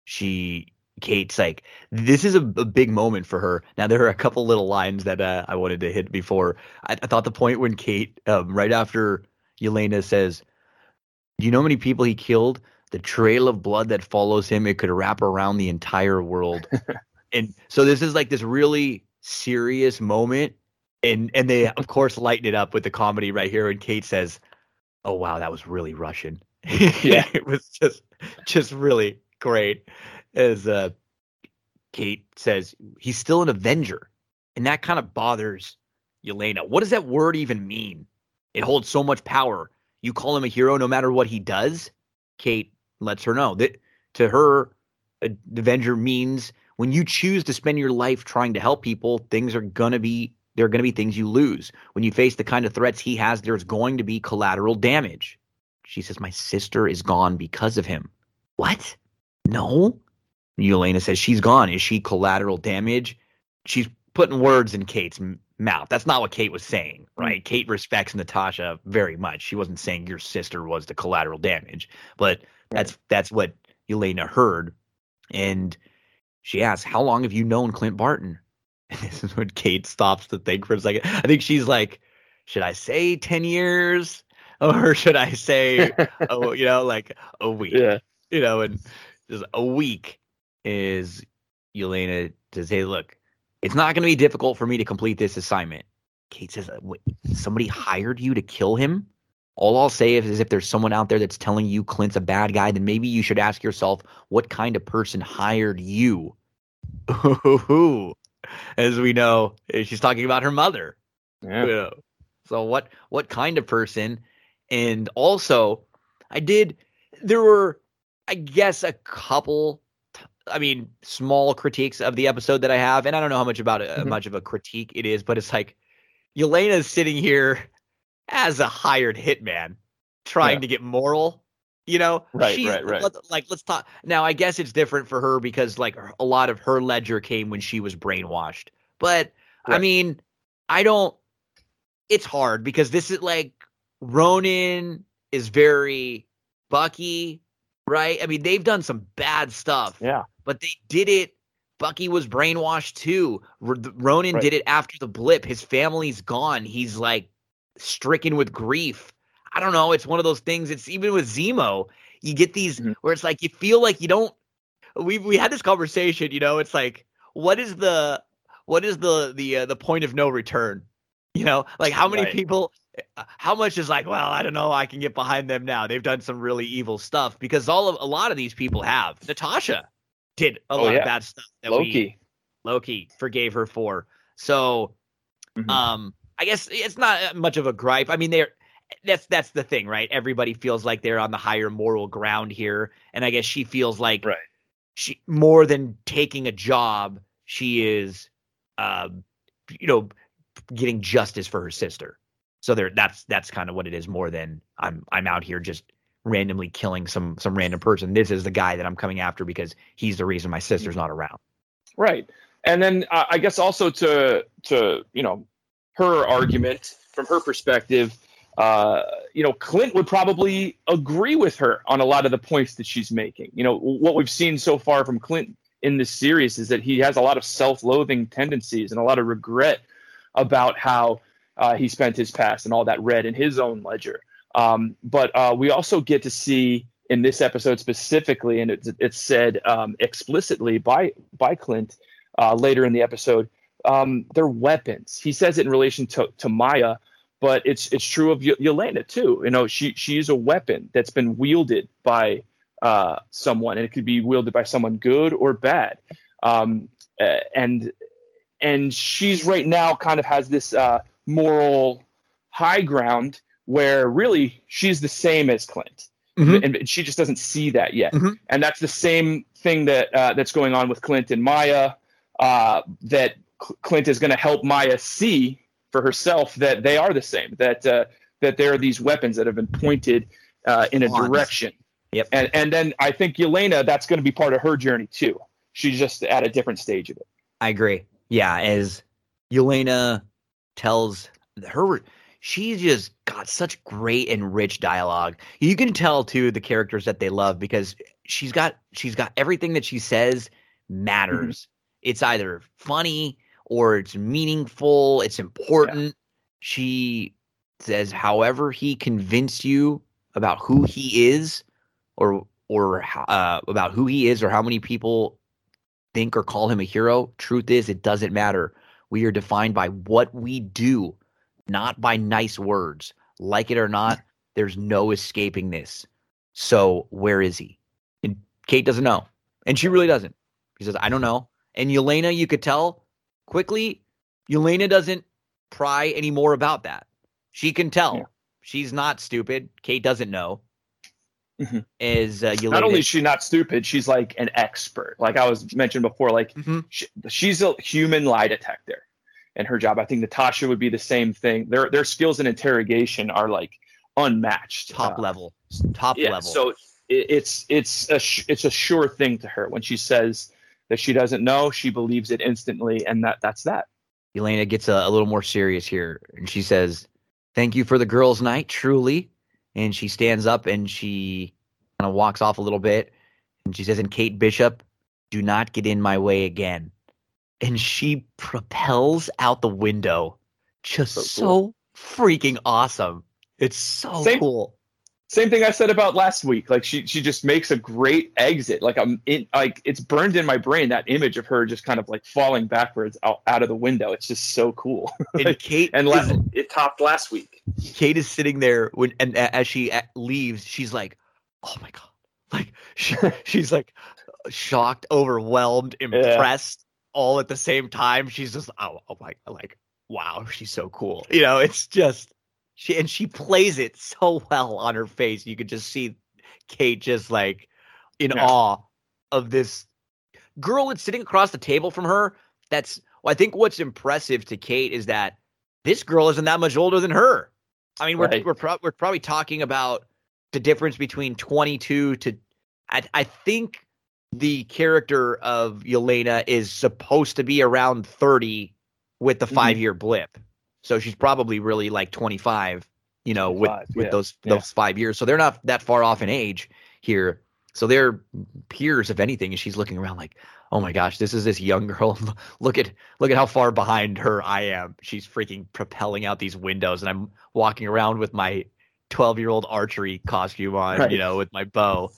[0.05, 1.61] she Kate's like,
[1.91, 3.63] this is a, a, big moment for her.
[3.77, 6.57] Now there are a couple little lines that uh, I wanted to hit before.
[6.87, 9.23] I, I thought the point when Kate, um, right after
[9.61, 10.43] Yelena says,
[11.39, 12.61] "Do you know how many people he killed?
[12.91, 16.67] The trail of blood that follows him, it could wrap around the entire world."
[17.33, 20.53] and so this is like this really serious moment,
[21.03, 23.69] and and they of course lighten it up with the comedy right here.
[23.69, 24.39] And Kate says,
[25.05, 26.41] "Oh wow, that was really Russian."
[27.03, 28.03] yeah, it was just
[28.45, 29.87] just really great
[30.35, 30.89] as uh,
[31.93, 34.09] Kate says, he's still an Avenger.
[34.55, 35.77] And that kind of bothers
[36.25, 36.67] Yelena.
[36.67, 38.05] What does that word even mean?
[38.53, 39.71] It holds so much power.
[40.01, 41.91] You call him a hero no matter what he does?
[42.37, 43.81] Kate lets her know that
[44.15, 44.71] to her,
[45.21, 49.19] uh, an Avenger means when you choose to spend your life trying to help people,
[49.29, 51.71] things are going to be there are going to be things you lose.
[51.93, 55.39] When you face the kind of threats he has, there's going to be collateral damage.
[55.85, 58.09] She says, My sister is gone because of him.
[58.57, 58.97] What?
[59.47, 59.97] No.
[60.59, 61.69] Yelena says she's gone.
[61.69, 63.17] Is she collateral damage?
[63.65, 65.19] She's putting words in Kate's
[65.59, 65.87] mouth.
[65.89, 67.21] That's not what Kate was saying, hmm.
[67.21, 67.41] right?
[67.41, 67.45] Mm.
[67.45, 69.41] Kate respects Natasha very much.
[69.41, 73.53] She wasn't saying your sister was the collateral damage, but that's that's what
[73.89, 74.73] Elena heard.
[75.31, 75.75] And
[76.41, 78.39] she asks, "How long have you known Clint Barton?"
[78.91, 81.01] And this is when Kate stops to think for a second.
[81.03, 81.99] I think she's like,
[82.45, 84.23] "Should I say ten years,
[84.61, 85.91] or should I say,
[86.29, 87.99] oh, you know, like a week?" Yeah.
[88.31, 88.79] You know, and
[89.29, 90.19] just a week
[90.65, 91.23] is
[91.75, 93.15] Elena to say, look,
[93.61, 95.85] it's not going to be difficult for me to complete this assignment.
[96.29, 97.01] Kate says, Wait,
[97.33, 99.07] somebody hired you to kill him?
[99.55, 102.21] All I'll say is, is if there's someone out there that's telling you Clint's a
[102.21, 106.35] bad guy, then maybe you should ask yourself, what kind of person hired you?
[108.77, 110.95] As we know, she's talking about her mother.
[111.41, 111.89] Yeah.
[112.47, 114.21] So what what kind of person?
[114.71, 115.81] And also,
[116.31, 116.77] I did
[117.21, 117.79] there were
[118.27, 119.81] I guess a couple
[120.51, 123.43] I mean, small critiques of the episode that I have, and I don't know how
[123.43, 124.09] much about it, mm-hmm.
[124.09, 125.75] much of a critique it is, but it's like
[126.37, 127.59] Yelena's sitting here
[128.27, 129.75] as a hired hitman,
[130.25, 130.61] trying yeah.
[130.61, 131.43] to get moral.
[131.85, 133.01] You know, right, she, right, right.
[133.01, 134.23] Let, like, let's talk now.
[134.23, 137.61] I guess it's different for her because like a lot of her ledger came when
[137.61, 138.67] she was brainwashed.
[138.99, 139.33] But
[139.67, 139.75] right.
[139.75, 140.19] I mean,
[140.67, 141.15] I don't.
[142.07, 143.53] It's hard because this is like
[144.01, 146.27] Ronin is very
[146.69, 147.41] Bucky,
[147.87, 148.19] right?
[148.21, 149.97] I mean, they've done some bad stuff.
[149.99, 151.35] Yeah but they did it
[151.79, 153.41] Bucky was brainwashed too.
[153.65, 154.41] R- Ronin Right.
[154.41, 155.45] did it after the blip.
[155.45, 156.65] His family's gone.
[156.65, 157.29] He's like
[157.77, 159.13] stricken with grief.
[159.53, 159.93] I don't know.
[159.93, 160.69] It's one of those things.
[160.71, 161.87] It's even with Zemo.
[162.21, 162.95] You get these Mhm.
[163.01, 164.33] where it's like you feel like you don't.
[164.97, 166.31] We we had this conversation.
[166.33, 168.21] You know, it's like what is the
[168.65, 170.83] what is the the uh, the point of no return?
[171.33, 172.33] You know, like how many Right.
[172.33, 172.73] people,
[173.15, 175.87] uh, how much is like, well, I don't know, I can get behind them now.
[175.87, 179.25] They've done some really evil stuff because all of a lot of these people have.
[179.27, 179.87] Natasha
[180.39, 180.99] did a Oh, lot yeah.
[180.99, 182.17] of bad stuff that we Loki.
[182.63, 184.07] Loki forgave her for.
[184.35, 184.95] So,
[185.57, 185.69] Mhm.
[185.69, 188.09] um, I guess it's not much of a gripe.
[188.09, 188.49] I mean, they're
[189.03, 190.09] that's that's the thing, right?
[190.11, 193.99] Everybody feels like they're on the higher moral ground here, and I guess she feels
[193.99, 194.37] like Right.
[194.95, 198.29] she more than taking a job, she is,
[198.77, 199.23] um,
[199.79, 200.09] you know,
[200.73, 202.17] getting justice for her sister.
[202.61, 205.59] So there, that's that's kind of what it is more than I'm I'm out here
[205.59, 205.83] just
[206.25, 208.13] randomly killing some some random person.
[208.13, 211.09] This is the guy that I'm coming after because he's the reason my sister's not
[211.09, 211.39] around.
[211.97, 212.29] Right.
[212.63, 215.45] And then uh, I guess also to to you know
[215.93, 218.17] her argument from her perspective,
[218.57, 222.75] uh, you know Clint would probably agree with her on a lot of the points
[222.75, 223.51] that she's making.
[223.53, 226.99] You know what we've seen so far from Clint in this series is that he
[226.99, 229.79] has a lot of self-loathing tendencies and a lot of regret
[230.35, 231.21] about how
[231.55, 234.19] uh, he spent his past and all that read in his own ledger.
[234.55, 239.19] Um, but uh, we also get to see in this episode specifically, and it's, it's
[239.19, 241.97] said um, explicitly by by Clint
[242.37, 243.49] uh, later in the episode,
[243.85, 245.19] um, they're weapons.
[245.21, 246.95] He says it in relation to, to Maya,
[247.39, 249.41] but it's it's true of Y- Yelena too.
[249.43, 252.43] You know, she she is a weapon that's been wielded by
[252.81, 255.97] uh, someone, and it could be wielded by someone good or bad.
[256.43, 256.89] Um,
[257.19, 257.91] uh, and
[258.61, 262.03] and she's right now kind of has this uh, moral
[262.49, 266.09] high ground where really she's the same as Clint,
[266.39, 266.63] Mhm.
[266.63, 268.11] and she just doesn't see that yet.
[268.13, 268.39] Mhm.
[268.49, 271.91] And that's the same thing that uh, that's going on with Clint and Maya.
[272.39, 275.59] Uh, that Cl- Clint is going to help Maya see
[275.91, 277.55] for herself that they are the same.
[277.59, 278.05] That uh,
[278.41, 280.25] that there are these weapons that have been pointed
[280.65, 281.27] uh, in a Pawns.
[281.27, 281.71] direction.
[282.13, 282.27] Yep.
[282.31, 285.39] And and then I think Yelena, that's going to be part of her journey too.
[285.73, 287.27] She's just at a different stage of it.
[287.61, 288.03] I agree.
[288.29, 289.03] Yeah, as
[289.53, 290.23] Yelena
[290.75, 291.29] tells
[291.67, 292.01] her,
[292.39, 295.35] she's just got such great and rich dialogue.
[295.59, 297.95] You can tell too the characters that they love because
[298.25, 300.49] she's got she's got everything that she says
[300.89, 301.67] matters.
[302.01, 305.21] It's either funny or it's meaningful.
[305.21, 306.15] It's important.
[306.59, 307.33] She
[307.79, 310.01] says, however, he convinced you
[310.35, 311.63] about who he is,
[312.17, 315.37] or or uh, about who he is, or how many people
[316.13, 317.31] think or call him a hero.
[317.37, 318.73] Truth is, it doesn't matter.
[319.09, 321.15] We are defined by what we do,
[321.69, 323.13] not by nice words.
[323.39, 324.19] Like it or not,
[324.55, 326.05] there's no escaping this.
[326.53, 327.79] So where is he?
[328.23, 328.35] And
[328.67, 329.25] Kate doesn't know,
[329.65, 330.35] and she really doesn't.
[330.79, 333.05] She says, "I don't know." And Yelena, you could tell
[333.45, 334.01] quickly.
[334.51, 335.23] Yelena doesn't
[335.69, 337.07] pry anymore about that.
[337.51, 338.17] She can tell.
[338.17, 338.23] Yeah.
[338.61, 339.69] She's not stupid.
[339.81, 340.61] Kate doesn't know.
[341.61, 341.85] Mhm.
[341.99, 342.71] Is uh, Yelena?
[342.71, 345.15] Not only is she not stupid, she's like an expert.
[345.19, 346.85] Like I was mentioned before, like Mhm.
[346.89, 349.03] she, she's a human lie detector
[349.59, 349.99] in her job.
[349.99, 351.65] I think Natasha would be the same thing.
[351.69, 353.71] Their their skills in interrogation are like
[354.17, 354.89] unmatched.
[354.91, 355.53] top Uh, level,
[355.93, 356.49] top yeah, level.
[356.49, 360.51] So it, it's it's a sh- it's a sure thing to her when she says
[360.89, 361.69] that she doesn't know.
[361.69, 363.85] She believes it instantly, and that that's that.
[364.35, 367.07] Elena gets a, a little more serious here and she says,
[367.55, 369.31] Thank you for the girls' night, truly.
[369.75, 371.53] And she stands up and she
[371.99, 373.11] kind of walks off a little bit.
[373.65, 374.83] And she says, And Kate Bishop,
[375.31, 376.91] do not get in my way again.
[377.61, 380.37] And she propels out the window.
[380.83, 383.23] Just so, So freaking awesome.
[383.57, 384.75] It's so Same- cool.
[385.31, 386.71] Same thing I said about last week.
[386.71, 388.81] Like she she just makes a great exit.
[388.81, 391.99] Like I'm in like it's burned in my brain that image of her just kind
[391.99, 394.11] of like falling backwards out, out of the window.
[394.11, 395.11] It's just so cool.
[395.35, 397.61] And Kate and is- it topped last week.
[397.93, 401.15] Kate is sitting there when and as she a- leaves, she's like,
[401.61, 402.09] "Oh my god!"
[402.51, 403.93] Like she, she's like
[404.49, 406.83] shocked, overwhelmed, impressed,
[407.19, 408.29] all at the same time.
[408.29, 409.77] She's just, "Oh, oh my!" Like,
[410.07, 411.27] wow, she's so cool.
[411.29, 412.31] You know, it's just
[412.75, 415.45] she and she plays it so well on her face.
[415.45, 416.15] You could just see
[416.69, 417.67] Kate just like
[418.19, 418.45] in Yeah.
[418.45, 418.77] awe
[419.33, 419.85] of this
[420.61, 422.37] girl that's sitting across the table from her.
[422.69, 425.37] That's well, I think what's impressive to Kate is that
[425.83, 427.51] this girl isn't that much older than her.
[427.99, 428.45] I mean, we're Right.
[428.45, 430.05] we're, pro- we're probably talking about
[430.53, 432.37] the difference between 22 to
[432.89, 433.85] I, I think
[434.31, 438.73] the character of Yelena is supposed to be around 30
[439.19, 439.45] with the.
[439.45, 439.55] Mm-hmm.
[439.55, 440.37] 5 year blip.
[440.83, 442.87] So she's probably really like 25,
[443.25, 444.53] you know, with 25, with yeah, those yeah.
[444.55, 445.17] those 5 years.
[445.17, 446.69] So they're not that far off in age
[447.01, 447.41] here.
[447.73, 448.21] So they're
[448.69, 450.35] peers, if anything, and she's looking around like,
[450.71, 452.17] oh my gosh, this is this young girl.
[452.59, 454.95] look at look at how far behind her I am.
[455.01, 458.65] She's freaking propelling out these windows, and I'm walking around with my
[459.09, 461.11] 12 year old archery costume on, right.
[461.11, 462.11] you know, with my bow.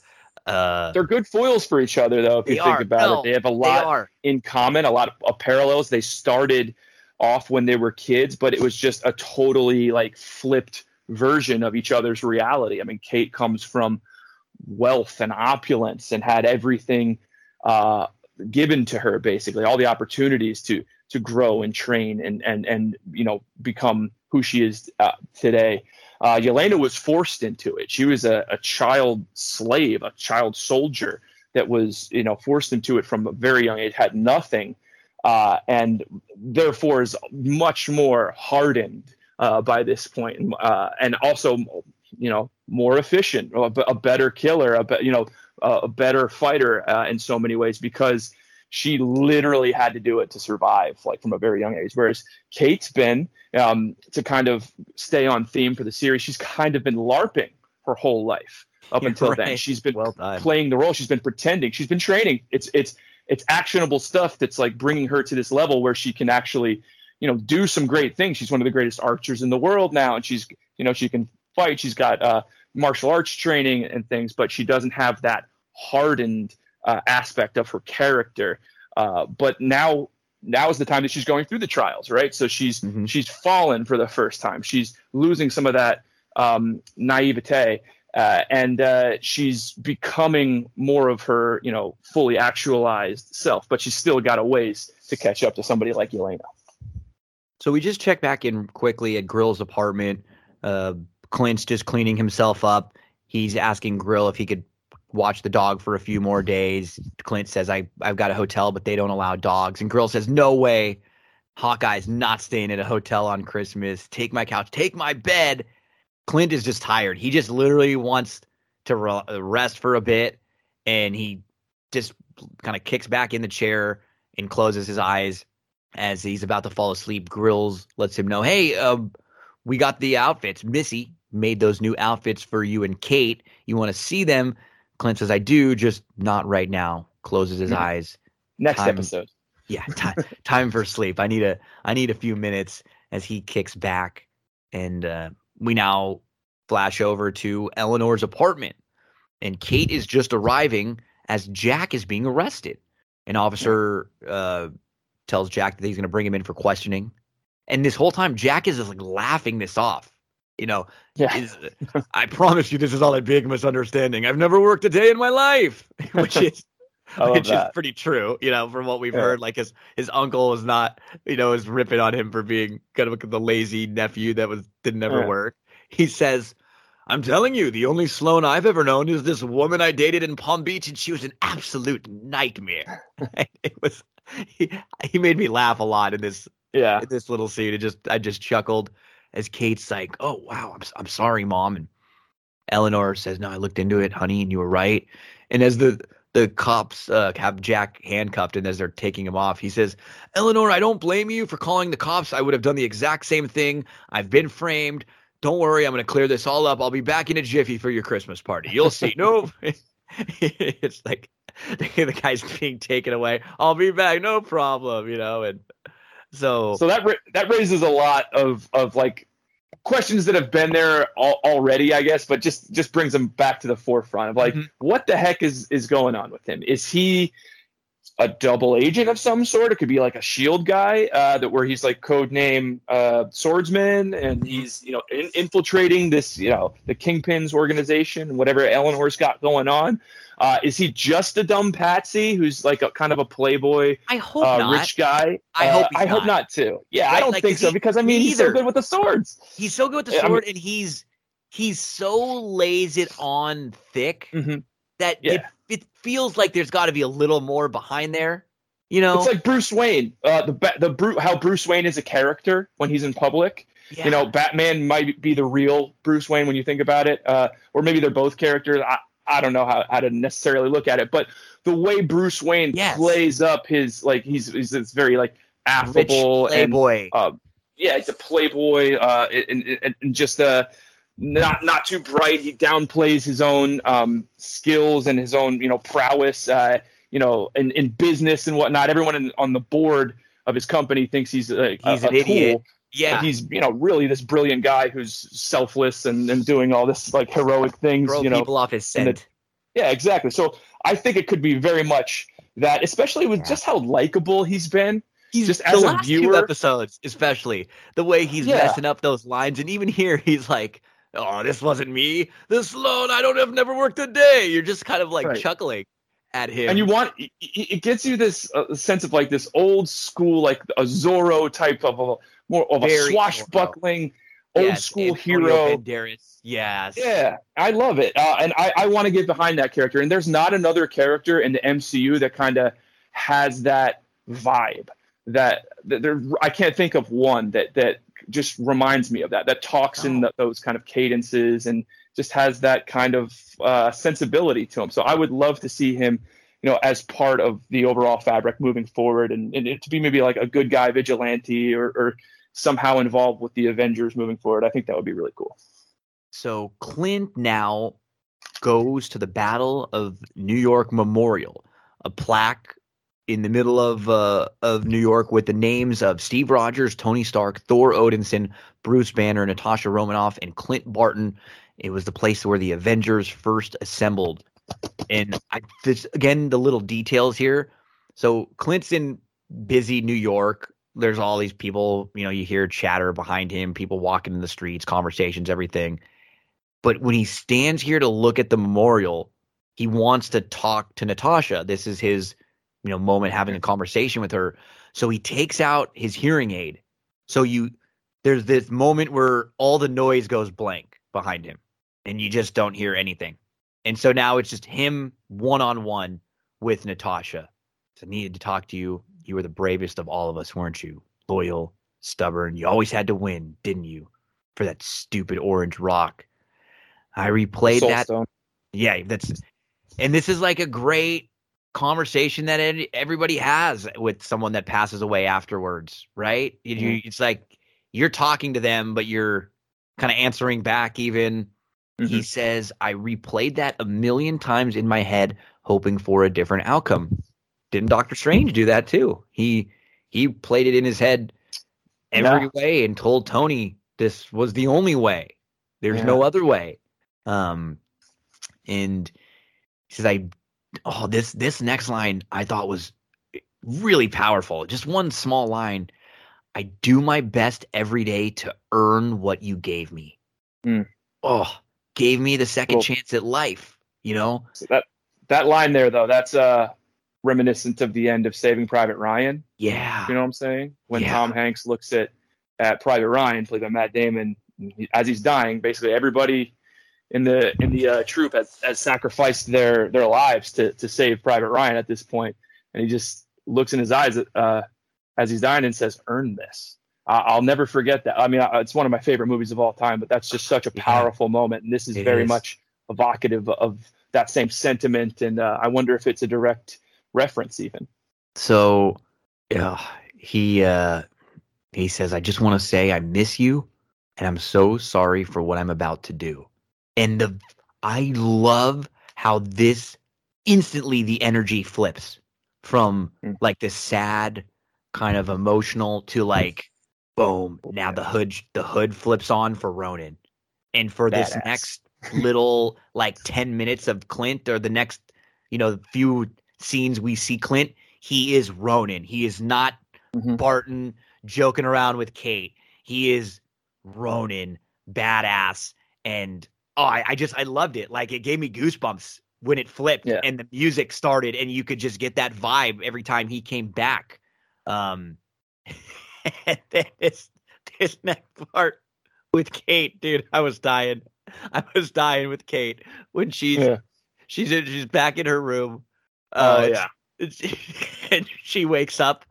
[0.45, 2.39] Uh, They're good foils for each other, though.
[2.39, 2.81] If you think are.
[2.81, 5.89] about no, it, they have a lot in common, a lot of, of parallels.
[5.89, 6.73] They started
[7.19, 11.75] off when they were kids, but it was just a totally like flipped version of
[11.75, 12.81] each other's reality.
[12.81, 14.01] I mean, Kate comes from
[14.67, 17.19] wealth and opulence and had everything
[17.63, 18.07] uh,
[18.49, 22.97] given to her, basically all the opportunities to to grow and train and and and
[23.11, 25.83] you know become who she is uh, today.
[26.21, 27.89] Uh, Yelena was forced into it.
[27.89, 31.21] She was a, a child slave, a child soldier
[31.53, 34.75] that was, you know, forced into it from a very young age, had nothing,
[35.23, 36.03] uh, and
[36.37, 39.03] therefore is much more hardened
[39.39, 41.57] uh, by this point, uh, and also,
[42.19, 45.27] you know, more efficient, a, a better killer, a be, you know,
[45.63, 48.33] a better fighter uh, in so many ways because
[48.71, 51.91] she literally had to do it to survive, like from a very young age.
[51.93, 56.77] Whereas Kate's been, um, to kind of stay on theme for the series, she's kind
[56.77, 57.49] of been LARPing
[57.85, 59.37] her whole life up until right.
[59.37, 59.57] then.
[59.57, 60.93] She's been well playing the role.
[60.93, 61.71] She's been pretending.
[61.73, 62.41] She's been training.
[62.49, 62.95] It's it's
[63.27, 66.81] it's actionable stuff that's like bringing her to this level where she can actually,
[67.19, 68.37] you know, do some great things.
[68.37, 71.09] She's one of the greatest archers in the world now, and she's you know she
[71.09, 71.27] can
[71.57, 71.77] fight.
[71.77, 72.43] She's got uh,
[72.73, 75.43] martial arts training and things, but she doesn't have that
[75.73, 78.59] hardened uh, aspect of her character.
[78.97, 80.09] Uh, but now
[80.43, 82.33] now is the time that she's going through the trials, right?
[82.33, 83.05] So she's mm-hmm.
[83.05, 84.61] she's fallen for the first time.
[84.61, 86.03] She's losing some of that
[86.35, 87.81] um, naivete,
[88.13, 93.67] uh, and uh, she's becoming more of her, you know, fully actualized self.
[93.69, 96.43] But she's still got a ways to catch up to somebody like Elena.
[97.59, 100.25] So we just check back in quickly at Grill's apartment.
[100.63, 100.93] Uh,
[101.29, 102.97] Clint's just cleaning himself up.
[103.27, 104.63] He's asking Grill if he could
[105.13, 106.99] watch the dog for a few more days.
[107.23, 109.81] Clint says, I, I've got a hotel, but they don't allow dogs.
[109.81, 110.99] And Grill says, No way.
[111.57, 114.07] Hawkeye's not staying at a hotel on Christmas.
[114.07, 115.65] Take my couch, take my bed.
[116.25, 117.17] Clint is just tired.
[117.17, 118.41] He just literally wants
[118.85, 120.39] to rest for a bit.
[120.85, 121.41] And he
[121.91, 122.13] just
[122.63, 124.01] kind of kicks back in the chair
[124.37, 125.45] and closes his eyes
[125.93, 127.29] as he's about to fall asleep.
[127.29, 129.11] Grills lets him know, Hey, um,
[129.65, 130.63] we got the outfits.
[130.63, 133.43] Missy made those new outfits for you and Kate.
[133.65, 134.55] You want to see them?
[135.01, 137.07] Clint says, I do, just not right now.
[137.23, 137.81] Closes his mm-hmm.
[137.81, 138.19] eyes.
[138.59, 139.31] Next time, episode.
[139.67, 140.13] Yeah, time,
[140.43, 141.19] time for sleep.
[141.19, 144.27] I need a I need a few minutes as he kicks back.
[144.71, 146.21] And uh, we now
[146.69, 148.75] flash over to Eleanor's apartment.
[149.41, 152.77] And Kate is just arriving as Jack is being arrested.
[153.25, 154.67] An officer uh,
[155.27, 157.11] tells Jack that he's going to bring him in for questioning.
[157.67, 160.13] And this whole time, Jack is just like laughing this off
[160.61, 160.85] you know,
[161.15, 161.35] yeah.
[161.35, 161.57] Is,
[162.13, 164.27] I promise you, this is all a big misunderstanding.
[164.27, 166.63] I've never worked a day in my life, which is
[167.17, 167.67] which that.
[167.67, 169.21] is pretty true, you know, from what we've yeah.
[169.21, 169.39] heard.
[169.39, 173.11] Like his his uncle was not, you know, is ripping on him for being kind
[173.11, 175.27] of the lazy nephew that was didn't ever yeah.
[175.27, 175.55] work.
[175.89, 176.53] He says,
[177.07, 180.35] "I'm telling you, the only Sloan I've ever known is this woman I dated in
[180.35, 183.03] Palm Beach, and she was an absolute nightmare."
[183.63, 184.03] it was
[184.45, 184.71] he,
[185.03, 187.73] he made me laugh a lot in this yeah in this little scene.
[187.73, 188.91] It just I just chuckled
[189.33, 191.87] as Kate's like, "Oh wow, I'm I'm sorry, mom," and
[192.69, 195.05] Eleanor says, "No, I looked into it, honey, and you were right."
[195.49, 195.99] And as the
[196.33, 199.95] the cops uh, have Jack handcuffed, and as they're taking him off, he says,
[200.35, 202.33] "Eleanor, I don't blame you for calling the cops.
[202.33, 203.85] I would have done the exact same thing.
[204.09, 205.05] I've been framed.
[205.41, 206.79] Don't worry, I'm going to clear this all up.
[206.79, 208.69] I'll be back in a jiffy for your Christmas party.
[208.71, 209.51] You'll see." no,
[210.17, 211.29] it's like
[211.77, 213.41] the guy's being taken away.
[213.59, 215.59] I'll be back, no problem, you know, and
[216.31, 219.27] so so that that raises a lot of of like
[219.83, 223.59] questions that have been there al- already, I guess, but just just brings them back
[223.61, 224.65] to the forefront of like, mm-hmm.
[224.79, 226.63] what the heck is is going on with him?
[226.63, 227.33] Is he
[228.21, 229.71] a double agent of some sort?
[229.71, 233.25] It could be like a shield guy uh, that where he's like code name uh,
[233.31, 239.15] swordsman, and he's you know in- infiltrating this you know the Kingpin's organization, whatever Eleanor's
[239.15, 239.99] got going on.
[240.37, 244.17] Uh, is he just a dumb patsy who's like a kind of a playboy, I
[244.17, 244.79] hope uh, not.
[244.79, 245.39] rich guy?
[245.53, 245.85] I hope.
[245.85, 246.79] Uh, I hope not too.
[246.89, 247.17] Yeah, right?
[247.17, 249.39] I don't like, think so he, because I mean he's so good with the swords.
[249.55, 251.05] He's so good with the sword, I mean, and he's
[251.49, 254.59] he's so lays it on thick mm-hmm.
[254.99, 255.33] that yeah.
[255.33, 258.45] it, it feels like there's got to be a little more behind there.
[258.89, 260.13] You know, it's like Bruce Wayne.
[260.23, 263.67] Uh, the the how Bruce Wayne is a character when he's in public.
[263.89, 264.05] Yeah.
[264.05, 267.49] You know, Batman might be the real Bruce Wayne when you think about it, uh,
[267.73, 268.81] or maybe they're both characters.
[268.85, 271.27] I, I don't know how, how to necessarily look at it, but
[271.63, 272.97] the way Bruce Wayne yes.
[272.97, 275.35] plays up his like he's he's this very like
[275.65, 277.03] affable playboy.
[277.03, 277.31] and uh,
[277.77, 280.65] yeah, he's a playboy uh, and, and, and just uh
[281.17, 282.39] not not too bright.
[282.41, 286.47] He downplays his own um, skills and his own you know prowess.
[286.47, 286.79] Uh,
[287.11, 288.89] you know, in, in business and whatnot.
[288.89, 290.13] Everyone in, on the board
[290.47, 292.51] of his company thinks he's uh, He's a, an a idiot.
[292.53, 292.63] tool.
[292.93, 293.15] Yeah.
[293.17, 297.13] But he's you know really this brilliant guy who's selfless and, and doing all this
[297.13, 298.09] like heroic things.
[298.09, 299.27] Throw you know, people off his and the- scent.
[299.75, 300.31] yeah, exactly.
[300.31, 300.55] So
[300.85, 302.27] I think it could be very much
[302.57, 305.03] that, especially with just how likable he's been.
[305.33, 308.57] He's just the as a last two viewer- episodes, especially the way he's Yeah.
[308.57, 310.81] messing up those lines, and even here he's like,
[311.13, 312.29] "Oh, this wasn't me.
[312.47, 315.39] This Sloan, I don't have never worked a day." You're just kind of like Right.
[315.39, 315.85] chuckling
[316.33, 319.89] at him, and you want it, gets you this uh, sense of like this old
[319.89, 322.15] school like a Zorro type of a
[322.49, 324.13] more of a Very swashbuckling
[324.55, 325.77] Yeah, old school hero.
[325.77, 326.39] Banderas.
[326.43, 326.95] Yes.
[326.97, 330.01] Yeah, I love it, uh, and I, I want to get behind that character.
[330.01, 332.73] And there's not another character in the MCU that kind of
[333.11, 334.89] has that vibe.
[335.27, 337.99] That, that there, I can't think of one that that
[338.29, 339.45] just reminds me of that.
[339.45, 340.27] That talks in No.
[340.27, 341.85] th those kind of cadences and
[342.15, 343.31] just has that kind of
[343.61, 344.89] uh, sensibility to him.
[344.89, 346.19] So I would love to see him,
[346.61, 349.99] you know, as part of the overall fabric moving forward, and, and it to be
[349.99, 352.15] maybe like a good guy vigilante or, or
[352.53, 354.63] somehow involved with the Avengers moving forward.
[354.65, 355.57] I think that would be really cool.
[356.31, 357.95] So Clint now
[358.61, 361.63] goes to the Battle of New York Memorial,
[362.05, 362.75] a plaque
[363.31, 367.23] in the middle of uh, of New York with the names of Steve Rogers, Tony
[367.23, 368.49] Stark, Thor Odinson,
[368.83, 371.37] Bruce Banner, Natasha Romanoff, and Clint Barton.
[371.77, 374.43] It was the place where the Avengers first assembled.
[375.09, 377.71] And I this again the little details here.
[378.15, 379.17] So Clint's in
[379.65, 380.73] busy New York.
[380.95, 384.47] There's all these people, you know, you hear chatter behind him, people walking in the
[384.47, 386.01] streets, conversations, everything.
[386.81, 389.31] But when he stands here to look at the memorial,
[389.75, 391.63] he wants to talk to Natasha.
[391.65, 392.35] This is his,
[392.83, 394.57] you know, moment having a conversation with her.
[394.93, 396.81] So he takes out his hearing aid.
[397.27, 397.71] So you
[398.23, 401.57] there's this moment where all the noise goes blank behind him
[402.05, 403.37] and you just don't hear anything.
[403.83, 406.19] And so now it's just him one on one
[406.59, 407.49] with Natasha.
[407.95, 409.03] So I needed to talk to you.
[409.23, 411.01] You were the bravest of all of us, weren't you?
[411.27, 412.55] Loyal, stubborn.
[412.55, 414.07] You always had to win, didn't you?
[414.55, 416.25] For that stupid orange rock.
[417.15, 418.07] I replayed that
[418.73, 419.31] yeah, that's
[419.99, 421.29] and this is like a great
[421.73, 422.59] conversation that
[422.93, 426.57] everybody has with someone that passes away afterwards, right?
[426.63, 427.57] You, you- it's like
[427.93, 429.51] you're talking to them, but you're
[429.97, 430.99] kind of answering back.
[430.99, 431.47] Even
[431.97, 436.67] he says, "I replayed that a million times in my head, hoping for a different
[436.67, 437.21] outcome."
[437.71, 439.23] Didn't Doctor Strange do that too?
[439.31, 439.69] He
[440.09, 441.31] he played it in his head
[442.11, 442.49] every Yeah.
[442.53, 445.37] way and told Tony this was the only way.
[445.81, 446.79] There's no other way.
[447.25, 447.77] Um,
[448.67, 449.09] and
[449.87, 450.25] he says, "I
[450.85, 452.93] oh this this next line I thought was
[453.63, 454.65] really powerful.
[454.65, 455.89] Just one small line.
[456.55, 460.17] I do my best every day to earn what you gave me.
[460.65, 460.87] Mm.
[461.23, 461.49] Oh,
[461.95, 463.77] gave me the second Well- chance at life.
[464.03, 464.85] You know, So that
[465.27, 466.69] that line there though, that's uh
[467.23, 469.43] reminiscent of the end of Saving Private Ryan.
[469.57, 470.75] yeah, You know what I'm saying?
[470.87, 471.13] When Yeah.
[471.13, 472.09] Tom Hanks looks at
[472.59, 474.35] at Private Ryan, played by Matt Damon,
[474.93, 476.53] as he's dying, basically everybody
[477.11, 481.21] in the in the uh, troop has, has sacrificed their their lives to to save
[481.21, 482.35] Private Ryan at this point,
[482.73, 484.61] and he just looks in his eyes uh,
[485.17, 486.77] as he's dying and says, "Earn this."
[487.07, 488.19] I- I'll never forget that.
[488.19, 490.67] I mean, it's one of my favorite movies of all time, but that's just such
[490.67, 490.83] a Yeah.
[490.83, 492.29] powerful moment, and this is It very is.
[492.29, 492.59] much
[492.89, 493.79] evocative of
[494.11, 495.21] that same sentiment.
[495.21, 496.79] And uh, I wonder if it's a direct
[497.13, 497.87] reference, even.
[498.35, 498.97] So
[499.55, 499.77] uh,
[500.15, 501.03] he uh,
[501.73, 503.67] he says, "I just want to say I miss you,
[504.17, 506.47] and I'm so sorry for what I'm about to do."
[506.97, 507.39] And the
[507.83, 509.97] I love how this
[510.45, 512.19] instantly the energy flips
[512.63, 513.37] from Mm.
[513.41, 514.43] like this sad
[514.93, 516.69] kind of emotional to like
[517.15, 520.17] boom now the hood the hood flips on for Ronin
[520.73, 521.45] and for this Badass.
[521.45, 521.81] next
[522.11, 525.01] little like 10 minutes of Clint or the next
[525.49, 529.73] you know few scenes we see Clint he is Ronin he is not
[530.15, 530.37] Mhm.
[530.37, 530.93] Barton
[531.25, 532.53] joking around with Kate
[532.83, 533.39] he is
[533.83, 534.57] Ronin
[534.91, 535.73] badass
[536.05, 536.47] and
[536.77, 540.05] oh I, I just I loved it like it gave me goosebumps when it flipped
[540.05, 540.19] Yeah.
[540.23, 543.67] and the music started and you could just get that vibe every time he came
[543.67, 544.19] back
[544.67, 545.17] um
[546.45, 547.29] and then this
[547.79, 548.75] this next part
[549.33, 551.01] with Kate dude I was dying
[551.53, 553.77] I was dying with Kate when she's Yeah.
[554.27, 555.83] she's in, she's back in her room
[556.33, 556.87] Oh uh, yeah.
[557.19, 557.53] it's-
[558.11, 559.25] and she wakes up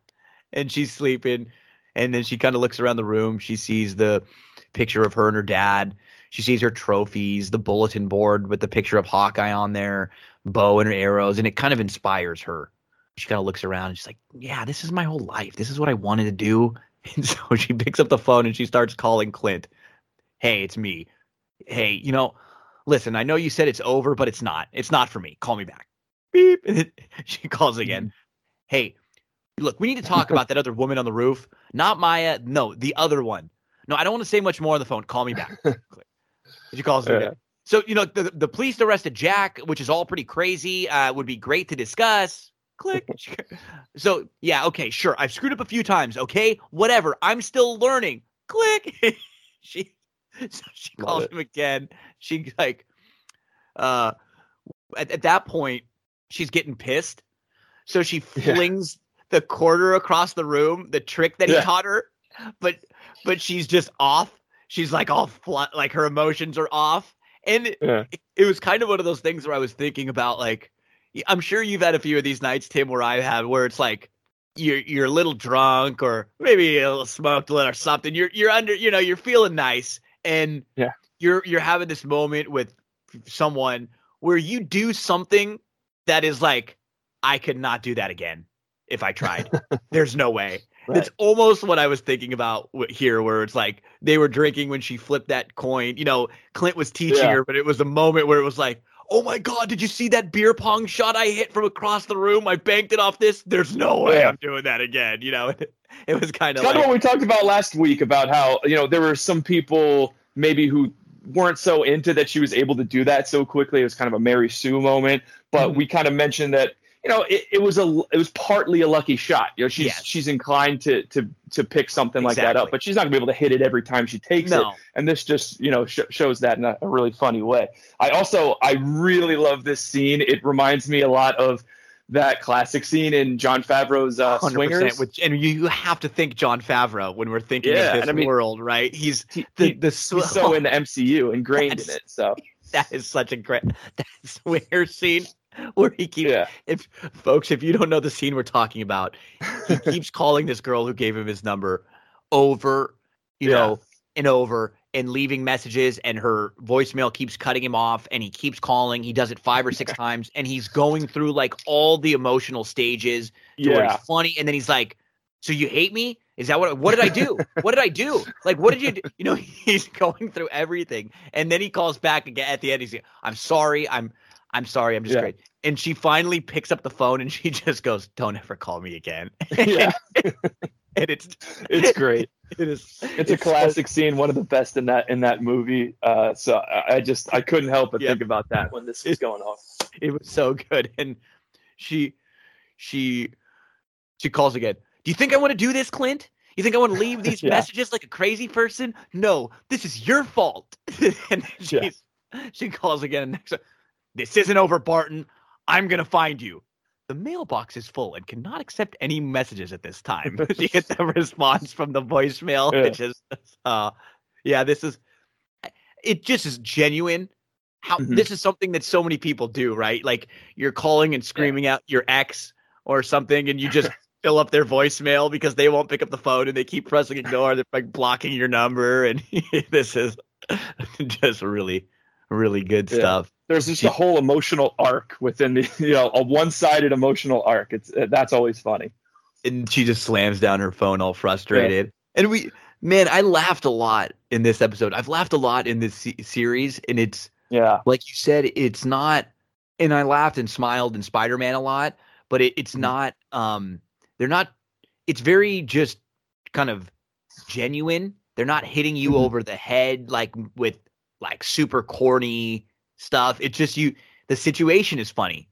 [0.52, 1.46] and she's sleeping
[1.94, 4.22] and then she kind of looks around the room she sees the
[4.72, 5.94] picture of her and her dad
[6.30, 10.10] she sees her trophies the bulletin board with the picture of hawkeye on there
[10.46, 12.70] bow and her arrows and it kind of inspires her
[13.16, 15.70] she kind of looks around and she's like yeah this is my whole life this
[15.70, 16.74] is what i wanted to do
[17.16, 19.68] and so she picks up the phone and she starts calling clint
[20.38, 21.06] hey it's me
[21.66, 22.34] hey, you know,
[22.86, 24.68] listen, I know you said it's over, but it's not.
[24.72, 25.36] It's not for me.
[25.40, 25.88] Call me back.
[26.32, 26.60] Beep.
[26.66, 28.04] And it, she calls again.
[28.04, 28.10] Mm-hmm.
[28.66, 28.94] Hey,
[29.58, 31.48] look, we need to talk about that other woman on the roof.
[31.72, 32.38] Not Maya.
[32.44, 33.50] No, the other one.
[33.88, 35.02] No, I don't want to say much more on the phone.
[35.04, 35.58] Call me back.
[36.74, 37.16] she calls Yeah.
[37.16, 37.36] again.
[37.64, 40.88] So, you know, the, the police arrested Jack, which is all pretty crazy.
[40.88, 42.50] Uh, would be great to discuss.
[42.78, 43.08] Click.
[43.96, 45.14] so, yeah, okay, sure.
[45.18, 46.16] I've screwed up a few times.
[46.16, 47.16] Okay, whatever.
[47.22, 48.22] I'm still learning.
[48.48, 48.94] Click.
[49.60, 49.94] she
[50.50, 51.32] so she Love calls it.
[51.32, 51.88] him again.
[52.18, 52.86] She like
[53.76, 54.12] uh
[54.96, 55.84] at, at that point
[56.30, 57.22] she's getting pissed.
[57.84, 58.54] So she Yeah.
[58.54, 58.98] flings
[59.30, 61.60] the quarter across the room, the trick that he Yeah.
[61.62, 62.06] taught her.
[62.60, 62.76] But
[63.24, 64.32] but she's just off.
[64.70, 67.12] She's like all flat like her emotions are off.
[67.44, 70.38] And it, it was kind of one of those things where I was thinking about
[70.38, 70.70] like
[71.26, 73.80] I'm sure you've had a few of these nights, Tim, where I have where it's
[73.80, 74.10] like
[74.54, 78.14] you're you're a little drunk or maybe a little smoked a little or something.
[78.14, 80.92] You're you're under you know you're feeling nice and Yeah.
[81.18, 82.72] you're you're having this moment with
[83.26, 83.88] someone
[84.20, 85.58] where you do something
[86.06, 86.76] that is like
[87.24, 88.44] I could not do that again
[88.86, 89.50] if I tried.
[89.90, 90.60] There's no way.
[90.86, 90.98] Right.
[90.98, 94.80] It's almost what I was thinking about here, where it's like they were drinking when
[94.80, 95.96] she flipped that coin.
[95.96, 97.32] You know, Clint was teaching Yeah.
[97.32, 99.88] her, but it was a moment where it was like, "Oh my god, did you
[99.88, 102.48] see that beer pong shot I hit from across the room?
[102.48, 103.42] I banked it off this.
[103.46, 104.28] There's no way Yeah.
[104.30, 105.48] I'm doing that again." You know,
[106.06, 108.58] it, was kind of kind like, of what we talked about last week about how
[108.64, 110.92] you know there were some people maybe who
[111.26, 113.80] weren't so into that she was able to do that so quickly.
[113.80, 115.74] It was kind of a Mary Sue moment, but Mhm.
[115.76, 116.74] we kind of mentioned that
[117.04, 119.48] you know it, it was a it was partly a lucky shot.
[119.56, 120.04] You know, she's Yes.
[120.04, 123.16] she's inclined to to to pick something like that up, but she's not gonna be
[123.16, 124.62] able to hit it every time she takes it.
[124.94, 127.66] and this just you know sh- shows that in a, a really funny way
[128.00, 131.64] i also i really love this scene it reminds me a lot of
[132.08, 134.50] that classic scene in jon favreau's uh, 100%.
[134.52, 138.00] swingers Which, and you, you have to think Jon Favreau when we're thinking Yeah, of
[138.02, 138.92] this I mean- world, right?
[138.94, 142.34] He's He- the he- the sw- he's so in the mcu ingrained in it so
[142.72, 143.62] that is such a great
[143.96, 145.24] that swinger scene
[145.74, 146.46] where he keeps yeah.
[146.66, 149.16] if folks if you don't know the scene we're talking about
[149.68, 151.84] he keeps calling this girl who gave him his number
[152.32, 152.94] over
[153.38, 153.56] you Yeah.
[153.56, 153.80] know
[154.16, 158.58] and over and leaving messages and her voicemail keeps cutting him off and he keeps
[158.58, 159.04] calling.
[159.04, 162.64] He does it five or six times and he's going through like all the emotional
[162.64, 164.96] stages yeah he's funny and then he's like
[165.42, 166.18] so you hate me?
[166.36, 167.38] Is that what what did i do?
[167.62, 168.24] What did i do?
[168.44, 169.00] Like what did you do?
[169.16, 172.82] You know he's going through everything and then he calls back again at the end
[172.82, 174.12] he's like i'm sorry i'm
[174.54, 175.20] i'm sorry i'm just Yeah.
[175.22, 178.80] great and she finally picks up the phone and she just goes don't ever call
[178.80, 179.30] me again.
[179.56, 179.92] Yeah.
[180.96, 181.28] And it's
[181.70, 182.28] it's great.
[182.58, 185.40] it is it's a so- classic scene one of the best in that in that
[185.40, 185.94] movie.
[186.02, 188.10] Uh so i, I just i couldn't help but Yeah.
[188.10, 189.56] think about that when this was going on.
[190.02, 191.14] it was so good and
[191.76, 192.14] she
[192.76, 193.30] she
[194.18, 194.74] she calls again.
[195.04, 196.28] Do you think i want to do this clint?
[196.56, 197.50] You think i want to leave these Yeah.
[197.50, 198.92] messages like a crazy person?
[199.12, 200.76] No this is your fault.
[201.30, 202.02] And she's,
[202.52, 203.52] she calls again and next
[204.14, 205.26] this isn't over barton.
[205.68, 206.62] I'm gonna find you.
[207.08, 210.38] The mailbox is full and cannot accept any messages at this time.
[210.56, 212.84] She gets a response from the voicemail Yeah.
[212.84, 213.22] it just
[213.64, 213.90] uh
[214.44, 214.98] yeah this is
[216.04, 217.28] it just is genuine.
[217.82, 218.14] How Mhm.
[218.16, 220.04] this is something that so many people do right?
[220.04, 222.52] Like you're calling and screaming out your ex
[222.84, 223.90] or something and you just
[224.22, 227.16] fill up their voicemail because they won't pick up the phone and they keep pressing
[227.18, 227.54] ignore.
[227.54, 229.22] They're like blocking your number and
[229.70, 230.16] this is
[231.06, 231.86] just really
[232.30, 232.98] really good Yeah.
[232.98, 237.72] stuff there's just a whole emotional arc within the you know a one-sided emotional arc
[237.72, 238.90] it's uh, that's always funny
[239.44, 242.50] and she just slams down her phone all frustrated and we
[242.80, 246.14] man i laughed a lot in this episode i've laughed a lot in this se-
[246.22, 249.26] series and it's yeah like you said, it's not.
[249.80, 251.96] And I laughed and smiled in Spider Man a lot,
[252.28, 252.80] but it, it's Mhm.
[252.80, 253.14] not.
[253.32, 253.80] Um,
[254.18, 254.52] they're not.
[255.06, 255.98] It's very just
[256.52, 256.90] kind of
[257.48, 258.14] genuine.
[258.36, 259.24] They're not hitting you Mhm.
[259.24, 260.78] over the head like with
[261.20, 262.66] like super corny
[263.00, 263.38] stuff.
[263.40, 263.94] It's just you.
[264.28, 265.48] The situation is funny.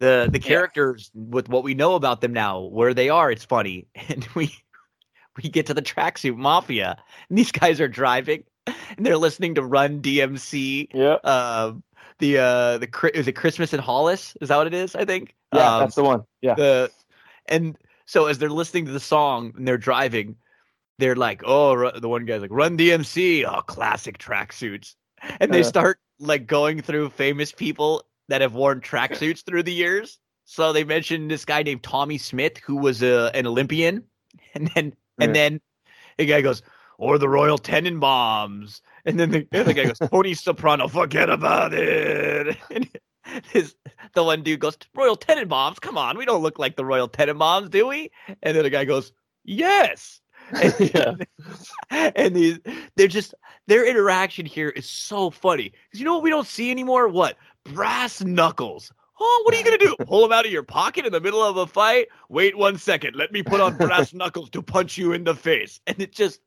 [0.00, 0.48] The the Yeah.
[0.48, 4.52] characters with what we know about them now, where they are, it's funny, and we
[5.42, 6.96] we get to the tracksuit mafia,
[7.28, 11.82] and these guys are driving, and they're listening to Run DMC yeah um
[12.18, 14.36] the uh the is it Christmas in Hollis?
[14.40, 14.94] Is that what it is?
[14.94, 15.34] I think.
[15.52, 16.90] yeah Um, that's the one yeah the
[17.46, 17.76] and
[18.06, 20.36] so as they're listening to the song and they're driving,
[20.98, 24.94] they're like, oh, the one guy's like, Run DMC, oh, classic tracksuits,
[25.40, 25.68] and they Yeah.
[25.68, 30.18] start like going through famous people that have worn tracksuits through the years.
[30.44, 34.04] So they mentioned this guy named Tommie Smith, who was a, an Olympian,
[34.54, 35.32] and then and Yeah.
[35.32, 35.60] then
[36.16, 36.62] the guy goes,
[36.98, 42.56] or the Royal Tenenbaums, and then the other guy goes, Tony Soprano, forget about it.
[42.74, 43.70] And
[44.14, 47.68] the one dude goes, Royal Tenenbaums, come on, we don't look like the Royal Tenenbaums,
[47.70, 48.10] do we?
[48.42, 49.12] And then the guy goes,
[49.44, 50.20] yes.
[50.62, 51.14] And, yeah.
[52.16, 52.58] and these,
[52.96, 53.34] they're just
[53.66, 57.08] their interaction here is so funny because you know what we don't see anymore?
[57.08, 58.92] What brass knuckles?
[59.20, 59.96] Oh, what are you gonna do?
[60.06, 62.08] Pull them out of your pocket in the middle of a fight?
[62.28, 63.14] Wait one second.
[63.16, 65.80] Let me put on brass knuckles to punch you in the face.
[65.86, 66.40] And it just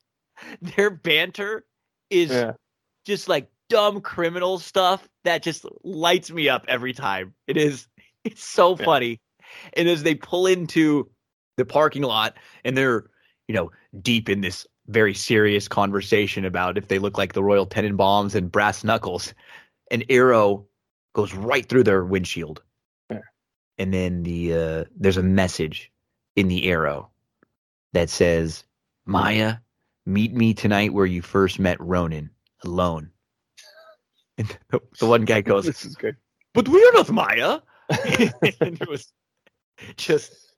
[0.62, 1.66] their banter
[2.10, 2.54] is Yeah.
[3.06, 7.34] just like dumb criminal stuff that just lights me up every time.
[7.48, 7.88] It is
[8.24, 8.86] it's so Yeah.
[8.86, 9.22] funny.
[9.74, 11.10] And as they pull into
[11.58, 13.10] the parking lot and they're,
[13.48, 17.68] you know, deep in this very serious conversation about if they look like the Royal
[17.68, 19.34] Tenenbaums and brass knuckles,
[19.90, 20.66] an arrow
[21.14, 22.62] goes right through their windshield.
[23.78, 25.92] And then the uh there's a message
[26.36, 27.10] in the arrow
[27.94, 28.64] that says,
[29.06, 29.58] Maya,
[30.06, 32.30] meet me tonight where you first met Ronin
[32.64, 33.10] alone.
[34.38, 36.16] And the, the one guy goes, this is good.
[36.54, 37.60] But we're not Maya.
[37.90, 39.12] and it was
[39.98, 40.51] just,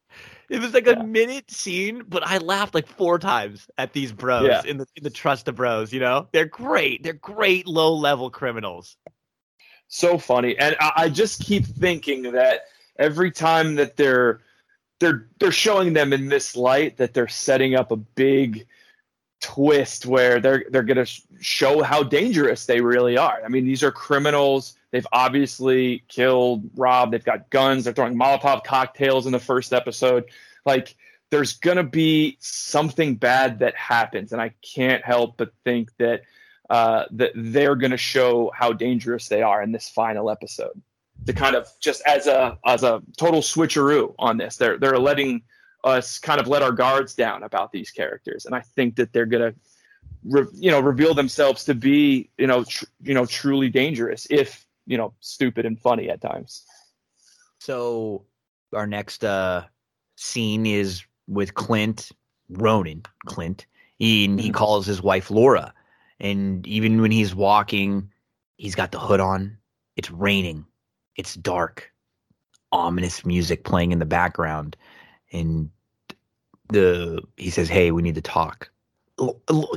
[0.53, 4.47] it was like a minute scene, but I laughed like four times at these bros
[4.47, 4.61] Yeah.
[4.65, 5.91] in the in the trust of bros.
[5.91, 7.03] You know, they're great.
[7.03, 8.95] They're great low level criminals.
[9.88, 12.61] so funny and I, I just keep thinking that
[12.97, 14.39] every time that they're
[14.99, 18.65] they're they're showing them in this light that they're setting up a big
[19.41, 21.11] twist where they're they're going to
[21.41, 27.11] show how dangerous they really are i mean these are criminals they've obviously killed rob.
[27.11, 27.83] They've got guns.
[27.83, 30.23] They're throwing molotov cocktails in the first episode.
[30.65, 30.95] Like
[31.29, 36.21] there's going to be something bad that happens and i can't help but think that
[36.69, 40.81] uh, that they're going to show how dangerous they are in this final episode.
[41.27, 45.43] To kind of just as a as a total switcheroo on this, they're they're letting
[45.83, 49.25] us kind of let our guards down about these characters, and I think that they're
[49.25, 49.53] to,
[50.23, 54.65] re, you know, reveal themselves to be you know tr- you know truly dangerous if
[54.85, 56.65] you know stupid and funny at times.
[57.60, 58.26] So
[58.73, 59.64] our next uh
[60.15, 62.11] scene is with Clint
[62.49, 63.03] Ronin.
[63.26, 63.65] Clint.
[63.97, 64.53] He he Mhm.
[64.53, 65.73] calls his wife Laura.
[66.19, 68.11] And even when he's walking,
[68.57, 69.57] he's got the hood on.
[69.95, 70.65] It's raining.
[71.15, 71.91] It's dark.
[72.72, 74.76] Ominous music playing in the background.
[75.31, 75.69] And
[76.69, 78.69] the he says, Hey, we need to talk.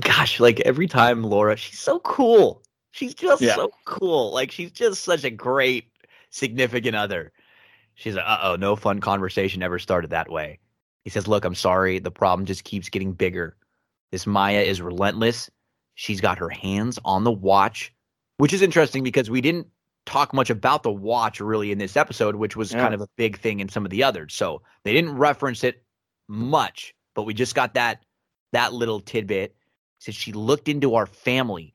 [0.01, 2.63] Gosh, like every time Laura, she's so cool.
[2.97, 3.57] She's just Yeah.
[3.57, 4.33] so cool.
[4.33, 5.85] Like she's just such a great
[6.31, 7.31] significant other.
[7.95, 10.59] She's like, uh oh, no fun conversation ever started that way.
[11.05, 11.99] He says, Look, I'm sorry.
[11.99, 13.55] The problem just keeps getting bigger.
[14.13, 15.51] This Maya is relentless.
[15.95, 17.93] She's got her hands on the watch,
[18.39, 19.67] which is interesting because we didn't
[20.07, 22.81] talk much about the watch really in this episode, which was Yeah.
[22.81, 24.33] kind of a big thing in some of the others.
[24.33, 25.85] So they didn't reference it
[26.29, 28.03] much, but we just got that
[28.53, 29.55] that little tidbit.
[29.99, 31.75] He says she looked into our family.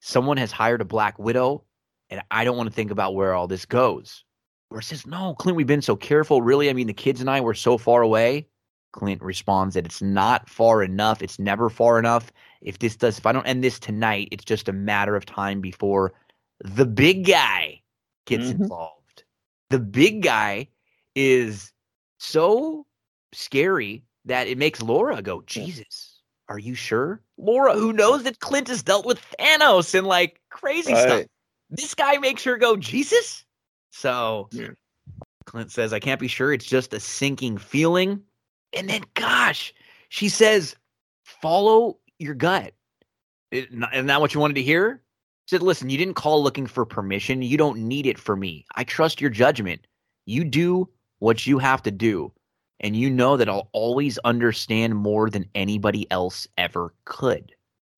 [0.00, 1.64] Someone has hired a black widow,
[2.10, 4.24] and I don't want to think about where all this goes.
[4.70, 6.42] Or says, No, Clint, we've been so careful.
[6.42, 6.68] Really?
[6.70, 8.46] I mean, the kids and I were so far away.
[8.92, 11.22] Clint responds that it's not far enough.
[11.22, 12.32] It's never far enough.
[12.60, 15.60] If this does, if I don't end this tonight, it's just a matter of time
[15.60, 16.12] before
[16.60, 17.82] the big guy
[18.26, 18.60] gets Mhm.
[18.62, 19.24] involved.
[19.70, 20.68] The big guy
[21.14, 21.72] is
[22.18, 22.86] so
[23.32, 26.17] scary that it makes Laura go, Jesus,
[26.48, 27.20] are you sure?
[27.36, 31.26] Laura, who knows that Clint has dealt with Thanos and like crazy stuff.
[31.70, 33.44] This guy makes her go, Jesus?
[33.90, 34.68] So Yeah.
[35.44, 36.52] Clint says, I can't be sure.
[36.52, 38.22] It's just a sinking feeling.
[38.74, 39.72] And then, gosh,
[40.10, 40.76] she says,
[41.24, 42.74] follow your gut.
[43.50, 45.02] It- n- Isn't that what you wanted to hear?
[45.46, 47.40] She said, listen, you didn't call looking for permission.
[47.40, 48.66] You don't need it for me.
[48.76, 49.86] I trust your judgment.
[50.26, 52.30] You do what you have to do.
[52.80, 57.52] And you know that I'll always understand more than anybody else ever could.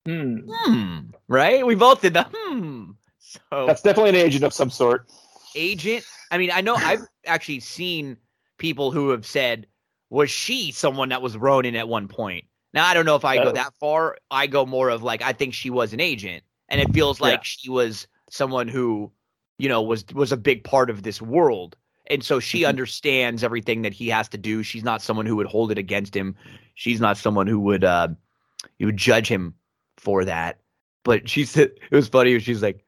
[0.07, 0.39] Hmm.
[0.51, 0.99] Hmm.
[1.29, 1.67] Right?
[1.67, 2.93] We both did the hmm.
[3.19, 5.07] So That's definitely an agent of some sort.
[5.55, 6.05] agent.
[6.31, 8.17] I mean, I know I've actually seen
[8.59, 9.67] people who have said,
[10.09, 12.45] was she someone that was Ronin at one point?
[12.73, 14.17] Now, I don't know if I go that far.
[14.31, 16.43] I go more of like, I think she was an agent.
[16.69, 17.43] And it feels like Yeah.
[17.43, 19.11] she was someone who,
[19.59, 21.77] you know, was was a big part of this world.
[22.11, 22.69] And so she Mhm.
[22.69, 24.63] understands everything that he has to do.
[24.63, 26.37] She's not someone who would hold it against him.
[26.75, 28.09] She's not someone who would uh
[28.79, 29.55] you would judge him
[29.97, 30.59] for that.
[31.05, 32.39] But she said it was funny.
[32.41, 32.85] She's like,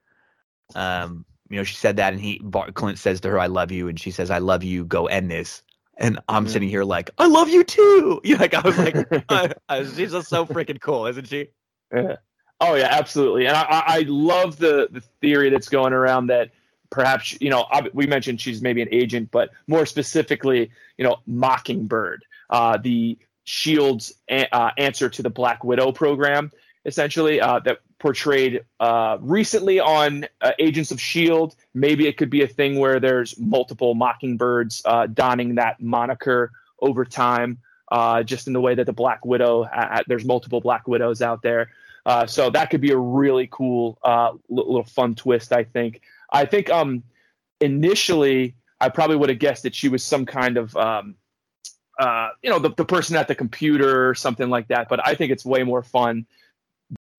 [0.74, 2.40] um, you know, she said that, and he
[2.74, 4.85] Clint says to her, "I love you," and she says, "I love you.
[4.85, 5.62] Go end this."
[5.99, 6.49] And I'm Mhm.
[6.49, 8.97] sitting here like, "I love you too." You know, like I was like,
[9.28, 11.51] I, I, she's just so freaking cool, isn't she?
[11.94, 12.16] Yeah.
[12.61, 13.47] Oh yeah, absolutely.
[13.47, 16.51] And I, I I love the the theory that's going around that
[16.93, 22.24] perhaps you know we mentioned she's maybe an agent, but more specifically, you know, Mockingbird,
[22.51, 26.52] uh, the Shield's a- uh, answer to the Black Widow program,
[26.85, 31.56] essentially uh, that portrayed uh, recently on uh, Agents of Shield.
[31.74, 37.05] Maybe it could be a thing where there's multiple Mockingbirds uh, donning that moniker over
[37.05, 37.59] time.
[38.24, 39.69] just in the way that the Black Widow,
[40.06, 41.70] there's multiple Black Widows out there.
[42.05, 45.52] Uh, so that could be a really cool, uh, little fun twist.
[45.52, 46.02] I think.
[46.32, 47.02] I think um,
[47.60, 51.14] initially I probably would have guessed that she was some kind of um,
[51.98, 54.88] uh, you know the, the person at the computer or something like that.
[54.88, 56.26] But I think it's way more fun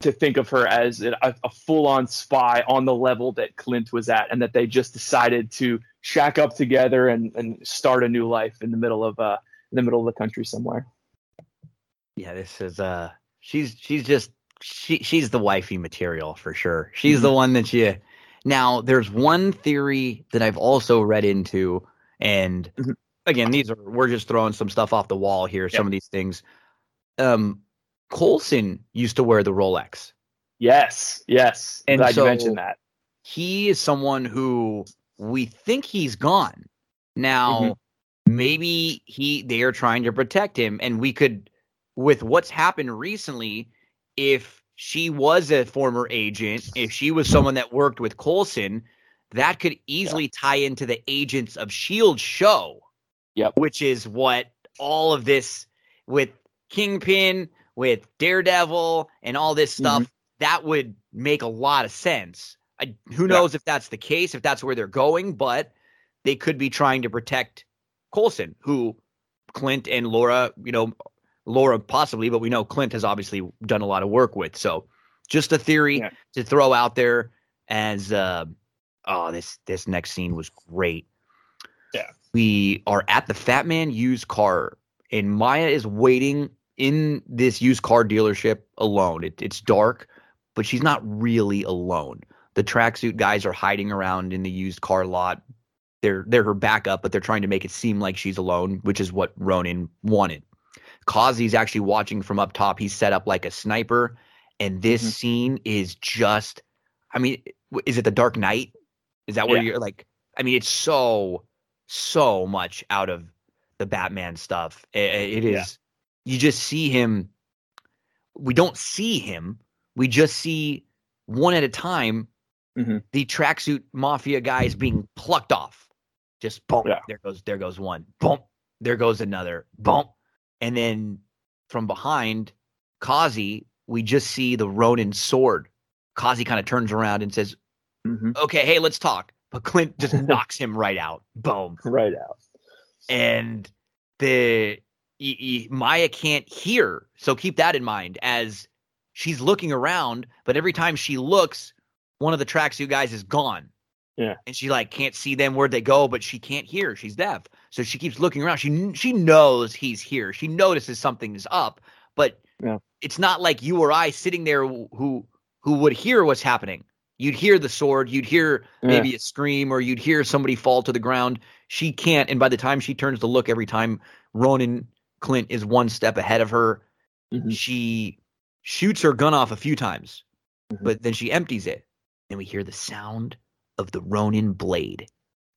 [0.02, 4.10] to think of her as a, a full-on spy on the level that Clint was
[4.10, 8.28] at, and that they just decided to shack up together and, and start a new
[8.28, 9.38] life in the middle of uh
[9.72, 10.86] in the middle of the country somewhere.
[12.16, 14.32] Yeah, this is uh she's she's just
[14.62, 16.92] she she's the wifey material for sure.
[16.94, 17.24] She's mm-hmm.
[17.24, 17.96] the one that you
[18.46, 21.86] now there's one theory that I've also read into
[22.20, 22.92] and mm-hmm.
[23.26, 25.72] again these are we're just throwing some stuff off the wall here, yep.
[25.72, 26.44] some of these things.
[27.18, 27.62] Um
[28.12, 30.14] Coulson used to wear the Rolex.
[30.60, 31.84] Yes, yes.
[31.88, 32.78] And Glad so you mentioned that.
[33.24, 34.86] He is someone who
[35.18, 36.66] we think he's gone.
[37.16, 38.36] Now, mm-hmm.
[38.36, 41.50] maybe he they are trying to protect him, and we could,
[41.96, 43.70] with what's happened recently,
[44.18, 48.84] if she was a former agent, if she was someone that worked with Coulson,
[49.32, 50.30] that could easily yeah.
[50.40, 52.80] tie into the Agents of Shield show.
[53.36, 53.54] Yep.
[53.58, 55.66] Which is what all of this
[56.06, 56.30] with
[56.70, 60.04] Kingpin, with Daredevil, and all this stuff.
[60.04, 60.12] Mm-hmm.
[60.40, 62.58] That would make a lot of sense.
[62.80, 63.58] I, who knows yeah.
[63.58, 65.72] if that's the case, if that's where they're going, but
[66.24, 67.66] they could be trying to protect
[68.14, 68.96] Coulson, who
[69.54, 70.94] Clint and Laura, you know,
[71.46, 74.56] Laura possibly, but we know Clint has obviously done a lot of work with.
[74.56, 74.86] So
[75.30, 76.10] just a theory yeah.
[76.34, 77.32] to throw out there
[77.68, 78.46] as uh,
[79.06, 81.08] oh this this next scene was great.
[81.94, 82.12] Yeah.
[82.34, 84.78] We are at the Fat Man used car
[85.12, 89.24] and Maya is waiting in this used car dealership alone.
[89.24, 90.08] It, it's dark,
[90.56, 92.22] but she's not really alone
[92.54, 95.42] the tracksuit guys are hiding around in the used car lot.
[96.02, 99.00] They're they're her backup, but they're trying to make it seem like she's alone, which
[99.00, 100.44] is what Ronin wanted.
[101.04, 102.80] Kazi's actually watching from up top.
[102.80, 104.18] He's set up like a sniper,
[104.60, 105.10] and this mm-hmm.
[105.10, 106.62] scene is just.
[107.14, 107.44] I mean,
[107.86, 108.74] is it the Dark Knight?
[109.28, 109.64] Is that where yeah.
[109.64, 110.06] you're like?
[110.38, 111.44] I mean, it's so
[111.88, 113.32] so much out of
[113.78, 114.86] the Batman stuff.
[114.94, 115.54] it, it is.
[115.54, 116.34] Yeah.
[116.34, 117.30] You just see him.
[118.36, 119.60] We don't see him.
[119.96, 120.86] We just see
[121.26, 122.28] one at a time
[122.78, 122.98] mm-hmm.
[123.12, 125.88] the tracksuit mafia guys being plucked off.
[126.42, 127.00] Just boom, yeah.
[127.08, 128.06] there goes there goes one.
[128.20, 128.40] Boom,
[128.82, 129.66] there goes another.
[129.78, 130.06] Boom.
[130.64, 131.20] And then
[131.68, 132.54] from behind
[133.02, 135.68] Kazi, we just see the Ronin sword.
[136.16, 137.56] Kazi kind of turns around and says,
[138.08, 138.32] mm-hmm.
[138.42, 139.34] Okay, hey, let's talk.
[139.52, 141.24] But Clint just knocks him right out.
[141.36, 141.78] Boom.
[141.84, 142.38] Right out.
[143.10, 143.70] And
[144.20, 144.80] the
[145.20, 147.08] y- y- Maya can't hear.
[147.18, 148.66] So keep that in mind as
[149.12, 151.74] she's looking around, but every time she looks,
[152.20, 153.68] one of the tracksuit guys is gone.
[154.18, 154.36] Yeah.
[154.46, 156.96] And she like can't see them where they go, but she can't hear.
[156.96, 157.44] She's deaf.
[157.72, 158.58] So she keeps looking around.
[158.58, 160.34] She she knows he's here.
[160.34, 161.82] She notices something is up,
[162.16, 162.78] but yeah.
[163.02, 165.26] it's not like you or I sitting there who
[165.62, 166.84] who would hear what's happening.
[167.18, 170.92] You'd hear the sword, you'd hear maybe a scream or you'd hear somebody fall to
[170.92, 171.40] the ground.
[171.68, 174.02] She can't and by the time she turns to look every time
[174.34, 174.88] Ronin
[175.22, 176.82] Clint is one step ahead of her,
[177.34, 177.50] mm-hmm.
[177.50, 178.20] she
[178.62, 180.24] shoots her gun off a few times,
[180.72, 180.84] mm-hmm.
[180.84, 181.88] but then she empties it
[182.30, 183.38] and we hear the sound
[183.78, 185.08] of the Ronin blade.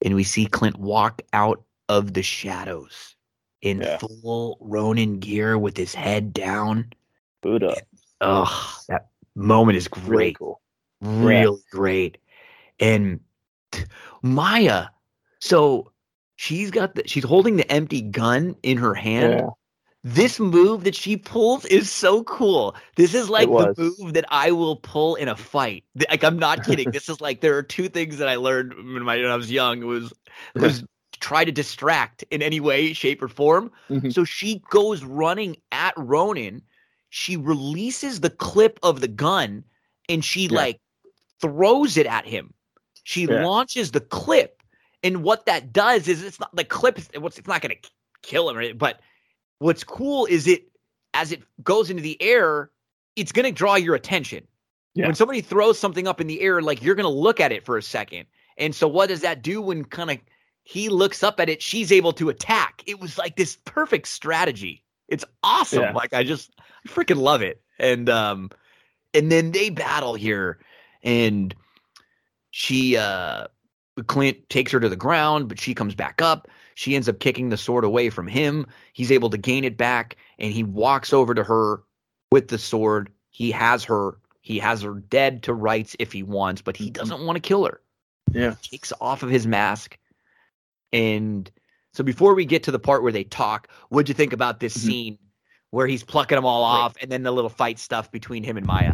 [0.04, 3.16] And we see Clint walk out of the shadows
[3.62, 3.98] in yeah.
[3.98, 6.92] full Ronin gear with his head down.
[7.42, 7.76] Buddha.
[8.20, 10.08] Oh, that moment is great.
[10.08, 10.60] Really, cool.
[11.00, 11.78] really yeah.
[11.78, 12.18] great.
[12.78, 13.20] And
[14.22, 14.86] Maya,
[15.40, 15.90] so
[16.36, 19.40] she's got the she's holding the empty gun in her hand.
[19.40, 19.48] Yeah
[20.06, 22.76] this move that she pulls is so cool.
[22.94, 25.82] This is like the move that I will pull in a fight.
[26.08, 26.92] Like I'm not kidding.
[26.92, 29.50] this is like there are two things that I learned when, my, when I was
[29.50, 29.84] young.
[29.84, 30.12] Was
[30.54, 30.84] was
[31.20, 33.72] try to distract in any way, shape, or form.
[33.90, 34.10] Mm-hmm.
[34.10, 36.62] So she goes running at Ronin.
[37.10, 39.64] She releases the clip of the gun
[40.08, 40.56] and she yeah.
[40.56, 40.80] like
[41.40, 42.54] throws it at him.
[43.02, 43.44] She yeah.
[43.44, 44.62] launches the clip,
[45.02, 46.96] and what that does is it's not the clip.
[46.96, 47.90] It's, it's not going to
[48.22, 49.00] kill him, but
[49.58, 50.68] What's cool is it
[51.14, 52.70] as it goes into the air,
[53.16, 54.46] it's going to draw your attention.
[54.94, 55.06] Yeah.
[55.06, 57.64] When somebody throws something up in the air, like you're going to look at it
[57.64, 58.26] for a second.
[58.58, 60.18] And so, what does that do when kind of
[60.62, 61.60] he looks up at it?
[61.60, 62.82] She's able to attack.
[62.86, 64.82] It was like this perfect strategy.
[65.08, 65.82] It's awesome.
[65.82, 65.92] Yeah.
[65.92, 67.60] Like I just I freaking love it.
[67.78, 68.50] And um,
[69.12, 70.58] and then they battle here,
[71.02, 71.54] and
[72.50, 73.48] she uh,
[74.06, 76.48] Clint takes her to the ground, but she comes back up.
[76.76, 78.66] She ends up kicking the sword away from him.
[78.92, 81.82] He's able to gain it back, and he walks over to her
[82.30, 83.10] with the sword.
[83.30, 84.18] He has her.
[84.42, 87.64] He has her dead to rights if he wants, but he doesn't want to kill
[87.64, 87.80] her.
[88.30, 88.54] Yeah.
[88.60, 89.98] He takes off of his mask
[90.92, 91.50] and
[91.92, 94.76] So before we get to the part where they talk, what'd you think about this
[94.76, 94.80] Mhm.
[94.80, 95.18] scene
[95.70, 98.66] where he's plucking them all off and then the little fight stuff between him and
[98.66, 98.92] Maya?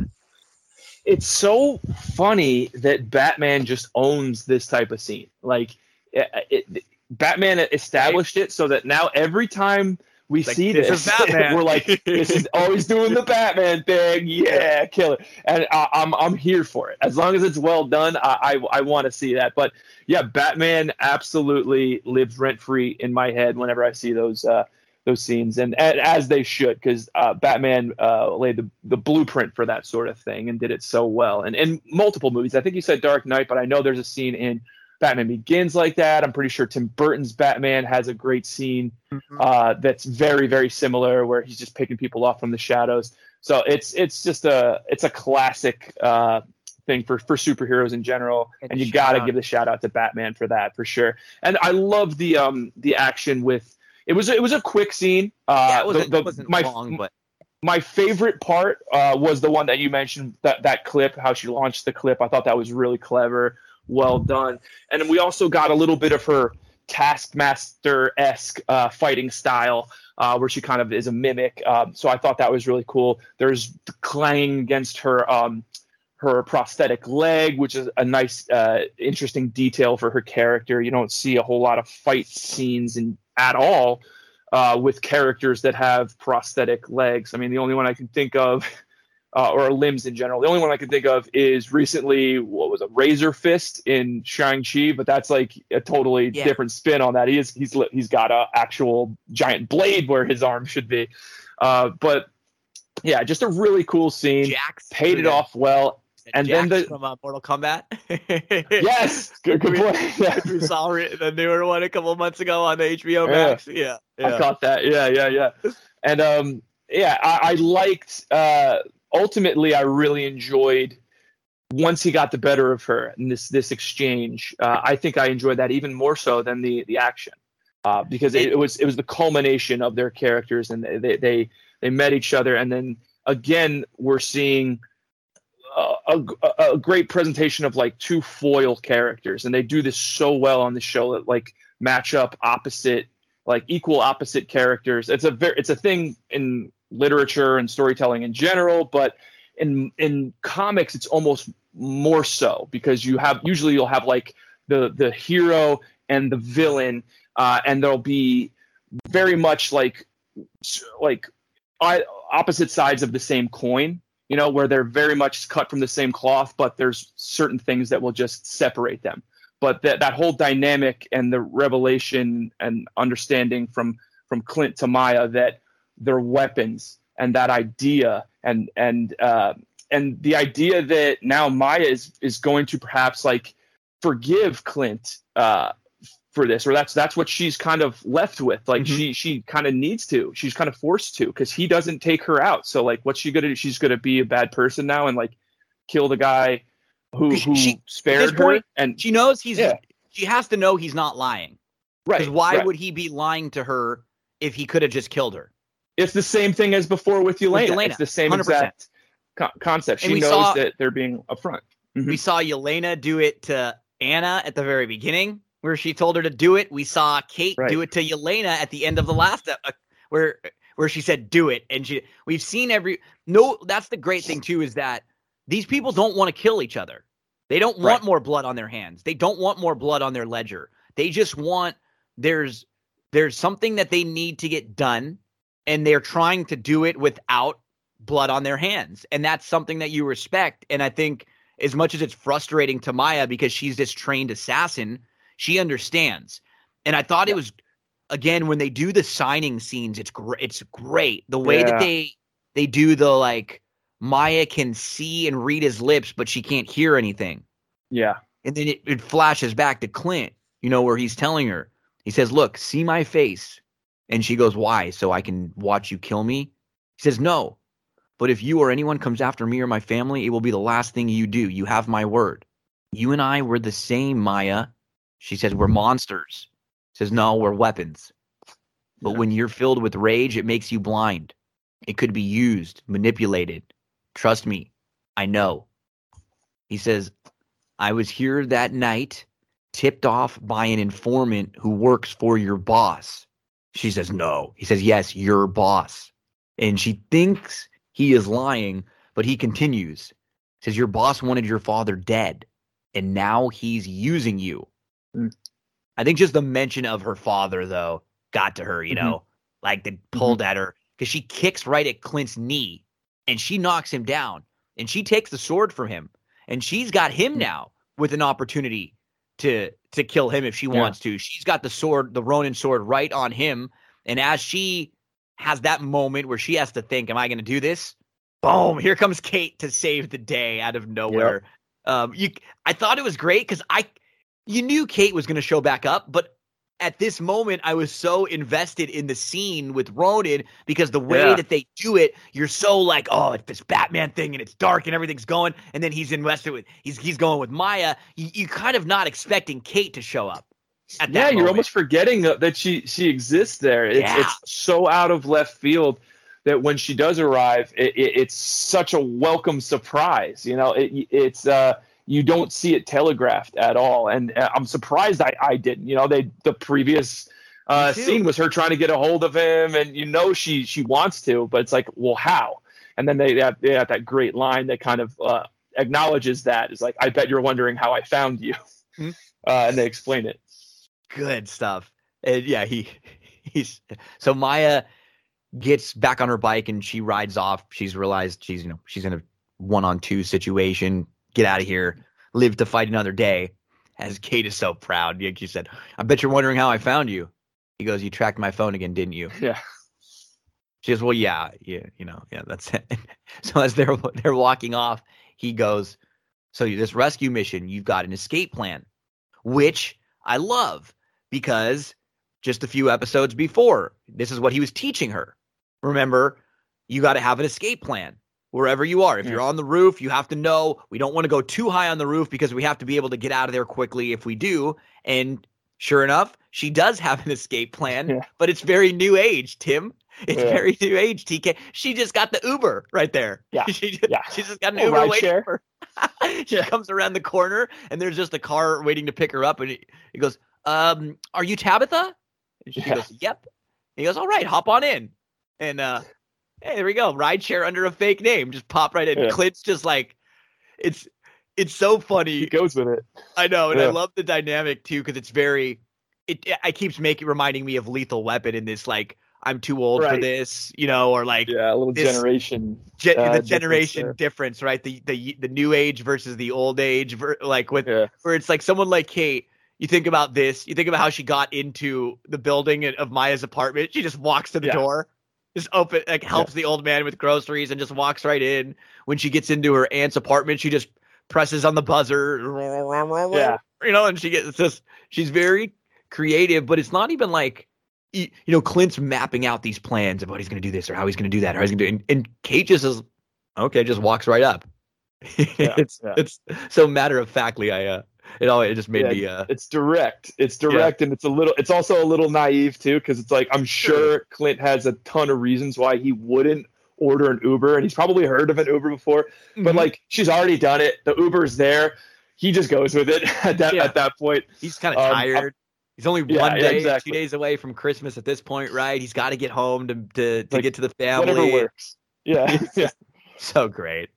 [1.04, 1.78] it's so
[2.14, 5.28] funny that Batman just owns this type of scene.
[5.42, 5.76] Like,
[6.12, 9.98] it, it, Batman established it so that now every time
[10.28, 11.54] we Like, see this this, Batman.
[11.56, 14.26] we're like, this is always doing the Batman thing.
[14.26, 15.18] Yeah, killer.
[15.44, 16.96] And I, I'm I'm here for it.
[17.02, 19.52] As long as it's well done, I I, I want to see that.
[19.54, 19.72] But
[20.06, 24.44] yeah, Batman absolutely lives rent free in my head whenever I see those.
[24.44, 24.64] Uh,
[25.04, 29.52] those scenes, and, and as they should, because uh, Batman uh, laid the, the blueprint
[29.52, 31.42] for that sort of thing and did it so well.
[31.42, 34.04] And in multiple movies, I think you said Dark Knight, but I know there's a
[34.04, 34.60] scene in
[35.02, 36.22] Batman Begins like that.
[36.22, 38.92] I'm pretty sure Tim Burton's Batman has a great scene
[39.40, 43.12] uh, that's very very similar, where he's just picking people off from the shadows.
[43.40, 46.42] So it's it's just a it's a classic uh,
[46.86, 49.80] thing for for superheroes in general, And and, you got to give the shout out
[49.80, 51.16] to Batman for that for sure.
[51.42, 53.76] And I love the um the action with.
[54.06, 55.32] It was it was a quick scene.
[55.48, 57.10] Uh, yeah, it wasn't, the- it wasn't my long, but
[57.60, 61.46] my favorite part uh, was the one that you mentioned that that clip how she
[61.48, 63.56] launched the clip i thought that was really clever
[63.88, 64.58] well done.
[64.90, 66.52] And we also got a little bit of her
[66.88, 71.62] taskmaster-esque uh, fighting style uh, where she kind of is a mimic.
[71.66, 73.20] Um, so i thought that was really cool.
[73.38, 75.64] There's the clanging against her um,
[76.16, 80.80] her prosthetic leg which is a nice uh, interesting detail for her character.
[80.80, 84.00] You don't see a whole lot of fight scenes in, at all
[84.52, 87.34] uh, with characters that have prosthetic legs.
[87.34, 88.64] I mean, the only one I can think of,
[89.34, 92.70] uh, or limbs in general, the only one I can think of is recently what
[92.70, 96.44] was a Razor Fist in Shang Chi, but that's like a totally Yeah.
[96.44, 97.28] different spin on that.
[97.28, 101.08] He is he's he's got a actual giant blade where his arm should be,
[101.60, 102.26] uh, but
[103.02, 104.44] yeah, just a really cool scene.
[104.44, 106.02] Jax Paid it off well.
[106.34, 107.82] and then the- from uh, Mortal Kombat.
[108.70, 109.96] Yes, good, good point.
[110.18, 110.38] Yeah.
[110.44, 113.32] we saw the newer one a couple months ago on the HBO Yeah.
[113.32, 113.66] Max.
[113.66, 114.38] Yeah, I yeah.
[114.38, 114.84] caught that.
[114.84, 115.50] Yeah, yeah, yeah.
[116.02, 118.26] And um, yeah, I, I liked.
[118.30, 118.78] Uh,
[119.12, 120.96] ultimately, I really enjoyed
[121.72, 124.54] once he got the better of her in this this exchange.
[124.58, 127.32] Uh, I think I enjoyed that even more so than the the action,
[127.84, 131.50] uh, because it, it was it was the culmination of their characters, and they they
[131.80, 134.80] they, met each other, and then again we're seeing.
[135.74, 140.34] A, a, a great presentation of like two foil characters, and they do this so
[140.34, 143.06] well on the show that like match up opposite
[143.46, 145.08] like equal opposite characters.
[145.08, 149.16] It's a very it's a thing in literature and storytelling in general, but
[149.56, 154.34] in in comics it's almost more so because you have usually you'll have like
[154.68, 157.02] the the hero and the villain,
[157.36, 158.50] uh, and there'll be
[159.08, 160.06] very much like
[161.00, 161.28] like
[162.30, 164.00] opposite sides of the same coin.
[164.28, 167.90] You know, where they're very much cut from the same cloth, but there's certain things
[167.90, 169.22] that will just separate them
[169.62, 173.96] but that that whole dynamic and the revelation and understanding from
[174.28, 175.60] from Clint to Maya that
[176.04, 179.54] they're weapons and that idea and and uh,
[179.90, 183.54] and the idea that now Maya is is going to perhaps like
[184.00, 185.72] forgive Clint uh,
[186.32, 188.96] for this or that's that's what she's kind of left with like Mhm.
[188.96, 192.24] she she kind of needs to she's kind of forced to because he doesn't take
[192.24, 195.06] her out so like what's she gonna do she's gonna be a bad person now
[195.08, 195.32] and like
[195.88, 196.62] kill the guy
[197.14, 199.58] who who she- spared her point, and She knows he's.
[199.58, 199.74] Yeah.
[200.10, 201.58] She has to know he's not lying.
[202.06, 202.66] right Because why right.
[202.66, 204.02] would he be lying to her
[204.40, 205.52] if he could have just killed her?
[205.96, 207.68] It's the same thing as before with Yelena.
[207.68, 208.40] Yelena, It's the same 100%.
[208.40, 208.88] exact
[209.36, 210.00] co- concept.
[210.02, 211.60] She knows saw- that they're being upfront.
[211.96, 212.06] Mhm.
[212.06, 216.22] We saw Yelena do it to Anna at the very beginning, where she told her
[216.22, 216.72] to do it.
[216.72, 217.70] We saw Kate Right.
[217.70, 219.56] do it to Yelena at the end of the last, uh,
[220.08, 220.38] where
[220.76, 222.02] where she said, "Do it," and she.
[222.26, 222.98] We've seen every.
[223.26, 225.02] No, that's the great thing too is that
[225.46, 227.04] these people don't want to kill each other.
[227.50, 228.02] They don't want Right.
[228.06, 229.02] more blood on their hands.
[229.02, 230.70] They don't want more blood on their ledger.
[230.96, 231.76] They just want
[232.16, 232.64] there's
[233.12, 235.18] there's something that they need to get done,
[235.66, 237.60] and they're trying to do it without
[238.00, 240.66] blood on their hands, and that's something that you respect.
[240.70, 241.26] And I think
[241.60, 244.98] as much as it's frustrating to Maya because she's this trained assassin,
[245.36, 246.40] she understands.
[246.84, 247.52] And I thought it was
[248.10, 250.42] again when they do the signing scenes, it's great.
[250.42, 252.10] It's great the way that they
[252.54, 253.62] they do the like
[254.00, 257.44] Maya can see and read his lips, but she can't hear anything.
[257.90, 258.16] Yeah.
[258.44, 261.70] And then it, it flashes back to Clint, you know, where he's telling her,
[262.04, 263.60] he says, Look, see my face.
[264.12, 264.90] And she goes, Why?
[264.90, 266.52] So I can watch you kill me?
[266.98, 267.58] He says, No.
[268.18, 270.58] But if you or anyone comes after me or my family, it will be the
[270.58, 271.48] last thing you do.
[271.48, 272.44] You have my word.
[272.92, 274.66] You and I were the same, Maya.
[275.18, 276.48] She says, We're monsters.
[276.92, 278.12] He says, No, we're weapons.
[279.00, 279.18] But Yeah.
[279.18, 281.34] when you're filled with rage, it makes you blind.
[281.88, 283.64] It could be used, manipulated.
[284.14, 284.70] Trust me,
[285.16, 285.66] I know.
[286.68, 287.10] He says,
[287.78, 289.26] I was here that night
[289.72, 293.26] tipped off by an informant who works for your boss?
[293.74, 294.54] She says, No.
[294.56, 296.12] He says, Yes, your boss.
[296.58, 298.84] And she thinks he is lying,
[299.14, 300.12] but he continues.
[300.62, 302.44] Says, Your boss wanted your father dead,
[302.94, 304.66] and now he's using you.
[305.16, 305.32] Mm.
[305.96, 309.02] I think just the mention of her father, though, got to her, you Mhm.
[309.02, 309.22] know,
[309.62, 312.84] like they pulled at her because she kicks right at Clint's knee
[313.26, 314.42] and she knocks him down
[314.76, 316.10] and she takes the sword from him
[316.48, 317.38] and she's got him Mm.
[317.38, 318.94] now with an opportunity
[319.38, 320.80] to to kill him if she Yeah.
[320.80, 321.18] wants to.
[321.18, 323.70] She's got the sword, the Ronin sword, right on him,
[324.04, 324.92] and as she
[325.36, 327.94] has that moment where she has to think, "Am I going to do this?"
[328.42, 328.78] Boom!
[328.78, 331.44] Here comes Kate to save the day out of nowhere.
[331.84, 332.30] Um, you,
[332.66, 333.86] I thought it was great because I,
[334.46, 336.36] you knew Kate was going to show back up, but
[336.82, 341.20] at this moment, I was so invested in the scene with Ronin because the way
[341.30, 341.36] Yeah.
[341.36, 344.86] that they do it, you're so like, oh, it's this Batman thing and it's dark
[344.86, 347.96] and everything's going, and then he's invested with he's he's going with Maya.
[348.16, 350.44] You, you kind of not expecting Kate to show up.
[351.00, 353.86] At yeah, you're almost forgetting that that she she exists there.
[353.86, 354.20] It's Yeah.
[354.20, 356.00] it's so out of left field
[356.44, 360.44] that when she does arrive, it, it, it's such a welcome surprise.
[360.44, 361.74] You know, it, it's uh
[362.06, 365.86] you don't see it telegraphed at all, and uh, I'm surprised I I didn't.
[365.88, 367.28] You know, they the previous.
[367.68, 370.64] Uh, scene was her trying to get a hold of him, and you know she
[370.64, 372.58] she wants to, but it's like, well, how?
[372.96, 375.44] And then they have, they have that great line that kind of uh,
[375.78, 376.72] acknowledges that.
[376.72, 378.54] It's like, I bet you're wondering how I found you,
[378.96, 379.10] Hmm.
[379.46, 380.40] uh, and they explain it.
[381.14, 381.90] good stuff.
[382.24, 382.88] And yeah, he
[383.42, 383.80] he's
[384.18, 384.82] so Maya
[385.58, 387.64] gets back on her bike and she rides off.
[387.70, 389.22] She's realized she's you know she's in a
[389.58, 391.06] one on two situation.
[391.34, 392.04] Get out of here.
[392.34, 393.52] Live to fight another day.
[393.98, 395.68] As Kate is so proud, like she said,
[395.98, 397.28] "I bet you're wondering how I found you."
[397.78, 399.58] He goes, "You tracked my phone again, didn't you?" Yeah.
[400.80, 402.90] She goes, "Well, yeah, yeah, you know, yeah, that's it."
[403.42, 405.00] so as they're they're walking off,
[405.36, 405.96] he goes,
[406.52, 408.84] "So this rescue mission, you've got an escape plan,
[409.44, 410.92] which I love
[411.30, 411.94] because
[412.42, 415.36] just a few episodes before, this is what he was teaching her.
[415.82, 416.38] Remember,
[416.88, 418.16] you got to have an escape plan
[418.52, 419.18] wherever you are.
[419.18, 419.32] If Yeah.
[419.32, 421.88] you're on the roof, you have to know we don't want to go too high
[421.88, 424.12] on the roof because we have to be able to get out of there quickly
[424.12, 424.76] if we do.
[425.04, 425.44] And
[425.78, 428.20] sure enough, she does have an escape plan, Yeah.
[428.38, 429.92] but it's very new age, Tim.
[430.28, 430.50] It's Yeah.
[430.50, 431.56] very new age, TK.
[431.72, 433.42] She just got the Uber right there.
[433.52, 433.64] Yeah.
[433.68, 434.22] she just, Yeah.
[434.32, 435.42] she just got an Uber waiting share.
[435.42, 435.62] for
[435.96, 436.44] her.
[436.46, 439.60] she comes around the corner and there's just a car waiting to pick her up,
[439.60, 439.80] and he,
[440.12, 442.14] he goes, "Um, are you Tabitha?"
[442.66, 443.46] And she goes, "Yep."
[443.96, 445.10] He goes, "All right, hop on in."
[445.58, 446.02] And uh,
[446.62, 447.14] hey, there we go.
[447.14, 448.50] Ride share under a fake name.
[448.50, 449.18] Just pop right in.
[449.18, 449.30] Yeah.
[449.30, 450.16] Clint's just like,
[450.78, 451.06] it's
[451.56, 452.40] it's so funny.
[452.40, 453.04] He goes with it.
[453.36, 455.80] I know, and I love the dynamic too because it's very.
[456.28, 460.04] It I keeps making reminding me of Lethal Weapon in this like I'm too old
[460.04, 462.78] for this, you know, or like Yeah, a little generation.
[462.96, 464.12] ge- uh, the generation there.
[464.14, 464.82] difference, right?
[464.82, 468.06] The the the new age versus the old age, ver- like with Yeah.
[468.22, 469.48] where it's like someone like Kate.
[469.78, 470.68] You think about this.
[470.68, 473.92] You think about how she got into the building of Maya's apartment.
[473.92, 474.74] She just walks to the Yeah.
[474.74, 475.08] door,
[475.56, 478.74] just open, like helps the old man with groceries, and just walks right in.
[479.04, 480.88] When she gets into her aunt's apartment, she just
[481.28, 482.38] presses on the buzzer.
[483.38, 483.58] Yeah.
[483.82, 485.74] you know, and she gets just she's very
[486.10, 487.68] creative, but it's not even like
[488.12, 490.94] you, know Clint's mapping out these plans of what he's going to do this or
[490.94, 492.66] how he's going to do that or how he's going to do, and, and Kate
[492.66, 493.02] just says,
[493.58, 494.64] okay, just walks right up.
[495.36, 496.14] it's yeah.
[496.16, 497.70] it's so matter of factly.
[497.70, 498.02] I uh,
[498.40, 500.32] it all it just made Yeah, me uh, It's direct.
[500.38, 501.54] It's direct, and it's a little.
[501.58, 505.30] It's also a little naive too, because it's like I'm sure Clint has a ton
[505.30, 508.90] of reasons why he wouldn't order an Uber, and he's probably heard of an Uber
[508.90, 509.26] before.
[509.56, 509.76] But Mhm.
[509.76, 510.96] like she's already done it.
[511.04, 511.94] The Uber's there.
[512.36, 513.84] He just goes with it at that Yeah.
[513.84, 514.44] at that point.
[514.60, 515.54] he's kind of um, tired.
[515.96, 517.10] He's only yeah, one day, exactly.
[517.12, 519.00] two days away from Christmas at this point, right?
[519.00, 521.26] He's got to get home to to, to Like, get to the family.
[521.34, 521.96] Whatever works.
[522.24, 522.56] Yeah.
[522.76, 522.88] yeah.
[523.36, 524.08] so great.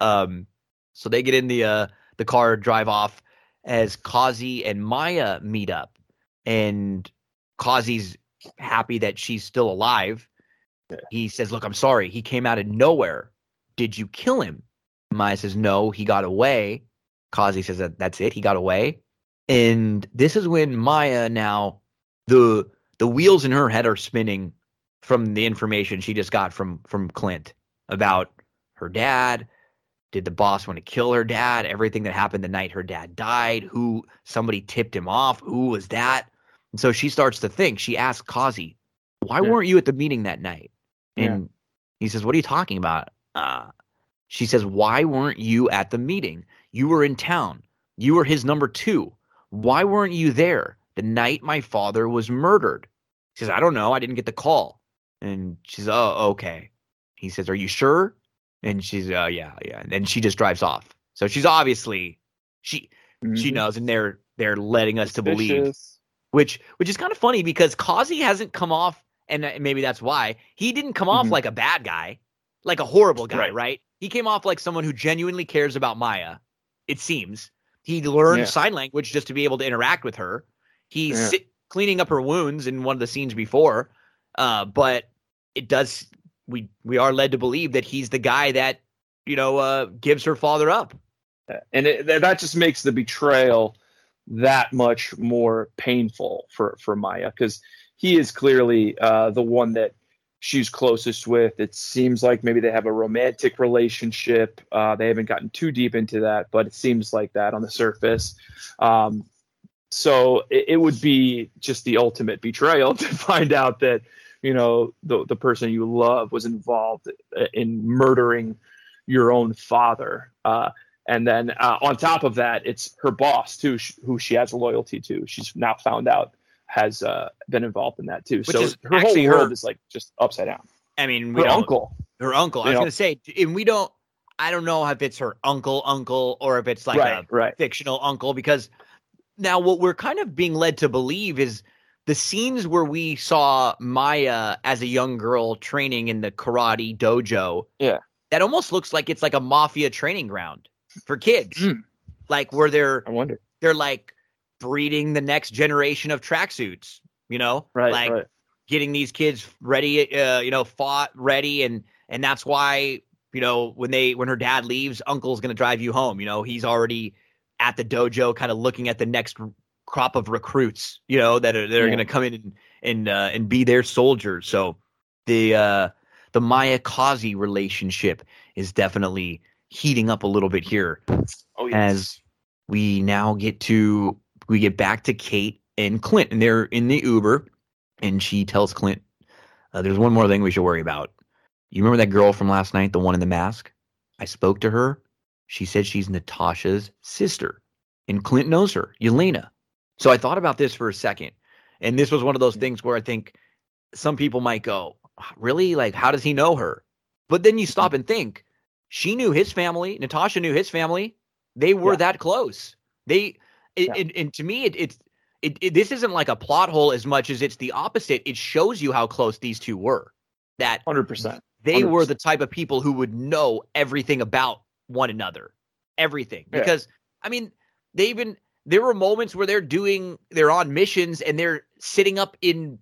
[0.00, 0.46] Um,
[0.92, 1.86] so they get in the uh,
[2.18, 3.22] the car, drive off
[3.66, 5.98] as Kazi and Maya meet up,
[6.46, 7.10] and
[7.58, 8.16] Kazi's
[8.58, 10.28] happy that she's still alive.
[10.90, 10.98] Yeah.
[11.10, 12.08] He says, "Look, I'm sorry.
[12.08, 13.30] He came out of nowhere.
[13.76, 14.62] Did you kill him?"
[15.12, 16.84] Maya says, "No, he got away."
[17.32, 18.32] Kazi says that that's it.
[18.32, 19.00] He got away,
[19.48, 21.80] and this is when Maya now
[22.28, 24.52] the the wheels in her head are spinning
[25.02, 27.52] from the information she just got from from Clint
[27.88, 28.30] about
[28.74, 29.48] her dad.
[30.12, 31.66] Did the boss want to kill her dad?
[31.66, 33.64] Everything that happened the night her dad died.
[33.64, 35.40] Who somebody tipped him off?
[35.40, 36.30] Who was that?
[36.72, 37.78] And so she starts to think.
[37.78, 38.76] She asks Kazi,
[39.20, 39.50] "Why Yeah.
[39.50, 40.70] weren't you at the meeting that night?"
[41.16, 41.24] Yeah.
[41.24, 41.50] And
[42.00, 43.66] he says, "What are you talking about?" Uh,
[44.28, 46.44] she says, "Why weren't you at the meeting?
[46.72, 47.62] You were in town.
[47.96, 49.12] You were his number two.
[49.50, 52.86] Why weren't you there the night my father was murdered?"
[53.34, 53.92] He says, "I don't know.
[53.92, 54.80] I didn't get the call."
[55.20, 56.70] And she says, "Oh, okay."
[57.16, 58.14] He says, "Are you sure?"
[58.62, 60.88] And she's, "Uh, yeah, yeah." And then she just drives off.
[61.14, 62.18] So she's obviously
[62.62, 62.90] she
[63.34, 63.54] she Mhm.
[63.54, 65.74] knows, and they're they're letting us to believe.
[66.32, 70.02] Which which is kind of funny because Kazi hasn't come off, and uh, maybe that's
[70.02, 71.30] why he didn't come off Mhm.
[71.30, 72.18] like a bad guy,
[72.64, 73.54] like a horrible guy, Right.
[73.54, 73.80] right?
[74.00, 76.36] He came off like someone who genuinely cares about Maya.
[76.88, 77.50] It seems
[77.82, 78.44] he learned Yeah.
[78.46, 80.44] sign language just to be able to interact with her.
[80.88, 81.28] He's Yeah.
[81.28, 83.90] sit, cleaning up her wounds in one of the scenes before,
[84.36, 85.10] uh, but
[85.54, 86.06] it does
[86.46, 88.80] we we are led to believe that he's the guy that
[89.24, 90.94] you know uh, gives her father up.
[91.72, 93.76] and it, that- just makes the betrayal
[94.28, 97.60] that much more painful for for Maya because
[97.96, 99.94] he is clearly uh, the one that
[100.40, 101.58] she's closest with.
[101.58, 104.60] It seems like maybe they have a romantic relationship.
[104.70, 107.70] Uh, they haven't gotten too deep into that, but it seems like that on the
[107.70, 108.34] surface.
[108.78, 109.24] Um,
[109.90, 114.02] so it, it would be just the ultimate betrayal to find out that
[114.46, 117.08] you know the the person you love was involved
[117.52, 118.56] in murdering
[119.06, 120.30] your own father.
[120.44, 120.70] Uh,
[121.08, 124.52] and then uh, on top of that, it's her boss too, sh- who she has
[124.52, 125.24] a loyalty to.
[125.26, 126.34] She's now found out
[126.66, 128.38] has uh, been involved in that too.
[128.38, 130.62] Which so her whole world her- is like just upside down.
[130.96, 132.62] I mean, we Her don't, uncle, her uncle.
[132.62, 132.80] I was know.
[132.80, 133.90] gonna say, and we don't.
[134.38, 137.56] I don't know if it's her uncle, uncle, or if it's like right, a right,
[137.56, 138.70] fictional uncle because
[139.38, 141.62] now what we're kind of being led to believe is
[142.06, 147.66] the scenes where we saw Maya as a young girl training in the karate dojo.
[147.78, 147.98] Yeah.
[148.30, 150.68] That almost looks like it's like a mafia training ground
[151.04, 151.58] for kids.
[151.58, 151.82] Mm.
[152.28, 153.40] Like where they're I wonder.
[153.60, 154.12] they're like
[154.60, 157.66] breeding the next generation of tracksuits, you know?
[157.74, 158.26] Right, Like right.
[158.68, 163.02] getting these kids ready uh, you know, fought ready and and that's why,
[163.32, 166.26] you know, when they when her dad leaves, uncle's going to drive you home, you
[166.26, 167.14] know, he's already
[167.58, 169.36] at the dojo kind of looking at the next
[169.86, 171.94] crop of recruits, you know, that are that are Yeah.
[171.94, 172.52] going to come in and
[172.82, 174.46] and uh, and be their soldiers.
[174.48, 174.76] So
[175.26, 175.88] the uh
[176.32, 178.22] the Maya Kazi relationship
[178.56, 181.00] is definitely heating up a little bit here
[181.56, 182.20] Oh as
[182.68, 184.16] we now get to
[184.48, 187.46] we get back to Kate and Clint, and they're in the Uber,
[188.00, 189.02] and she tells Clint,
[189.72, 191.12] uh, "There's one more thing we should worry about.
[191.70, 193.72] You remember that girl from last night, the one in the mask?
[194.18, 195.02] I spoke to her.
[195.48, 197.60] She said she's Natasha's sister,
[198.08, 199.50] and Clint knows her, Yelena.
[199.98, 201.32] So I thought about this for a second,
[201.80, 202.60] and this was one of those mm.
[202.60, 203.34] things where I think
[203.94, 204.96] some people might go,
[205.36, 205.74] "Really?
[205.74, 206.84] Like, how does he know her?"
[207.28, 207.96] But then you stop mm.
[207.96, 208.44] and think,
[208.88, 209.98] she knew his family.
[210.00, 211.16] Natasha knew his family.
[211.56, 211.98] They were Yeah.
[211.98, 212.76] that close.
[213.06, 213.38] They
[213.74, 213.94] it, Yeah.
[213.96, 214.98] and, and to me, it, it's
[215.42, 215.74] it.
[215.74, 218.22] This isn't like a plot hole as much as it's the opposite.
[218.26, 220.12] It shows you how close these two were.
[220.58, 221.42] That hundred percent.
[221.62, 222.08] they were 100%.
[222.08, 225.52] the type of people who would know everything about one another,
[225.98, 226.46] everything.
[226.52, 226.60] Yeah.
[226.60, 226.88] Because
[227.22, 227.52] I mean,
[227.94, 228.36] they even
[228.66, 232.78] there were moments where they're doing they're on missions and they're sitting up in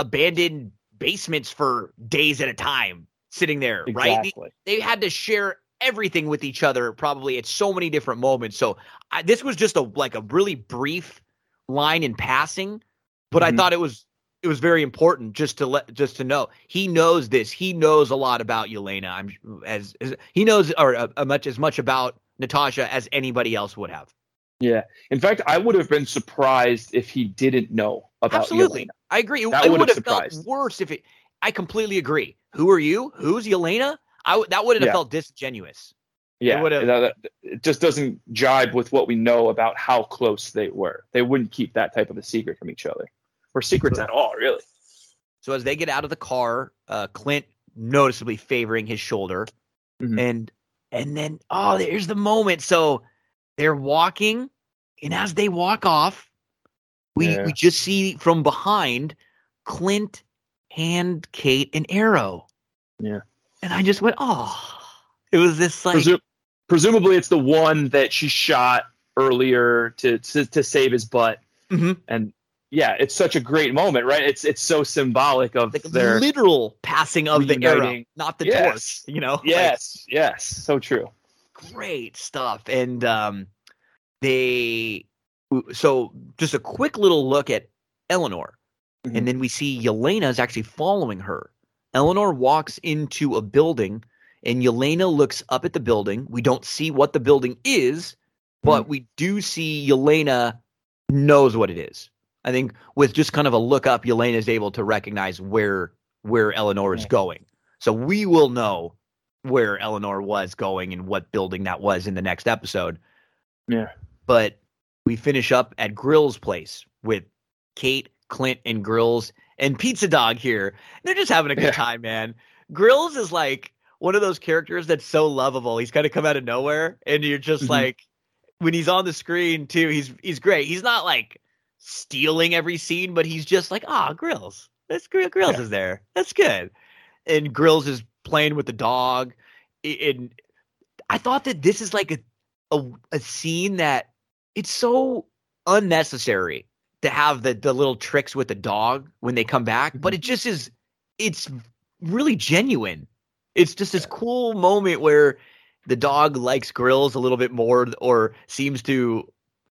[0.00, 4.22] abandoned basements for days at a time, sitting there, right?
[4.22, 4.50] The- Exactly.
[4.64, 8.78] they had to share everything with each other probably at so many different moments so
[9.12, 11.20] I, this was just a like a really brief
[11.68, 12.82] line in passing
[13.30, 13.58] but i Mhm.
[13.58, 14.06] thought it was
[14.42, 18.08] it was very important just to let just to know he knows this he knows
[18.10, 19.30] a lot about Yelena i'm
[19.66, 23.90] as, as he knows or uh, much as much about natasha as anybody else would
[23.90, 24.14] have
[24.60, 24.82] Yeah.
[25.10, 28.88] In fact, I would have been surprised if he didn't know about absolutely Yelena.
[29.10, 31.02] i agree it, That it would have have felt worse if it
[31.42, 33.96] i completely agree who are you who's Yelena?
[34.24, 34.92] I w- that would have Yeah.
[34.92, 35.92] felt disingenuous
[36.40, 40.50] Yeah, would've- that- that- it just doesn't jibe with what we know about how close
[40.50, 41.04] they were.
[41.12, 43.06] They wouldn't keep that type of a secret from each other,
[43.54, 44.60] or secrets at all, really.
[45.42, 47.46] So as they get out of the car, uh, Clint
[47.76, 49.46] noticeably favoring his shoulder,
[50.02, 50.18] Mhm.
[50.20, 50.52] and
[50.92, 52.62] and then oh, there's the moment.
[52.62, 53.02] So
[53.56, 54.50] they're walking,
[55.02, 56.30] and as they walk off,
[57.14, 57.44] we Yeah.
[57.46, 59.14] we just see from behind
[59.64, 60.22] Clint
[60.70, 62.46] hand Kate an arrow.
[62.98, 63.20] Yeah.
[63.62, 64.54] and I just went, oh,
[65.32, 66.20] it was this like Presu-
[66.68, 68.84] presumably, it's the one that she shot
[69.16, 71.96] earlier to to, to save his butt, Mhm.
[72.08, 72.32] and
[72.70, 74.22] yeah, it's such a great moment, right?
[74.22, 79.02] It's it's so symbolic of like their literal passing of the arrow, not the Yes.
[79.04, 79.14] torch.
[79.14, 81.10] You know, Like, yes, yes, so true.
[81.72, 83.46] Great stuff and um
[84.22, 85.04] they
[85.72, 87.68] so just a quick little look at
[88.10, 88.58] eleanor
[89.06, 89.16] Mhm.
[89.16, 91.50] and then we see yelena is actually following her.
[91.94, 94.02] Eleanor walks into a building
[94.42, 96.26] and yelena looks up at the building.
[96.28, 98.16] We don't see what the building is
[98.62, 100.58] but we do see yelena
[101.08, 102.10] knows what it is.
[102.44, 105.92] I think with just kind of a look up yelena is able to recognize where
[106.22, 107.44] where eleanor is going.
[107.78, 108.94] So we will know
[109.48, 112.98] where Eleanor was going and what building that was in the next episode.
[113.68, 113.88] Yeah.
[114.26, 114.58] But
[115.04, 117.24] we finish up at Grill's place with
[117.74, 120.74] Kate, Clint, and Grills and Pizza Dog here.
[121.04, 121.70] They're just having a good Yeah.
[121.72, 122.34] time, man.
[122.72, 125.78] Grills is like one of those characters that's so lovable.
[125.78, 127.68] He's kind of come out of nowhere, and you're just Mhm.
[127.70, 128.02] like,
[128.58, 130.66] when he's on the screen too, he's he's great.
[130.66, 131.40] He's not like
[131.78, 134.68] stealing every scene, but he's just like, ah, Grills.
[134.88, 135.60] That's Grills Yeah.
[135.60, 136.02] is there.
[136.14, 136.70] That's good.
[137.26, 139.32] And Grills is playing with the dog.
[139.84, 140.30] And
[141.08, 142.18] I thought that this is like a
[142.72, 142.82] a,
[143.12, 144.10] a scene that
[144.54, 145.26] it's so
[145.66, 146.66] unnecessary
[147.02, 150.16] to have the the little tricks with the dog when they come back, but mm-hmm.
[150.16, 150.70] it just is
[151.18, 151.48] it's
[152.00, 153.06] really genuine.
[153.54, 155.38] It's just this cool moment where
[155.86, 159.26] the dog likes Grills a little bit more or seems to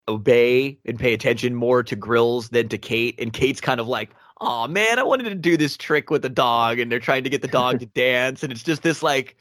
[0.08, 3.18] obey and pay attention more to Grills than to Kate.
[3.18, 4.10] And Kate's kind of like,
[4.40, 7.30] oh man, I wanted to do this trick with the dog, and they're trying to
[7.30, 8.42] get the dog to dance.
[8.42, 9.36] And it's just this like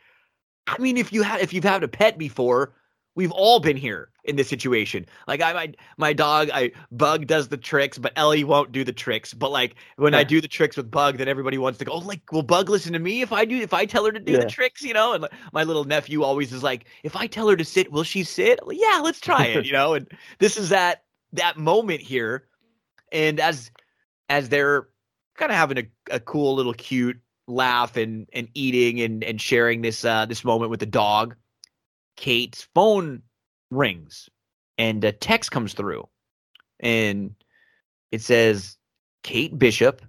[0.67, 2.73] I mean, if you had if you've had a pet before,
[3.15, 5.05] we've all been here in this situation.
[5.27, 8.93] Like I my my dog, I Bug does the tricks, but Ellie won't do the
[8.93, 9.33] tricks.
[9.33, 11.99] But like when I do the tricks with Bug, then everybody wants to go, oh,
[11.99, 14.37] like, will Bug listen to me if I do if I tell her to do
[14.37, 15.13] the tricks, you know?
[15.13, 18.03] And like, my little nephew always is like, if I tell her to sit, will
[18.03, 18.65] she sit?
[18.65, 19.93] Like, yeah, let's try it, you know?
[19.93, 20.07] And
[20.39, 21.03] this is that
[21.33, 22.45] that moment here.
[23.11, 23.69] And as
[24.29, 24.87] as they're
[25.35, 29.81] kind of having a, a cool little cute laugh and and eating and and sharing
[29.81, 31.35] this uh this moment with the dog
[32.15, 33.21] kate's phone
[33.69, 34.29] rings
[34.77, 36.07] and a text comes through
[36.79, 37.35] and
[38.11, 38.77] it says
[39.23, 40.01] kate bishop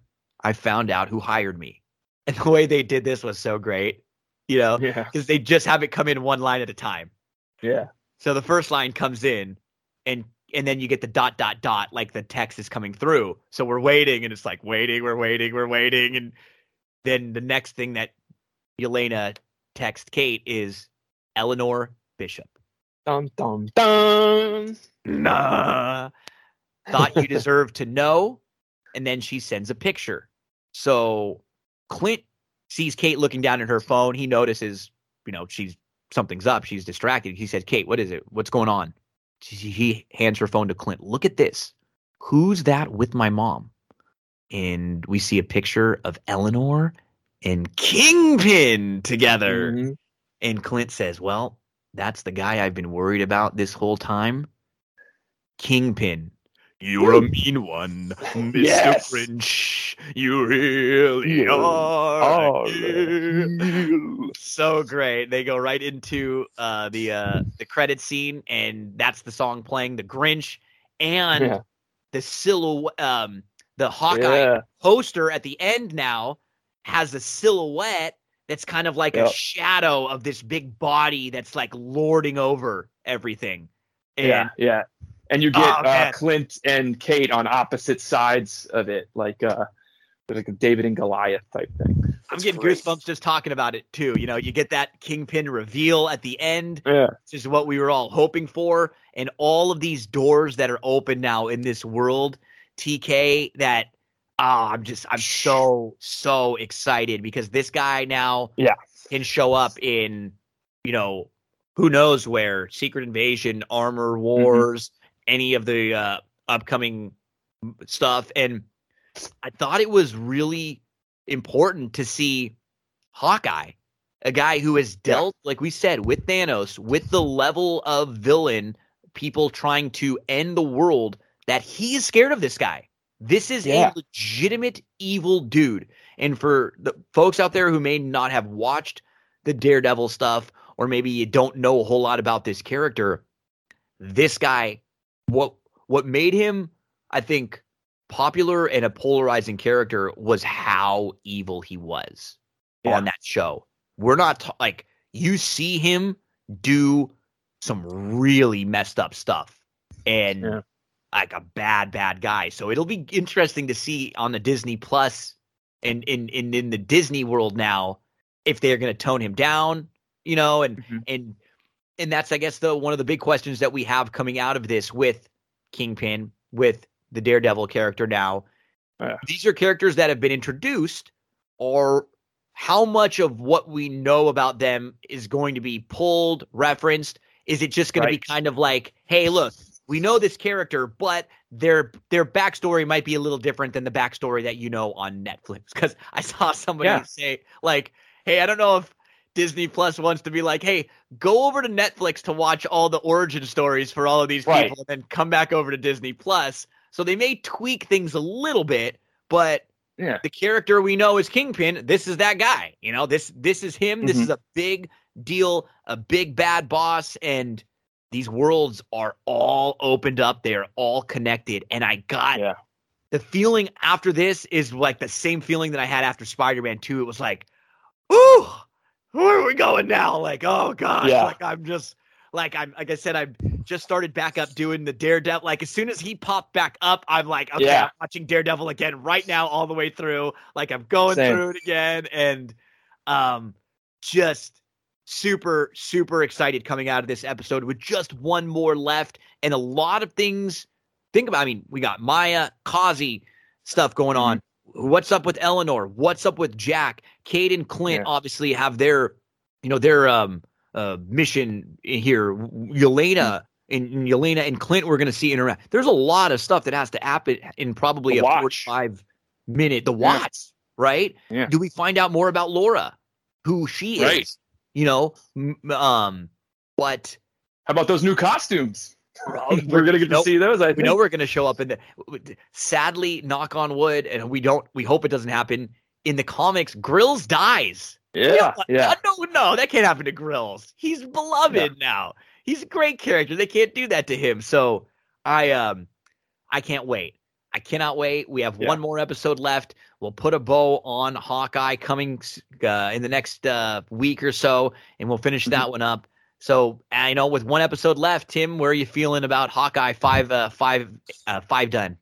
[0.45, 1.83] i found out who hired me
[2.29, 4.05] and the way they did this was so great
[4.47, 5.03] you know Yeah.
[5.05, 7.11] because they just have it come in one line at a time
[7.63, 7.87] Yeah.
[8.21, 9.59] so the first line comes in
[10.07, 10.25] and
[10.55, 13.39] and then you get the dot dot dot like the text is coming through.
[13.51, 16.33] So we're waiting and it's like waiting, we're waiting, we're waiting and
[17.05, 18.11] then the next thing that
[18.81, 19.37] Yelena
[19.75, 20.89] text Kate is
[21.37, 22.49] Eleanor Bishop.
[23.07, 24.77] Dum dum dum.
[25.05, 26.11] Nah.
[26.89, 28.41] Thought you deserved to know
[28.95, 30.29] and then she sends a picture.
[30.73, 31.43] So
[31.89, 32.23] Clint
[32.69, 34.15] sees Kate looking down at her phone.
[34.15, 34.91] He notices,
[35.27, 35.77] you know, she's
[36.13, 36.65] something's up.
[36.65, 37.37] She's distracted.
[37.37, 38.23] He says, "Kate, what is it?
[38.31, 38.95] What's going on?"
[39.45, 41.03] She, he hands her phone to Clint.
[41.03, 41.75] Look at this.
[42.19, 43.71] Who's that with my mom?
[44.51, 46.95] And we see a picture of Eleanor
[47.45, 49.73] and Kingpin together.
[49.73, 49.97] Mhm.
[50.41, 51.59] And Clint says, Well,
[51.93, 54.47] that's the guy I've been worried about this whole time.
[55.59, 56.31] Kingpin.
[56.87, 58.63] You're a mean one, Mr.
[58.63, 59.11] Yes.
[59.11, 59.97] Grinch.
[60.15, 62.23] You really You are.
[62.23, 64.31] are real.
[64.37, 65.31] So great.
[65.31, 69.97] They go right into uh, the uh, the credit scene, and that's the song playing,
[69.97, 70.59] The Grinch,
[71.01, 71.59] and Yeah.
[72.13, 73.43] the silhouette, um,
[73.79, 74.61] the Hawkeye Yeah.
[74.83, 76.39] poster at the end now
[76.85, 81.71] has a silhouette that's kind of like a shadow of this big body that's like
[81.75, 83.71] lording over everything.
[84.19, 84.49] And Yeah.
[84.59, 84.83] Yeah.
[85.31, 86.13] And you get Oh, uh.
[86.13, 89.65] Clint and Kate on opposite sides of it, like uh,
[90.29, 92.01] like a David and Goliath type thing.
[92.31, 92.79] I'm It's getting great.
[92.79, 94.15] goosebumps just talking about it too.
[94.19, 97.07] You know, you get that kingpin reveal at the end, Yeah.
[97.09, 100.79] which is what we were all hoping for, and all of these doors that are
[100.83, 102.39] open now in this world,
[102.79, 103.53] TK.
[103.57, 103.87] That
[104.39, 108.75] ah, I'm just I'm so so excited because this guy now Yeah.
[109.11, 110.33] can show up in
[110.85, 111.31] you know
[111.77, 114.91] who knows where Secret Invasion, Armor Wars,
[115.27, 116.19] any of the uh,
[116.49, 117.13] upcoming
[117.87, 118.63] stuff, and
[119.43, 120.83] I thought it was really
[121.27, 122.57] important to see
[123.13, 123.71] Hawkeye,
[124.23, 128.77] a guy who has dealt, like we said, with Thanos, with the level of villain,
[129.15, 132.89] people trying to end the world, that he is scared of this guy.
[133.21, 133.91] This is Yeah.
[133.91, 135.87] a legitimate evil dude.
[136.19, 139.03] And for the folks out there who may not have watched
[139.45, 143.25] the Daredevil stuff, or maybe you don't know a whole lot about this character,
[144.01, 144.81] this guy,
[145.27, 145.55] what
[145.87, 146.71] what made him,
[147.11, 147.63] I think,
[148.09, 152.39] popular and a polarizing character was how evil he was
[152.85, 152.97] Yeah.
[152.97, 153.67] on that show.
[153.99, 156.17] We're not ta- like you see him
[156.61, 157.11] do
[157.61, 157.87] some
[158.19, 159.59] really messed up stuff
[160.07, 160.61] and Yeah.
[161.13, 162.49] like a bad bad guy.
[162.49, 165.35] So it'll be interesting to see on the Disney Plus
[165.83, 168.01] and in in in the Disney world now
[168.45, 169.89] if they're going to tone him down,
[170.25, 171.03] you know, and Mhm.
[171.09, 171.37] and
[171.99, 174.57] and that's I guess the one of the big questions that we have coming out
[174.57, 175.29] of this with
[175.73, 178.45] Kingpin with the Daredevil character now.
[179.01, 179.17] Yeah.
[179.27, 181.13] These are characters that have been introduced
[181.59, 182.07] or
[182.53, 187.19] how much of what we know about them is going to be pulled, referenced?
[187.47, 189.53] Is it just going to be kind of like, hey, look,
[189.89, 193.91] we know this character, but their their backstory might be a little different than the
[193.91, 195.65] backstory that you know on Netflix?
[195.75, 197.03] Because I saw somebody Yeah.
[197.03, 197.93] say, like,
[198.25, 198.95] hey, I don't know if
[199.35, 200.89] Disney Plus wants to be like, hey,
[201.19, 204.69] go over to Netflix to watch all the origin stories for all of these Right.
[204.69, 206.67] people, and then come back over to Disney Plus.
[206.93, 208.99] So they may tweak things a little bit,
[209.29, 209.67] but
[209.99, 210.19] Yeah.
[210.23, 211.85] the character we know is Kingpin.
[211.87, 212.75] This is that guy.
[212.81, 214.07] You know, this this is him.
[214.07, 214.23] This Mhm.
[214.23, 214.89] is a big
[215.23, 217.63] deal, a big bad boss, and
[218.13, 220.45] these worlds are all opened up.
[220.45, 221.65] They're all connected.
[221.71, 222.55] And I got Yeah.
[223.11, 226.79] the feeling after this is like the same feeling that I had after Spider Man
[226.79, 227.01] 2.
[227.01, 227.47] It was like,
[228.13, 228.47] ooh,
[229.15, 230.19] where are we going now?
[230.19, 231.25] Like, oh gosh, Yeah.
[231.25, 231.95] like I'm just
[232.33, 233.35] like I'm like I said, I've
[233.65, 235.45] just started back up doing the Daredevil.
[235.45, 237.85] Like as soon as he popped back up, I'm like, okay, Yeah.
[237.85, 240.33] I'm watching Daredevil again right now, all the way through.
[240.57, 241.35] Like I'm going Same.
[241.35, 242.53] through it again, and
[243.07, 243.55] um,
[244.03, 244.61] just
[245.05, 249.59] super super excited coming out of this episode with just one more left and a
[249.59, 250.67] lot of things.
[251.13, 251.43] Think about.
[251.43, 253.23] I mean, we got Maya, Kazi
[253.63, 254.39] stuff going on.
[254.39, 254.45] Mm-hmm.
[254.73, 255.87] What's up with Eleanor?
[255.87, 257.03] What's up with Jack?
[257.25, 258.05] Kate and Clint Yeah.
[258.07, 259.15] obviously have their,
[259.63, 260.43] you know, their um
[260.75, 262.35] uh mission here.
[262.35, 265.71] Yelena and, and Yelena and Clint we're going to see interact.
[265.71, 268.65] There's a lot of stuff that has to happen in probably The a watch.
[268.65, 269.05] 45
[269.47, 269.85] minute.
[269.85, 270.19] The Yeah.
[270.21, 270.39] watch,
[270.77, 271.15] right?
[271.31, 271.47] Yeah.
[271.47, 272.97] Do we find out more about Laura,
[273.45, 274.23] who she Right.
[274.23, 274.39] is?
[274.75, 275.15] You know,
[275.71, 276.31] um,
[276.77, 277.17] but
[277.67, 278.97] How about those new costumes?
[279.27, 280.61] We're We're gonna get to see those.
[280.61, 280.87] I we think.
[280.87, 281.79] know we're going to show up in the
[282.53, 285.69] sadly knock on wood and we don't we hope it doesn't happen.
[286.05, 287.99] In the comics grills dies.
[288.13, 288.95] Yeah, no, yeah.
[289.05, 290.73] no no that can't happen to grills.
[290.77, 292.15] He's beloved now.
[292.45, 293.35] He's a great character.
[293.35, 294.41] They can't do that to him.
[294.41, 294.87] So
[295.25, 295.87] i um
[296.51, 297.17] i can't wait.
[297.53, 298.29] I cannot wait.
[298.29, 298.69] We have Yeah.
[298.69, 299.75] one more episode left.
[300.01, 302.21] We'll put a bow on hawkeye coming
[302.63, 305.51] uh, in the next uh, week or so and we'll finish Mm-hmm.
[305.53, 306.07] that one up
[306.45, 310.31] so I know with one episode left, Tim, where are you feeling about Hawkeye five
[310.31, 310.91] uh, five
[311.27, 311.97] uh, five done?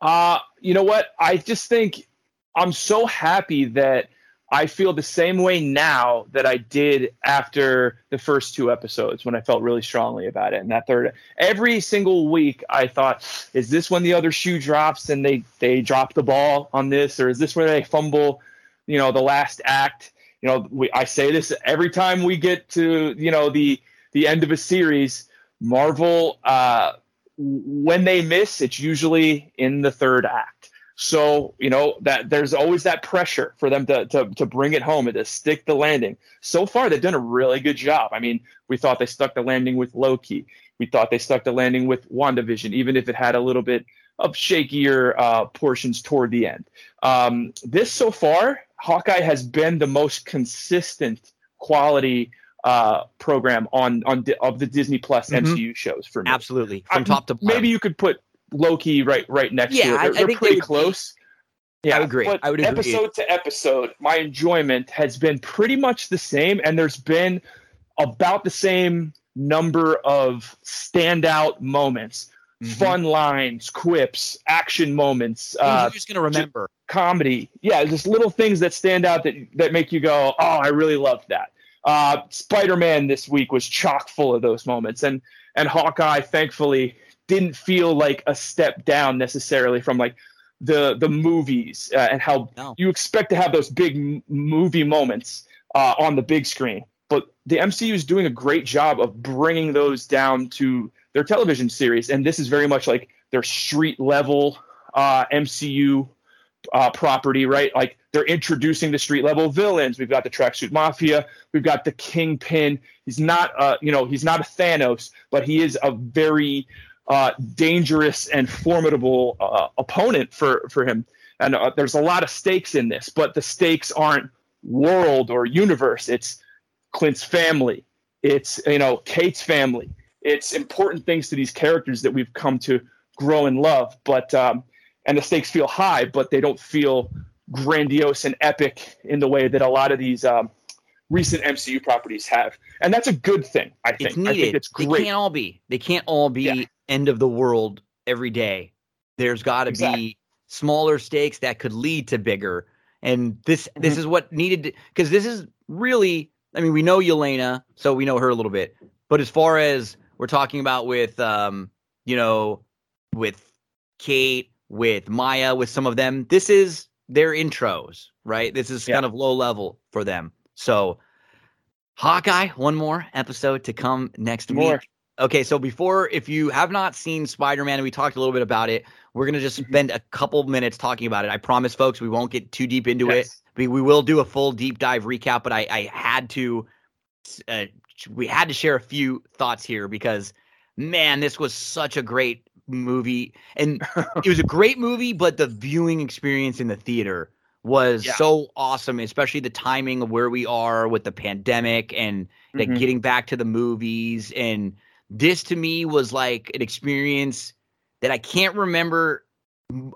[0.00, 1.08] Uh, you know what?
[1.20, 2.08] I just think
[2.56, 4.08] I'm so happy that
[4.50, 9.34] I feel the same way now that I did after the first two episodes when
[9.34, 10.62] I felt really strongly about it.
[10.62, 13.22] And that third, every single week, I thought,
[13.52, 17.20] is this when the other shoe drops and they they drop the ball on this,
[17.20, 18.40] or is this where they fumble?
[18.86, 20.11] You know, the last act.
[20.42, 23.80] You know, we, I say this every time we get to you know the
[24.12, 25.28] the end of a series.
[25.60, 26.94] Marvel, uh,
[27.38, 30.70] when they miss, it's usually in the third act.
[30.96, 34.82] So you know that there's always that pressure for them to, to to bring it
[34.82, 36.16] home and to stick the landing.
[36.40, 38.10] So far, they've done a really good job.
[38.12, 40.46] I mean, we thought they stuck the landing with Loki.
[40.78, 43.86] We thought they stuck the landing with WandaVision, even if it had a little bit
[44.18, 46.68] of shakier uh, portions toward the end.
[47.02, 52.30] Um, this so far, Hawkeye has been the most consistent quality
[52.64, 55.38] uh, program on on di- of the Disney Plus Mhm.
[55.46, 56.30] MCU shows for me.
[56.30, 57.48] Absolutely, from I- top to bottom.
[57.48, 58.20] Maybe you could put
[58.52, 59.94] Loki right right next Yeah, to it.
[59.94, 61.14] I- They're, I they're pretty they would be- close.
[61.84, 62.26] Yeah, I agree.
[62.28, 62.64] I would agree.
[62.66, 67.40] episode to episode, my enjoyment has been pretty much the same, and there's been
[67.98, 72.30] about the same number of standout moments,
[72.62, 72.72] Mhm.
[72.76, 76.68] fun lines, quips, action moments, uh, you're just gonna remember.
[76.88, 77.48] comedy.
[77.60, 80.96] Yeah, just little things that stand out that that make you go, "Oh, I really
[80.96, 81.52] loved that."
[81.84, 85.20] Uh, Spider-Man this week was chock full of those moments, and
[85.56, 90.14] and Hawkeye, thankfully, didn't feel like a step down necessarily from like
[90.60, 92.74] the the movies uh, and how No.
[92.78, 96.84] you expect to have those big m- movie moments uh, on the big screen.
[97.08, 101.68] But the MCU is doing a great job of bringing those down to their television
[101.68, 104.58] series, and this is very much like their street level
[104.94, 106.08] uh, MCU
[106.72, 107.74] uh, property, right?
[107.74, 109.98] Like they're introducing the street level villains.
[109.98, 111.26] We've got the tracksuit mafia.
[111.52, 112.78] We've got the kingpin.
[113.04, 116.66] He's not, uh, you know, he's not a Thanos, but he is a very
[117.08, 121.04] uh, dangerous and formidable uh, opponent for for him.
[121.40, 124.30] And uh, there's a lot of stakes in this, but the stakes aren't
[124.62, 126.08] world or universe.
[126.08, 126.40] It's
[126.92, 127.84] Clint's family.
[128.22, 129.90] It's you know Kate's family.
[130.24, 132.80] It's important things to these characters that we've come to
[133.16, 133.96] grow and love.
[134.04, 134.64] But um,
[135.06, 137.10] and the stakes feel high, but they don't feel
[137.50, 140.48] grandiose and epic in the way that a lot of these um,
[141.10, 142.56] recent MCU properties have.
[142.80, 143.72] And that's a good thing.
[143.84, 144.10] I think.
[144.10, 144.42] It's I needed.
[144.42, 145.60] think it's They can't all be.
[145.68, 146.64] They can't all be Yeah.
[146.88, 148.72] end of the world every day.
[149.18, 150.00] There's got to Exactly.
[150.00, 152.66] be smaller stakes that could lead to bigger.
[153.02, 153.82] And this Mm-hmm.
[153.82, 156.30] this is what needed because this is really.
[156.54, 158.76] I mean, we know Yelena, so we know her a little bit.
[159.08, 161.68] But as far as we're talking about with, um,
[162.04, 162.64] you know,
[163.12, 163.44] with
[163.98, 168.54] Kate, with Maya, with some of them, this is their intros, right?
[168.54, 168.94] This is Yeah.
[168.94, 170.30] kind of low level for them.
[170.54, 171.00] So,
[171.96, 174.74] Hawkeye, one more episode to come next More.
[174.74, 174.88] week.
[175.18, 178.32] Okay, so before, if you have not seen Spider Man, and we talked a little
[178.32, 178.84] bit about it,
[179.14, 179.66] we're going to just Mhm.
[179.66, 181.32] spend a couple minutes talking about it.
[181.32, 183.28] I promise, folks, we won't get too deep into it.
[183.56, 186.68] We, we will do a full deep dive recap, but I, I had to,
[187.48, 187.66] uh,
[188.10, 190.32] we had to share a few thoughts here because,
[190.76, 193.34] man, this was such a great movie.
[193.56, 193.82] And
[194.22, 197.30] it was a great movie, but the viewing experience in the theater
[197.64, 198.12] was Yeah.
[198.12, 202.28] so awesome, especially the timing of where we are with the pandemic and
[202.58, 202.74] like Mhm.
[202.74, 204.76] getting back to the movies and
[205.10, 207.52] this to me was like an experience
[208.00, 209.24] that I can't remember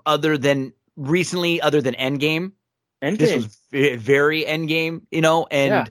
[0.05, 2.51] other than recently, other than Endgame.
[3.01, 3.17] Endgame.
[3.17, 5.85] This was very Endgame, you know, and Yeah.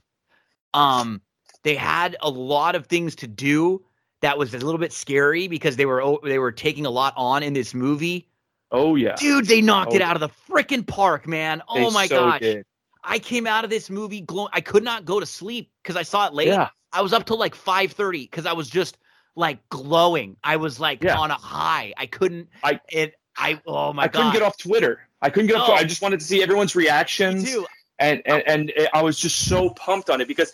[0.74, 1.20] um,
[1.66, 3.82] they had a lot of things to do
[4.22, 7.42] that was a little bit scary because they were they were taking a lot on
[7.42, 8.28] in this movie.
[8.70, 9.16] oh yeah.
[9.16, 10.04] Dude, they knocked oh, it Oh.
[10.04, 11.60] out of the freaking park, man.
[11.68, 12.40] Oh, they Oh my so gosh.
[12.40, 12.64] did.
[13.02, 14.50] I came out of this movie glowing.
[14.52, 16.48] I could not go to sleep because I saw it late.
[16.48, 16.68] Yeah.
[16.92, 18.96] I was up till like 5:30 because I was just
[19.34, 20.36] like glowing.
[20.44, 21.18] I was like Yeah.
[21.18, 21.92] on a high.
[21.96, 25.00] I couldn't I- it I oh my god I couldn't get off Twitter.
[25.20, 25.66] I couldn't get off.
[25.68, 25.74] No.
[25.74, 27.52] I just wanted to see everyone's reactions.
[27.98, 28.52] and and, oh.
[28.52, 30.52] and I was just so pumped on it because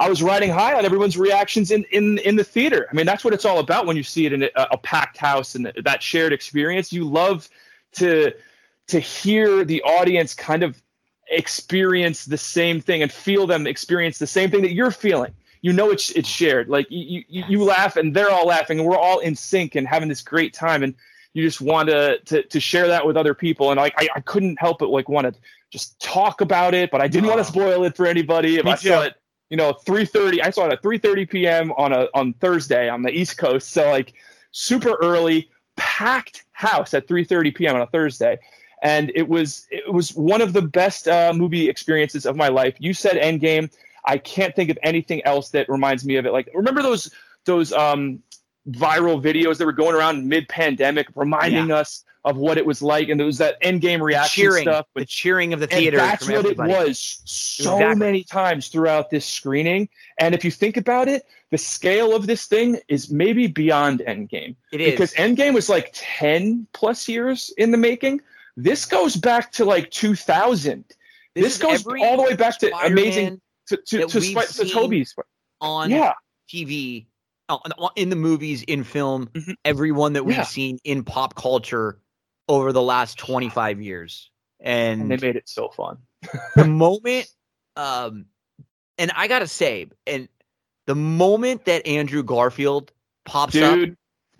[0.00, 2.88] I was riding high on everyone's reactions in in in the theater.
[2.90, 5.18] I mean, that's what it's all about when you see it in a, a packed
[5.18, 6.90] house and that shared experience.
[6.90, 7.50] You love
[7.92, 8.32] to
[8.88, 10.82] to hear the audience kind of
[11.28, 15.34] experience the same thing and feel them experience the same thing that you're feeling.
[15.60, 16.70] You know it's it's shared.
[16.70, 19.86] Like you you, you laugh and they're all laughing and we're all in sync and
[19.86, 20.94] having this great time and
[21.34, 24.20] you just want to to, to share that with other people and like I, I
[24.20, 25.40] couldn't help but like want to
[25.70, 28.56] just talk about it, but I didn't want to spoil it for anybody.
[28.56, 29.14] If Me I saw it,
[29.50, 31.72] you know, three thirty, I saw it at three thirty p.m.
[31.72, 34.14] on a on Thursday on the East Coast, so like
[34.52, 37.74] super early, packed house at three thirty p.m.
[37.74, 38.38] on a Thursday,
[38.82, 42.74] and it was it was one of the best uh, movie experiences of my life.
[42.78, 43.70] You said Endgame.
[44.06, 46.32] I can't think of anything else that reminds me of it.
[46.32, 47.12] Like remember those
[47.44, 48.22] those um
[48.68, 53.08] viral videos that were going around mid pandemic reminding us of what it was like
[53.08, 55.96] and there was that end game reaction cheering, stuff the cheering of the and theater.
[55.96, 56.72] that's what everybody.
[56.72, 57.98] it was so Exactly.
[57.98, 59.88] many times throughout this screening.
[60.18, 64.54] And if you think about it, the scale of this thing is maybe beyond Endgame.
[64.70, 68.20] It is Because Endgame was like 10 plus years in the making.
[68.56, 70.84] This goes back to like 2000.
[71.34, 74.68] This, is goes all the way back to Spider-Man amazing to, to, to, we've to
[74.68, 75.14] Tobey's.
[75.62, 76.12] on Yeah.
[76.52, 77.06] TV,
[77.48, 77.60] oh,
[77.96, 79.54] in the movies, in film, Mhm.
[79.64, 80.42] everyone that we've Yeah.
[80.42, 81.98] seen in pop culture
[82.50, 84.28] over the last 25 years.
[84.58, 85.98] And And they made it so fun.
[86.56, 87.28] the moment,
[87.76, 88.26] um,
[88.98, 90.28] and I gotta say, and
[90.86, 92.92] the moment that Andrew Garfield
[93.24, 93.88] pops up,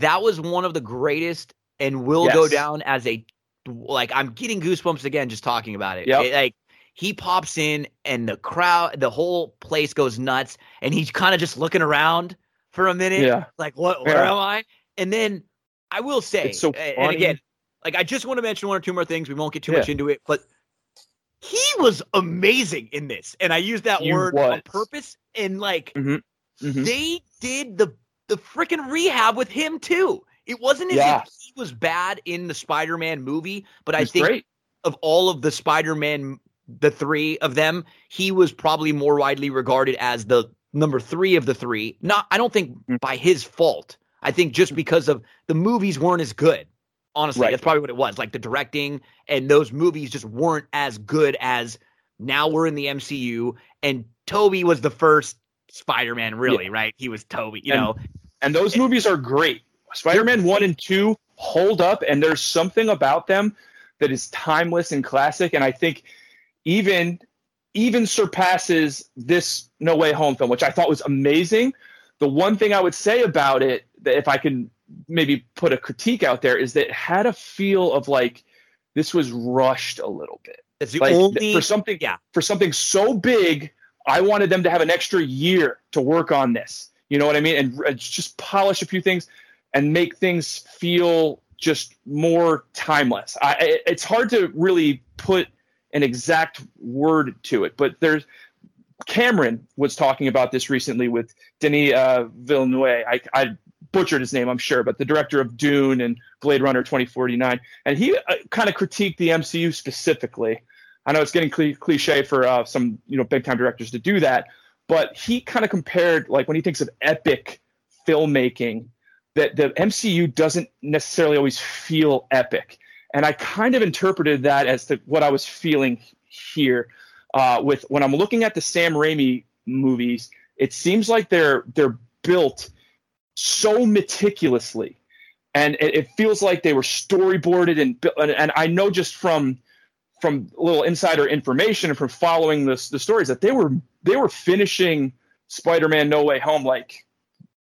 [0.00, 3.24] that was one of the greatest and will go down as a
[3.66, 6.08] like I'm getting goosebumps again just talking about it.
[6.08, 6.24] Yep.
[6.24, 6.54] It- like
[6.94, 11.40] he pops in and the crowd the whole place goes nuts and he's kind of
[11.40, 12.36] just looking around
[12.72, 13.44] for a minute yeah.
[13.58, 14.32] like what where Yeah.
[14.32, 14.64] am I?
[14.98, 15.44] And then
[15.90, 17.38] I will say so and again
[17.84, 19.72] like I just want to mention one or two more things we won't get too
[19.72, 19.78] Yeah.
[19.78, 20.42] much into it but
[21.40, 25.92] he was amazing in this and I use that He word on purpose and like
[25.94, 26.22] Mhm.
[26.60, 27.94] they did the
[28.28, 30.24] the freaking rehab with him too.
[30.46, 31.22] It wasn't as Yeah.
[31.22, 34.46] if he was bad in the Spider-Man movie, but I think great.
[34.84, 36.38] of all of the Spider-Man,
[36.68, 41.44] the three of them, he was probably more widely regarded as the number three of
[41.44, 41.96] the three.
[42.02, 43.00] Not, I don't think Mm.
[43.00, 43.96] by his fault.
[44.22, 46.68] I think just because of the movies weren't as good.
[47.14, 47.50] Honestly, Right.
[47.50, 48.18] that's probably what it was.
[48.18, 51.78] Like the directing and those movies just weren't as good as
[52.18, 55.36] now we're in the MCU and Tobey was the first
[55.70, 56.94] Spider-Man, really, right?
[56.98, 57.96] He was Tobey, you And- know.
[58.42, 58.78] and those eh.
[58.78, 59.62] movies are great.
[59.92, 63.56] Spider-Man one and two hold up, and there's something about them
[63.98, 65.52] that is timeless and classic.
[65.54, 66.04] And I think
[66.64, 67.18] even
[67.74, 71.72] even surpasses this No Way Home film, which I thought was amazing.
[72.18, 74.70] The one thing I would say about it, that if I can
[75.08, 78.44] maybe put a critique out there, is that it had a feel of like
[78.94, 80.60] this was rushed a little bit.
[80.78, 82.16] That's the Like only for something, yeah.
[82.32, 83.72] for something so big,
[84.06, 86.88] I wanted them to have an extra year to work on this.
[87.08, 87.56] You know what I mean?
[87.56, 89.28] And uh, just polish a few things
[89.74, 93.36] and make things feel just more timeless.
[93.42, 95.48] I, I- it's hard to really put
[95.92, 98.24] an exact word to it, but there's
[99.06, 103.04] Cameron was talking about this recently with Denis uh, Villeneuve.
[103.08, 103.56] I, I
[103.92, 107.98] butchered his name, I'm sure, but the director of Dune and Blade Runner 2049, and
[107.98, 110.60] he uh, kind of critiqued the MCU specifically.
[111.06, 113.98] I know it's getting cli cliche for uh, some you know big time directors to
[113.98, 114.46] do that,
[114.88, 117.60] but he kind of compared like when he thinks of epic
[118.06, 118.86] filmmaking,
[119.34, 122.78] that the MCU doesn't necessarily always feel epic,
[123.14, 126.88] and I kind of interpreted that as to what I was feeling here
[127.34, 130.30] uh, with when I'm looking at the Sam Raimi movies.
[130.56, 132.70] It seems like they're they're built
[133.40, 134.96] so meticulously,
[135.54, 138.04] and it, it feels like they were storyboarded and.
[138.16, 139.58] And, and I know just from
[140.20, 143.72] from a little insider information and from following the the stories that they were
[144.02, 145.12] they were finishing
[145.48, 147.04] Spider-Man No Way Home like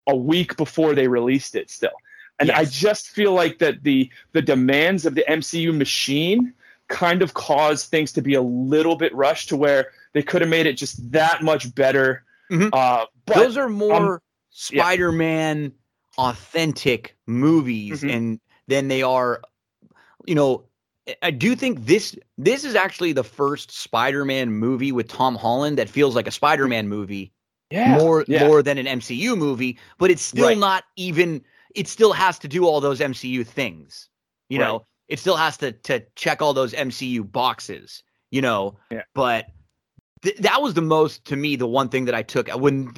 [0.06, 1.90] a week before they released it still.
[2.38, 6.54] And I just feel like that the the demands of the MCU machine
[6.88, 10.50] kind of caused things to be a little bit rushed to where they could have
[10.50, 12.24] made it just that much better.
[12.50, 12.70] Mhm.
[12.72, 14.29] Uh, but those are more yeah.
[14.50, 15.72] Spider-Man
[16.18, 18.14] authentic movies Mhm.
[18.14, 19.40] and then they are
[20.26, 20.64] you know
[21.22, 25.88] I do think this this is actually the first Spider-Man movie with Tom Holland that
[25.88, 27.32] feels like a Spider-Man movie
[27.70, 27.96] Yeah.
[27.96, 28.46] more yeah.
[28.46, 30.58] more than an MCU movie, but it's still Right.
[30.58, 31.42] not even
[31.74, 34.08] it still has to do all those MCU things.
[34.48, 34.66] You Right.
[34.66, 38.76] know, it still has to to check all those MCU boxes, you know.
[38.90, 39.02] Yeah.
[39.14, 39.46] But
[40.22, 42.92] th- that was the most to me the one thing that I took when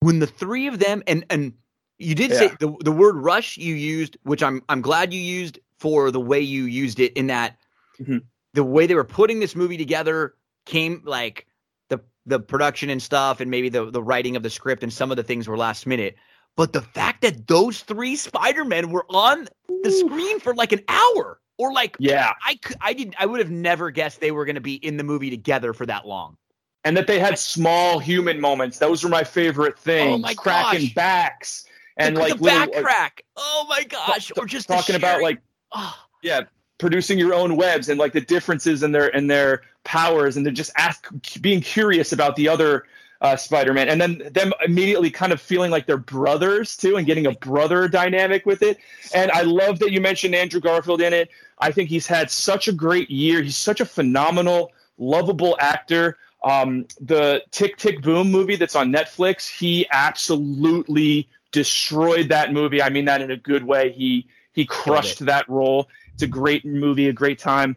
[0.00, 1.52] when the three of them and and
[1.98, 5.58] you did say the the word rush you used, which I'm I'm glad you used
[5.78, 7.56] for the way you used it in that
[8.00, 8.22] Mhm.
[8.54, 11.46] the way they were putting this movie together came like
[11.90, 15.10] the the production and stuff and maybe the the writing of the script and some
[15.10, 16.16] of the things were last minute.
[16.56, 19.48] But the fact that those three Spider-Men were on
[19.84, 22.32] the screen for like an hour or like yeah.
[22.44, 24.96] I could I didn't I would have never guessed they were going to be in
[24.96, 26.38] the movie together for that long.
[26.84, 28.78] And that they had small human moments.
[28.78, 30.14] Those were my favorite things.
[30.14, 30.94] Oh my cracking gosh.
[30.94, 31.64] backs
[31.96, 33.24] and the, like the back little, crack.
[33.36, 34.32] Oh my gosh!
[34.36, 35.40] Or just talking about like
[35.72, 36.42] Oh, yeah,
[36.78, 40.52] producing your own webs and like the differences in their in their powers, and they're
[40.52, 41.08] just ask
[41.40, 42.84] being curious about the other
[43.20, 47.26] uh, Spider-Man, and then them immediately kind of feeling like they're brothers too, and getting
[47.26, 48.78] a brother dynamic with it.
[49.14, 51.30] And I love that you mentioned Andrew Garfield in it.
[51.58, 53.42] I think he's had such a great year.
[53.42, 56.18] He's such a phenomenal, lovable actor.
[56.42, 62.82] Um, the Tick Tick Boom movie that's on Netflix, he absolutely destroyed that movie.
[62.82, 63.92] I mean that in a good way.
[63.92, 65.88] He he crushed that role.
[66.14, 67.76] It's a great movie, a great time,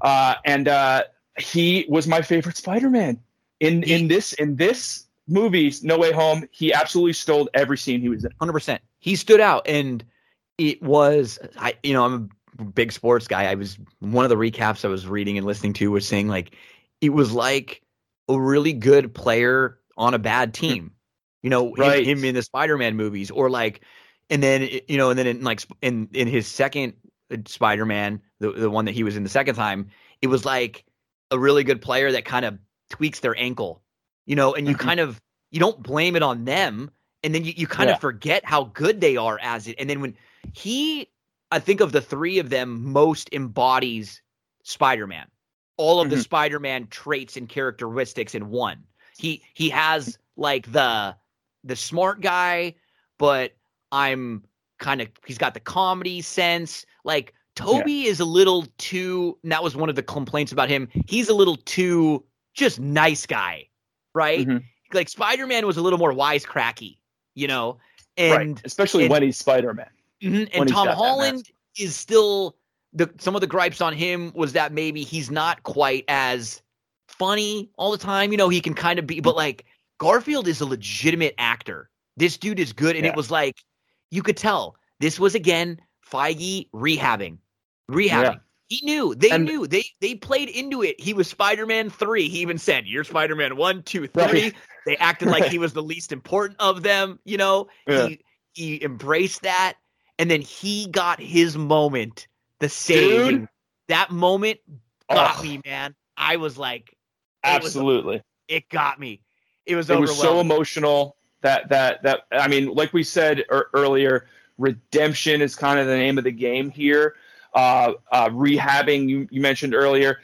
[0.00, 1.04] uh, and uh,
[1.38, 3.20] he was my favorite Spider-Man
[3.60, 6.48] in in this in this movie, No Way Home.
[6.50, 8.30] He absolutely stole every scene he was in.
[8.38, 8.82] hundred percent.
[8.98, 10.04] He stood out, and
[10.58, 11.74] it was I.
[11.82, 13.50] You know, I'm a big sports guy.
[13.50, 16.54] I was one of the recaps I was reading and listening to was saying like
[17.00, 17.82] it was like
[18.28, 20.92] a really good player on a bad team.
[21.42, 22.06] You know, him- Right.
[22.06, 23.82] him, in the Spider-Man movies, or like,
[24.30, 26.94] and then you know, and then in like in in his second
[27.30, 29.88] uh, Spider-Man, the the one that he was in the second time,
[30.22, 30.84] it was like
[31.30, 32.58] a really good player that kind of
[32.90, 33.82] tweaks their ankle,
[34.26, 34.78] you know, and you Mhm.
[34.80, 35.20] kind of
[35.50, 36.90] you don't blame it on them,
[37.22, 37.94] and then you, you kind Yeah.
[37.94, 40.16] of forget how good they are as it, and then when
[40.54, 41.08] he,
[41.50, 44.22] I think of the three of them, most embodies
[44.62, 45.26] Spider-Man,
[45.76, 46.22] all of the Mhm.
[46.22, 48.82] Spider-Man traits and characteristics in one.
[49.16, 51.16] He he has like the
[51.64, 52.74] the smart guy,
[53.18, 53.52] but
[53.92, 54.44] I'm
[54.78, 56.84] kind of he's got the comedy sense.
[57.04, 60.88] Like Tobey is a little too and that was one of the complaints about him.
[61.06, 63.68] He's a little too just nice guy,
[64.14, 64.46] right?
[64.46, 64.64] Mhm.
[64.92, 66.98] Like Spider-Man was a little more wisecracky,
[67.34, 67.78] you know?
[68.18, 69.90] right, And especially and- when he's Spider-Man.
[70.22, 72.56] Mhm, And Tom Holland is still
[72.94, 76.62] the some of the gripes on him was that maybe he's not quite as
[77.08, 78.30] funny all the time.
[78.30, 79.64] You know, he can kind of be, but like
[79.98, 81.90] Garfield is a legitimate actor.
[82.16, 83.10] This dude is good, and Yeah.
[83.12, 83.56] it was like
[84.10, 87.38] you could tell this was again Feige rehabbing,
[87.90, 88.08] rehabbing.
[88.34, 88.34] Yeah.
[88.68, 90.98] He knew they And- knew they they played into it.
[91.00, 92.28] He was Spider Man three.
[92.28, 94.22] He even said, "You're Spider Man one, two, three.
[94.24, 94.54] Right.
[94.86, 97.18] They acted like he was the least important of them.
[97.24, 98.06] You know, Yeah.
[98.08, 98.20] he
[98.54, 99.74] he embraced that,
[100.18, 102.26] and then he got his moment,
[102.60, 103.28] the save.
[103.30, 103.48] Dude.
[103.88, 104.60] that moment
[105.10, 105.94] got Oh, me, man.
[106.16, 106.96] I was like,
[107.44, 108.22] it was- absolutely.
[108.48, 109.20] it got me.
[109.66, 113.70] It was it was so emotional that that that I mean, like we said er,
[113.72, 114.26] earlier,
[114.58, 117.14] redemption is kind of the name of the game here.
[117.54, 120.18] Uh, uh, rehabbing, you, you mentioned earlier,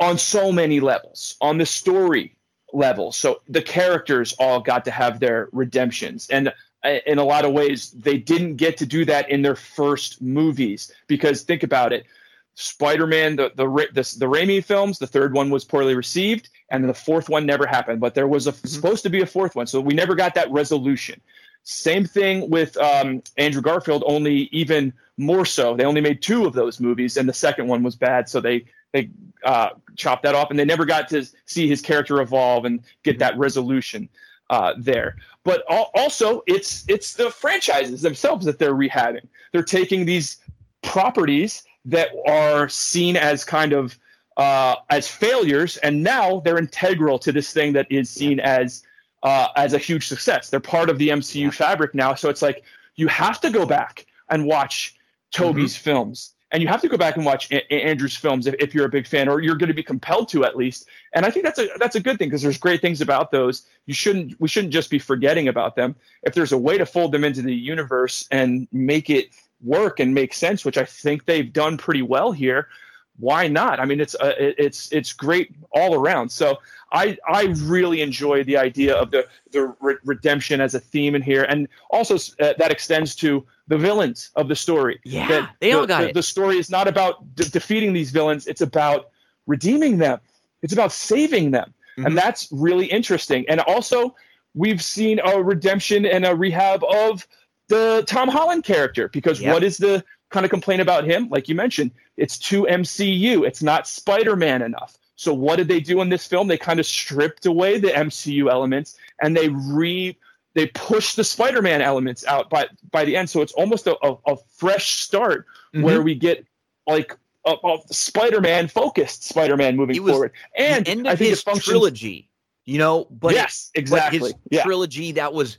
[0.00, 2.36] on so many levels, on the story
[2.74, 3.10] level.
[3.10, 6.52] So the characters all got to have their redemptions, and
[6.84, 10.92] in a lot of ways, they didn't get to do that in their first movies
[11.06, 12.06] because think about it.
[12.54, 16.94] Spider-Man, the the the, the Raimi films, the third one was poorly received, and the
[16.94, 18.00] fourth one never happened.
[18.00, 20.50] But there was a, supposed to be a fourth one, so we never got that
[20.50, 21.20] resolution.
[21.64, 25.76] Same thing with um, Andrew Garfield, only even more so.
[25.76, 28.64] They only made two of those movies, and the second one was bad, so they
[28.92, 29.10] they
[29.44, 33.18] uh, chopped that off, and they never got to see his character evolve and get
[33.18, 34.08] that resolution
[34.50, 35.16] uh, there.
[35.44, 39.26] But al- also, it's it's the franchises themselves that they're rehabbing.
[39.52, 40.38] They're taking these
[40.82, 43.98] properties that are seen as kind of
[44.36, 48.82] uh, as failures, and now they're integral to this thing that is seen as
[49.22, 50.50] uh, as a huge success.
[50.50, 52.62] They're part of the MCU fabric now, so it's like
[52.96, 54.94] you have to go back and watch
[55.32, 58.74] Tobey's films, and you have to go back and watch a- Andrew's films if, if
[58.74, 60.88] you're a big fan, or you're going to be compelled to at least.
[61.12, 63.66] And I think that's a that's a good thing because there's great things about those.
[63.86, 65.96] You shouldn't we shouldn't just be forgetting about them.
[66.22, 69.30] If there's a way to fold them into the universe and make it
[69.62, 72.68] work and make sense, which I think they've done pretty well here,
[73.18, 73.80] why not?
[73.80, 76.30] I mean, it's uh, it's it's great all around.
[76.30, 76.58] So
[76.92, 81.22] I I really enjoy the idea of the the re- redemption as a theme in
[81.22, 85.00] here, and also uh, that extends to the villains of the story.
[85.04, 86.14] Yeah, that they all the, got the, it.
[86.14, 89.10] The story is not about de- defeating these villains; it's about
[89.46, 90.20] redeeming them.
[90.62, 92.06] It's about saving them, Mhm.
[92.06, 93.44] and that's really interesting.
[93.48, 94.14] And also,
[94.54, 97.26] we've seen a redemption and a rehab of
[97.68, 99.52] the Tom Holland character because Yep.
[99.52, 101.28] what is the kind of complaint about him?
[101.30, 103.44] Like you mentioned, it's too MCU.
[103.44, 104.96] It's not Spider-Man enough.
[105.16, 106.46] So what did they do in this film?
[106.48, 110.16] They kind of stripped away the MCU elements and they re
[110.56, 113.30] they push the Spider-Man elements out by by the end.
[113.30, 115.82] So it's almost a, a, a fresh start Mhm.
[115.82, 116.44] where we get
[116.88, 120.32] like a, a Spider-Man focused Spider-Man moving forward.
[120.56, 121.66] And the end I of think his functions.
[121.66, 122.30] trilogy,
[122.64, 124.18] you know, but yes, but exactly.
[124.18, 124.62] his yeah.
[124.64, 125.58] trilogy that was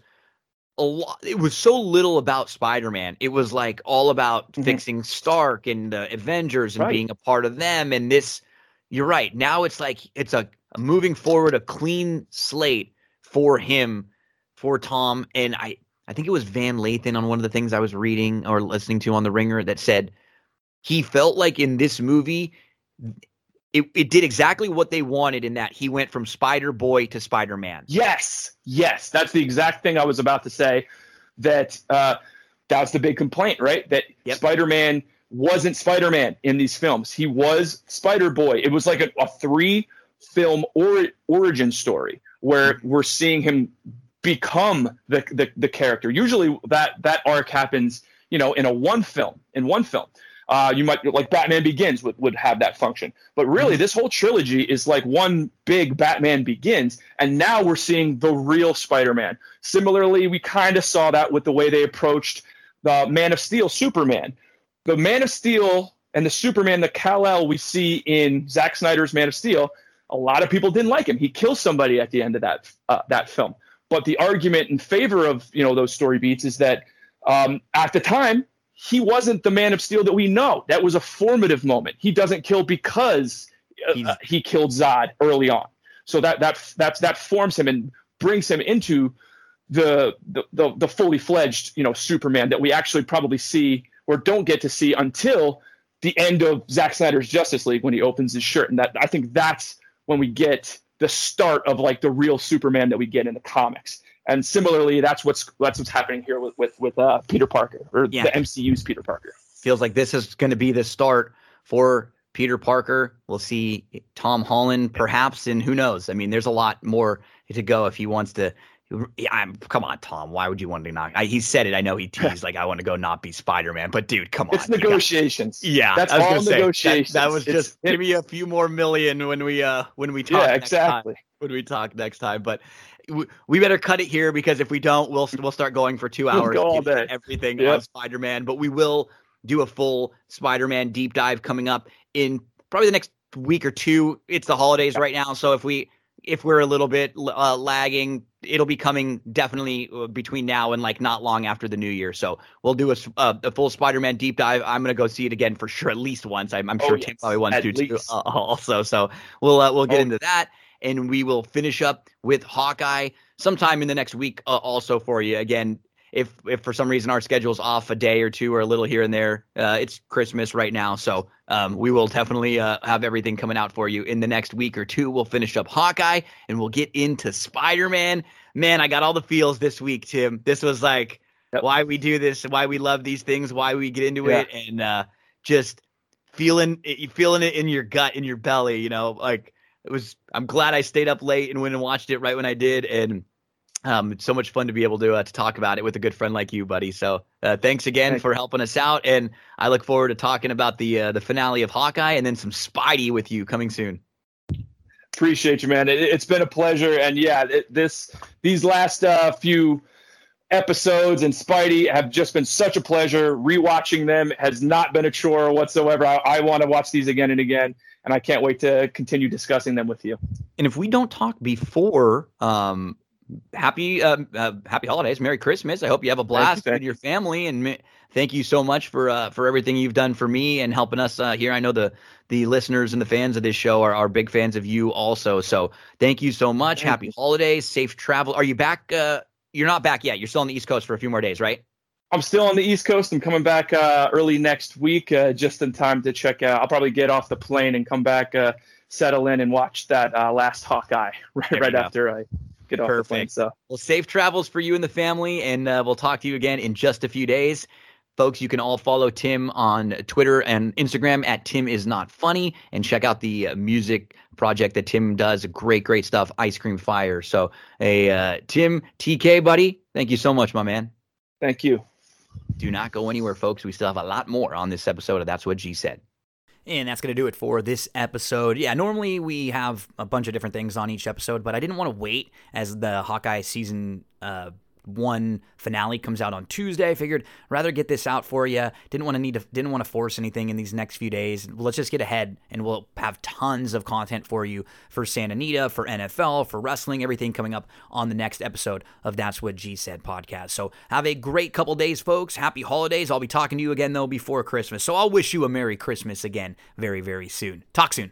[0.79, 4.63] a lot it was so little about spider-man it was like all about Mhm.
[4.63, 6.91] fixing stark and the avengers and Right.
[6.91, 8.41] being a part of them and this
[8.91, 12.93] you're right now it's like it's a, a moving forward a clean slate
[13.23, 14.09] for him
[14.57, 15.77] for tom and i
[16.09, 18.61] i think it was van lathan on one of the things i was reading or
[18.61, 20.11] listening to on the ringer that said
[20.81, 22.51] he felt like in this movie
[23.73, 27.19] it, it did exactly what they wanted in that he went from spider boy to
[27.21, 30.87] spider-man Yes, yes, that's the exact thing I was about to say.
[31.37, 32.15] That uh,
[32.67, 33.87] that's the big complaint, right?
[33.89, 34.37] That Yep.
[34.37, 37.13] Spider-Man wasn't Spider-Man in these films.
[37.13, 38.61] He was Spider-Boy.
[38.63, 43.71] It was like a, a three-film or, origin story where we're seeing him
[44.27, 46.09] become the, the the character.
[46.11, 49.39] Usually, that that arc happens, you know, in a one film.
[49.53, 50.07] In one film,
[50.49, 53.13] uh, you might like Batman Begins would, would have that function.
[53.35, 58.19] But really, this whole trilogy is like one big Batman Begins, and now we're seeing
[58.19, 59.37] the real Spider-Man.
[59.61, 62.43] Similarly, we kind of saw that with the way they approached
[62.83, 64.33] the Man of Steel Superman.
[64.83, 69.29] The Man of Steel and the Superman, the Kal-El we see in Zack Snyder's Man
[69.29, 69.69] of Steel,
[70.09, 71.17] a lot of people didn't like him.
[71.17, 73.55] He kills somebody at the end of that uh, that film.
[73.89, 76.83] But the argument in favor of you know those story beats is that
[77.25, 78.45] um, at the time
[78.79, 80.63] he wasn't the Man of Steel that we know.
[80.67, 81.95] That was a formative moment.
[81.97, 83.47] He doesn't kill because
[83.89, 85.67] uh, uh, he killed Zod early on.
[86.05, 89.13] So that that that's that forms him and brings him into
[89.69, 94.17] the the, the, the fully fledged you know Superman that we actually probably see or
[94.17, 95.61] don't get to see until
[96.01, 99.07] the end of Zack Snyder's Justice League when he opens his shirt, and that I
[99.07, 99.75] think that's
[100.05, 103.39] when we get the start of like the real Superman that we get in the
[103.39, 104.01] comics.
[104.27, 108.07] And similarly, that's what's that's what's happening here with with, with uh, Peter Parker or
[108.11, 108.23] Yeah.
[108.23, 109.33] the MCU's Peter Parker.
[109.55, 113.15] feels like this is going to be the start for Peter Parker.
[113.27, 113.85] We'll see
[114.15, 116.09] Tom Holland perhaps, and who knows?
[116.09, 118.53] I mean, there's a lot more to go if he wants to.
[119.17, 120.31] Yeah, I'm, come on, Tom.
[120.31, 121.11] Why would you want to not?
[121.13, 121.73] I, he said it.
[121.73, 124.31] I know he teased like I want to go not be Spider Man, but dude,
[124.31, 124.55] come on.
[124.55, 125.61] It's you got- negotiations.
[125.63, 127.13] yeah, That's all gonna say, that- negotiations.
[127.13, 130.23] That, was It's- just give me a few more million when we uh when we
[130.23, 130.41] talk.
[130.41, 131.15] Yeah, next time exactly.
[131.39, 132.43] when we talk next time.
[132.43, 132.61] But
[133.09, 136.07] w- we better cut it here because if we don't, we'll we'll start going for
[136.07, 136.53] two We'll hours.
[136.53, 137.07] go all day.
[137.09, 137.73] Everything Yep.
[137.73, 139.09] on Spider Man, but we will
[139.45, 143.71] do a full Spider Man deep dive coming up in probably the next week or
[143.71, 144.21] two.
[144.29, 145.89] It's the holidays right now, so if we
[146.23, 150.81] if we're a little bit uh, lagging, it'll be coming definitely uh, between now and
[150.81, 152.13] like not long after the new year.
[152.13, 154.61] So we'll do a, s- uh, a full Spider-Man deep dive.
[154.65, 156.53] I'm gonna go see it again for sure, at least once.
[156.53, 158.83] I'm, I'm Oh, sure yes, Tim probably wants to too, uh, also.
[158.83, 159.09] So
[159.41, 160.01] we'll uh, we'll get Oh.
[160.01, 160.49] into that,
[160.81, 165.21] and we will finish up with Hawkeye sometime in the next week uh, also for
[165.21, 165.37] you.
[165.37, 165.79] Again,
[166.11, 168.85] if if for some reason our schedule's off a day or two or a little
[168.85, 173.03] here and there, uh, it's Christmas right now, so um, we will definitely uh, have
[173.03, 175.09] everything coming out for you in the next week or two.
[175.09, 178.23] We'll finish up Hawkeye and we'll get into Spider Man.
[178.53, 180.41] Man, I got all the feels this week, Tim.
[180.43, 181.21] This was like
[181.53, 181.63] Yep.
[181.63, 184.41] why we do this, why we love these things, why we get into Yeah.
[184.41, 185.05] it, and uh,
[185.43, 185.79] just
[186.33, 188.81] feeling it, feeling it in your gut, in your belly.
[188.81, 189.53] You know, like
[189.85, 190.17] it was.
[190.33, 192.83] I'm glad I stayed up late and went and watched it right when I did,
[192.83, 193.23] and
[193.87, 195.95] um, it's so much fun to be able to uh, to talk about it with
[195.95, 196.91] a good friend like you, buddy.
[196.91, 200.51] So uh, thanks again Thank for helping us out, and I look forward to talking
[200.51, 204.01] about the uh, the finale of Hawkeye and then some Spidey with you coming soon.
[205.15, 205.87] Appreciate you, man.
[205.87, 209.81] It, it's been a pleasure, and yeah, it, this these last uh, few
[210.51, 213.37] episodes and Spidey have just been such a pleasure.
[213.37, 216.05] Rewatching them has not been a chore whatsoever.
[216.05, 219.29] I, I want to watch these again and again, and I can't wait to continue
[219.29, 220.17] discussing them with you.
[220.57, 222.97] And if we don't talk before, um,
[223.53, 225.83] happy uh, uh, happy holidays, Merry Christmas.
[225.83, 227.77] I hope you have a blast with your family, and
[228.11, 231.19] thank you so much for uh, for everything you've done for me and helping us
[231.19, 231.51] uh, here.
[231.51, 231.93] I know the
[232.29, 235.41] the listeners and the fans of this show are, are big fans of you also.
[235.41, 236.79] So thank you so much.
[236.79, 237.11] Thank happy you.
[237.15, 238.33] holidays, safe travel.
[238.33, 238.91] Are you back?
[238.91, 239.21] Uh,
[239.53, 240.19] you're not back yet.
[240.19, 241.63] You're still on the East Coast for a few more days, right?
[242.11, 243.11] I'm still on the East Coast.
[243.11, 246.61] I'm coming back uh, early next week, uh, just in time to check out.
[246.61, 248.53] I'll probably get off the plane and come back, uh,
[248.87, 252.23] settle in, and watch that uh, last Hawkeye right, right after I
[252.67, 253.09] get off Perfect.
[253.09, 253.27] the plane.
[253.29, 256.35] So, well, safe travels for you and the family, and uh, we'll talk to you
[256.35, 257.67] again in just a few days.
[258.17, 262.55] Folks, you can all follow Tim on Twitter and Instagram at Tim is not funny,
[262.71, 265.45] and check out the uh, music project that Tim does.
[265.45, 266.31] Great, great stuff.
[266.37, 267.21] Ice Cream Fire.
[267.21, 270.91] So, hey, uh, Tim TK, buddy, thank you so much, my man.
[271.39, 271.83] thank you.
[272.57, 273.63] Do not go anywhere, folks.
[273.63, 276.01] We still have a lot more on this episode of That's What G Said.
[276.67, 278.57] And that's going to do it for this episode.
[278.57, 281.77] Yeah, normally we have a bunch of different things on each episode, but I didn't
[281.77, 284.51] want to wait as the Hawkeye season uh,
[284.87, 286.89] one finale comes out on Tuesday.
[286.89, 288.71] I figured rather get this out for you.
[288.89, 291.49] Didn't want to need to didn't want to force anything in these next few days.
[291.51, 295.69] Let's just get ahead and we'll have tons of content for you for Santa Anita,
[295.69, 299.75] for NFL, for wrestling, everything coming up on the next episode of That's What G
[299.75, 300.51] Said podcast.
[300.51, 302.37] So have a great couple days, folks.
[302.37, 303.11] Happy holidays.
[303.11, 304.83] I'll be talking to you again though before Christmas.
[304.83, 307.63] So I'll wish you a Merry Christmas again very, very soon.
[307.73, 308.11] Talk soon.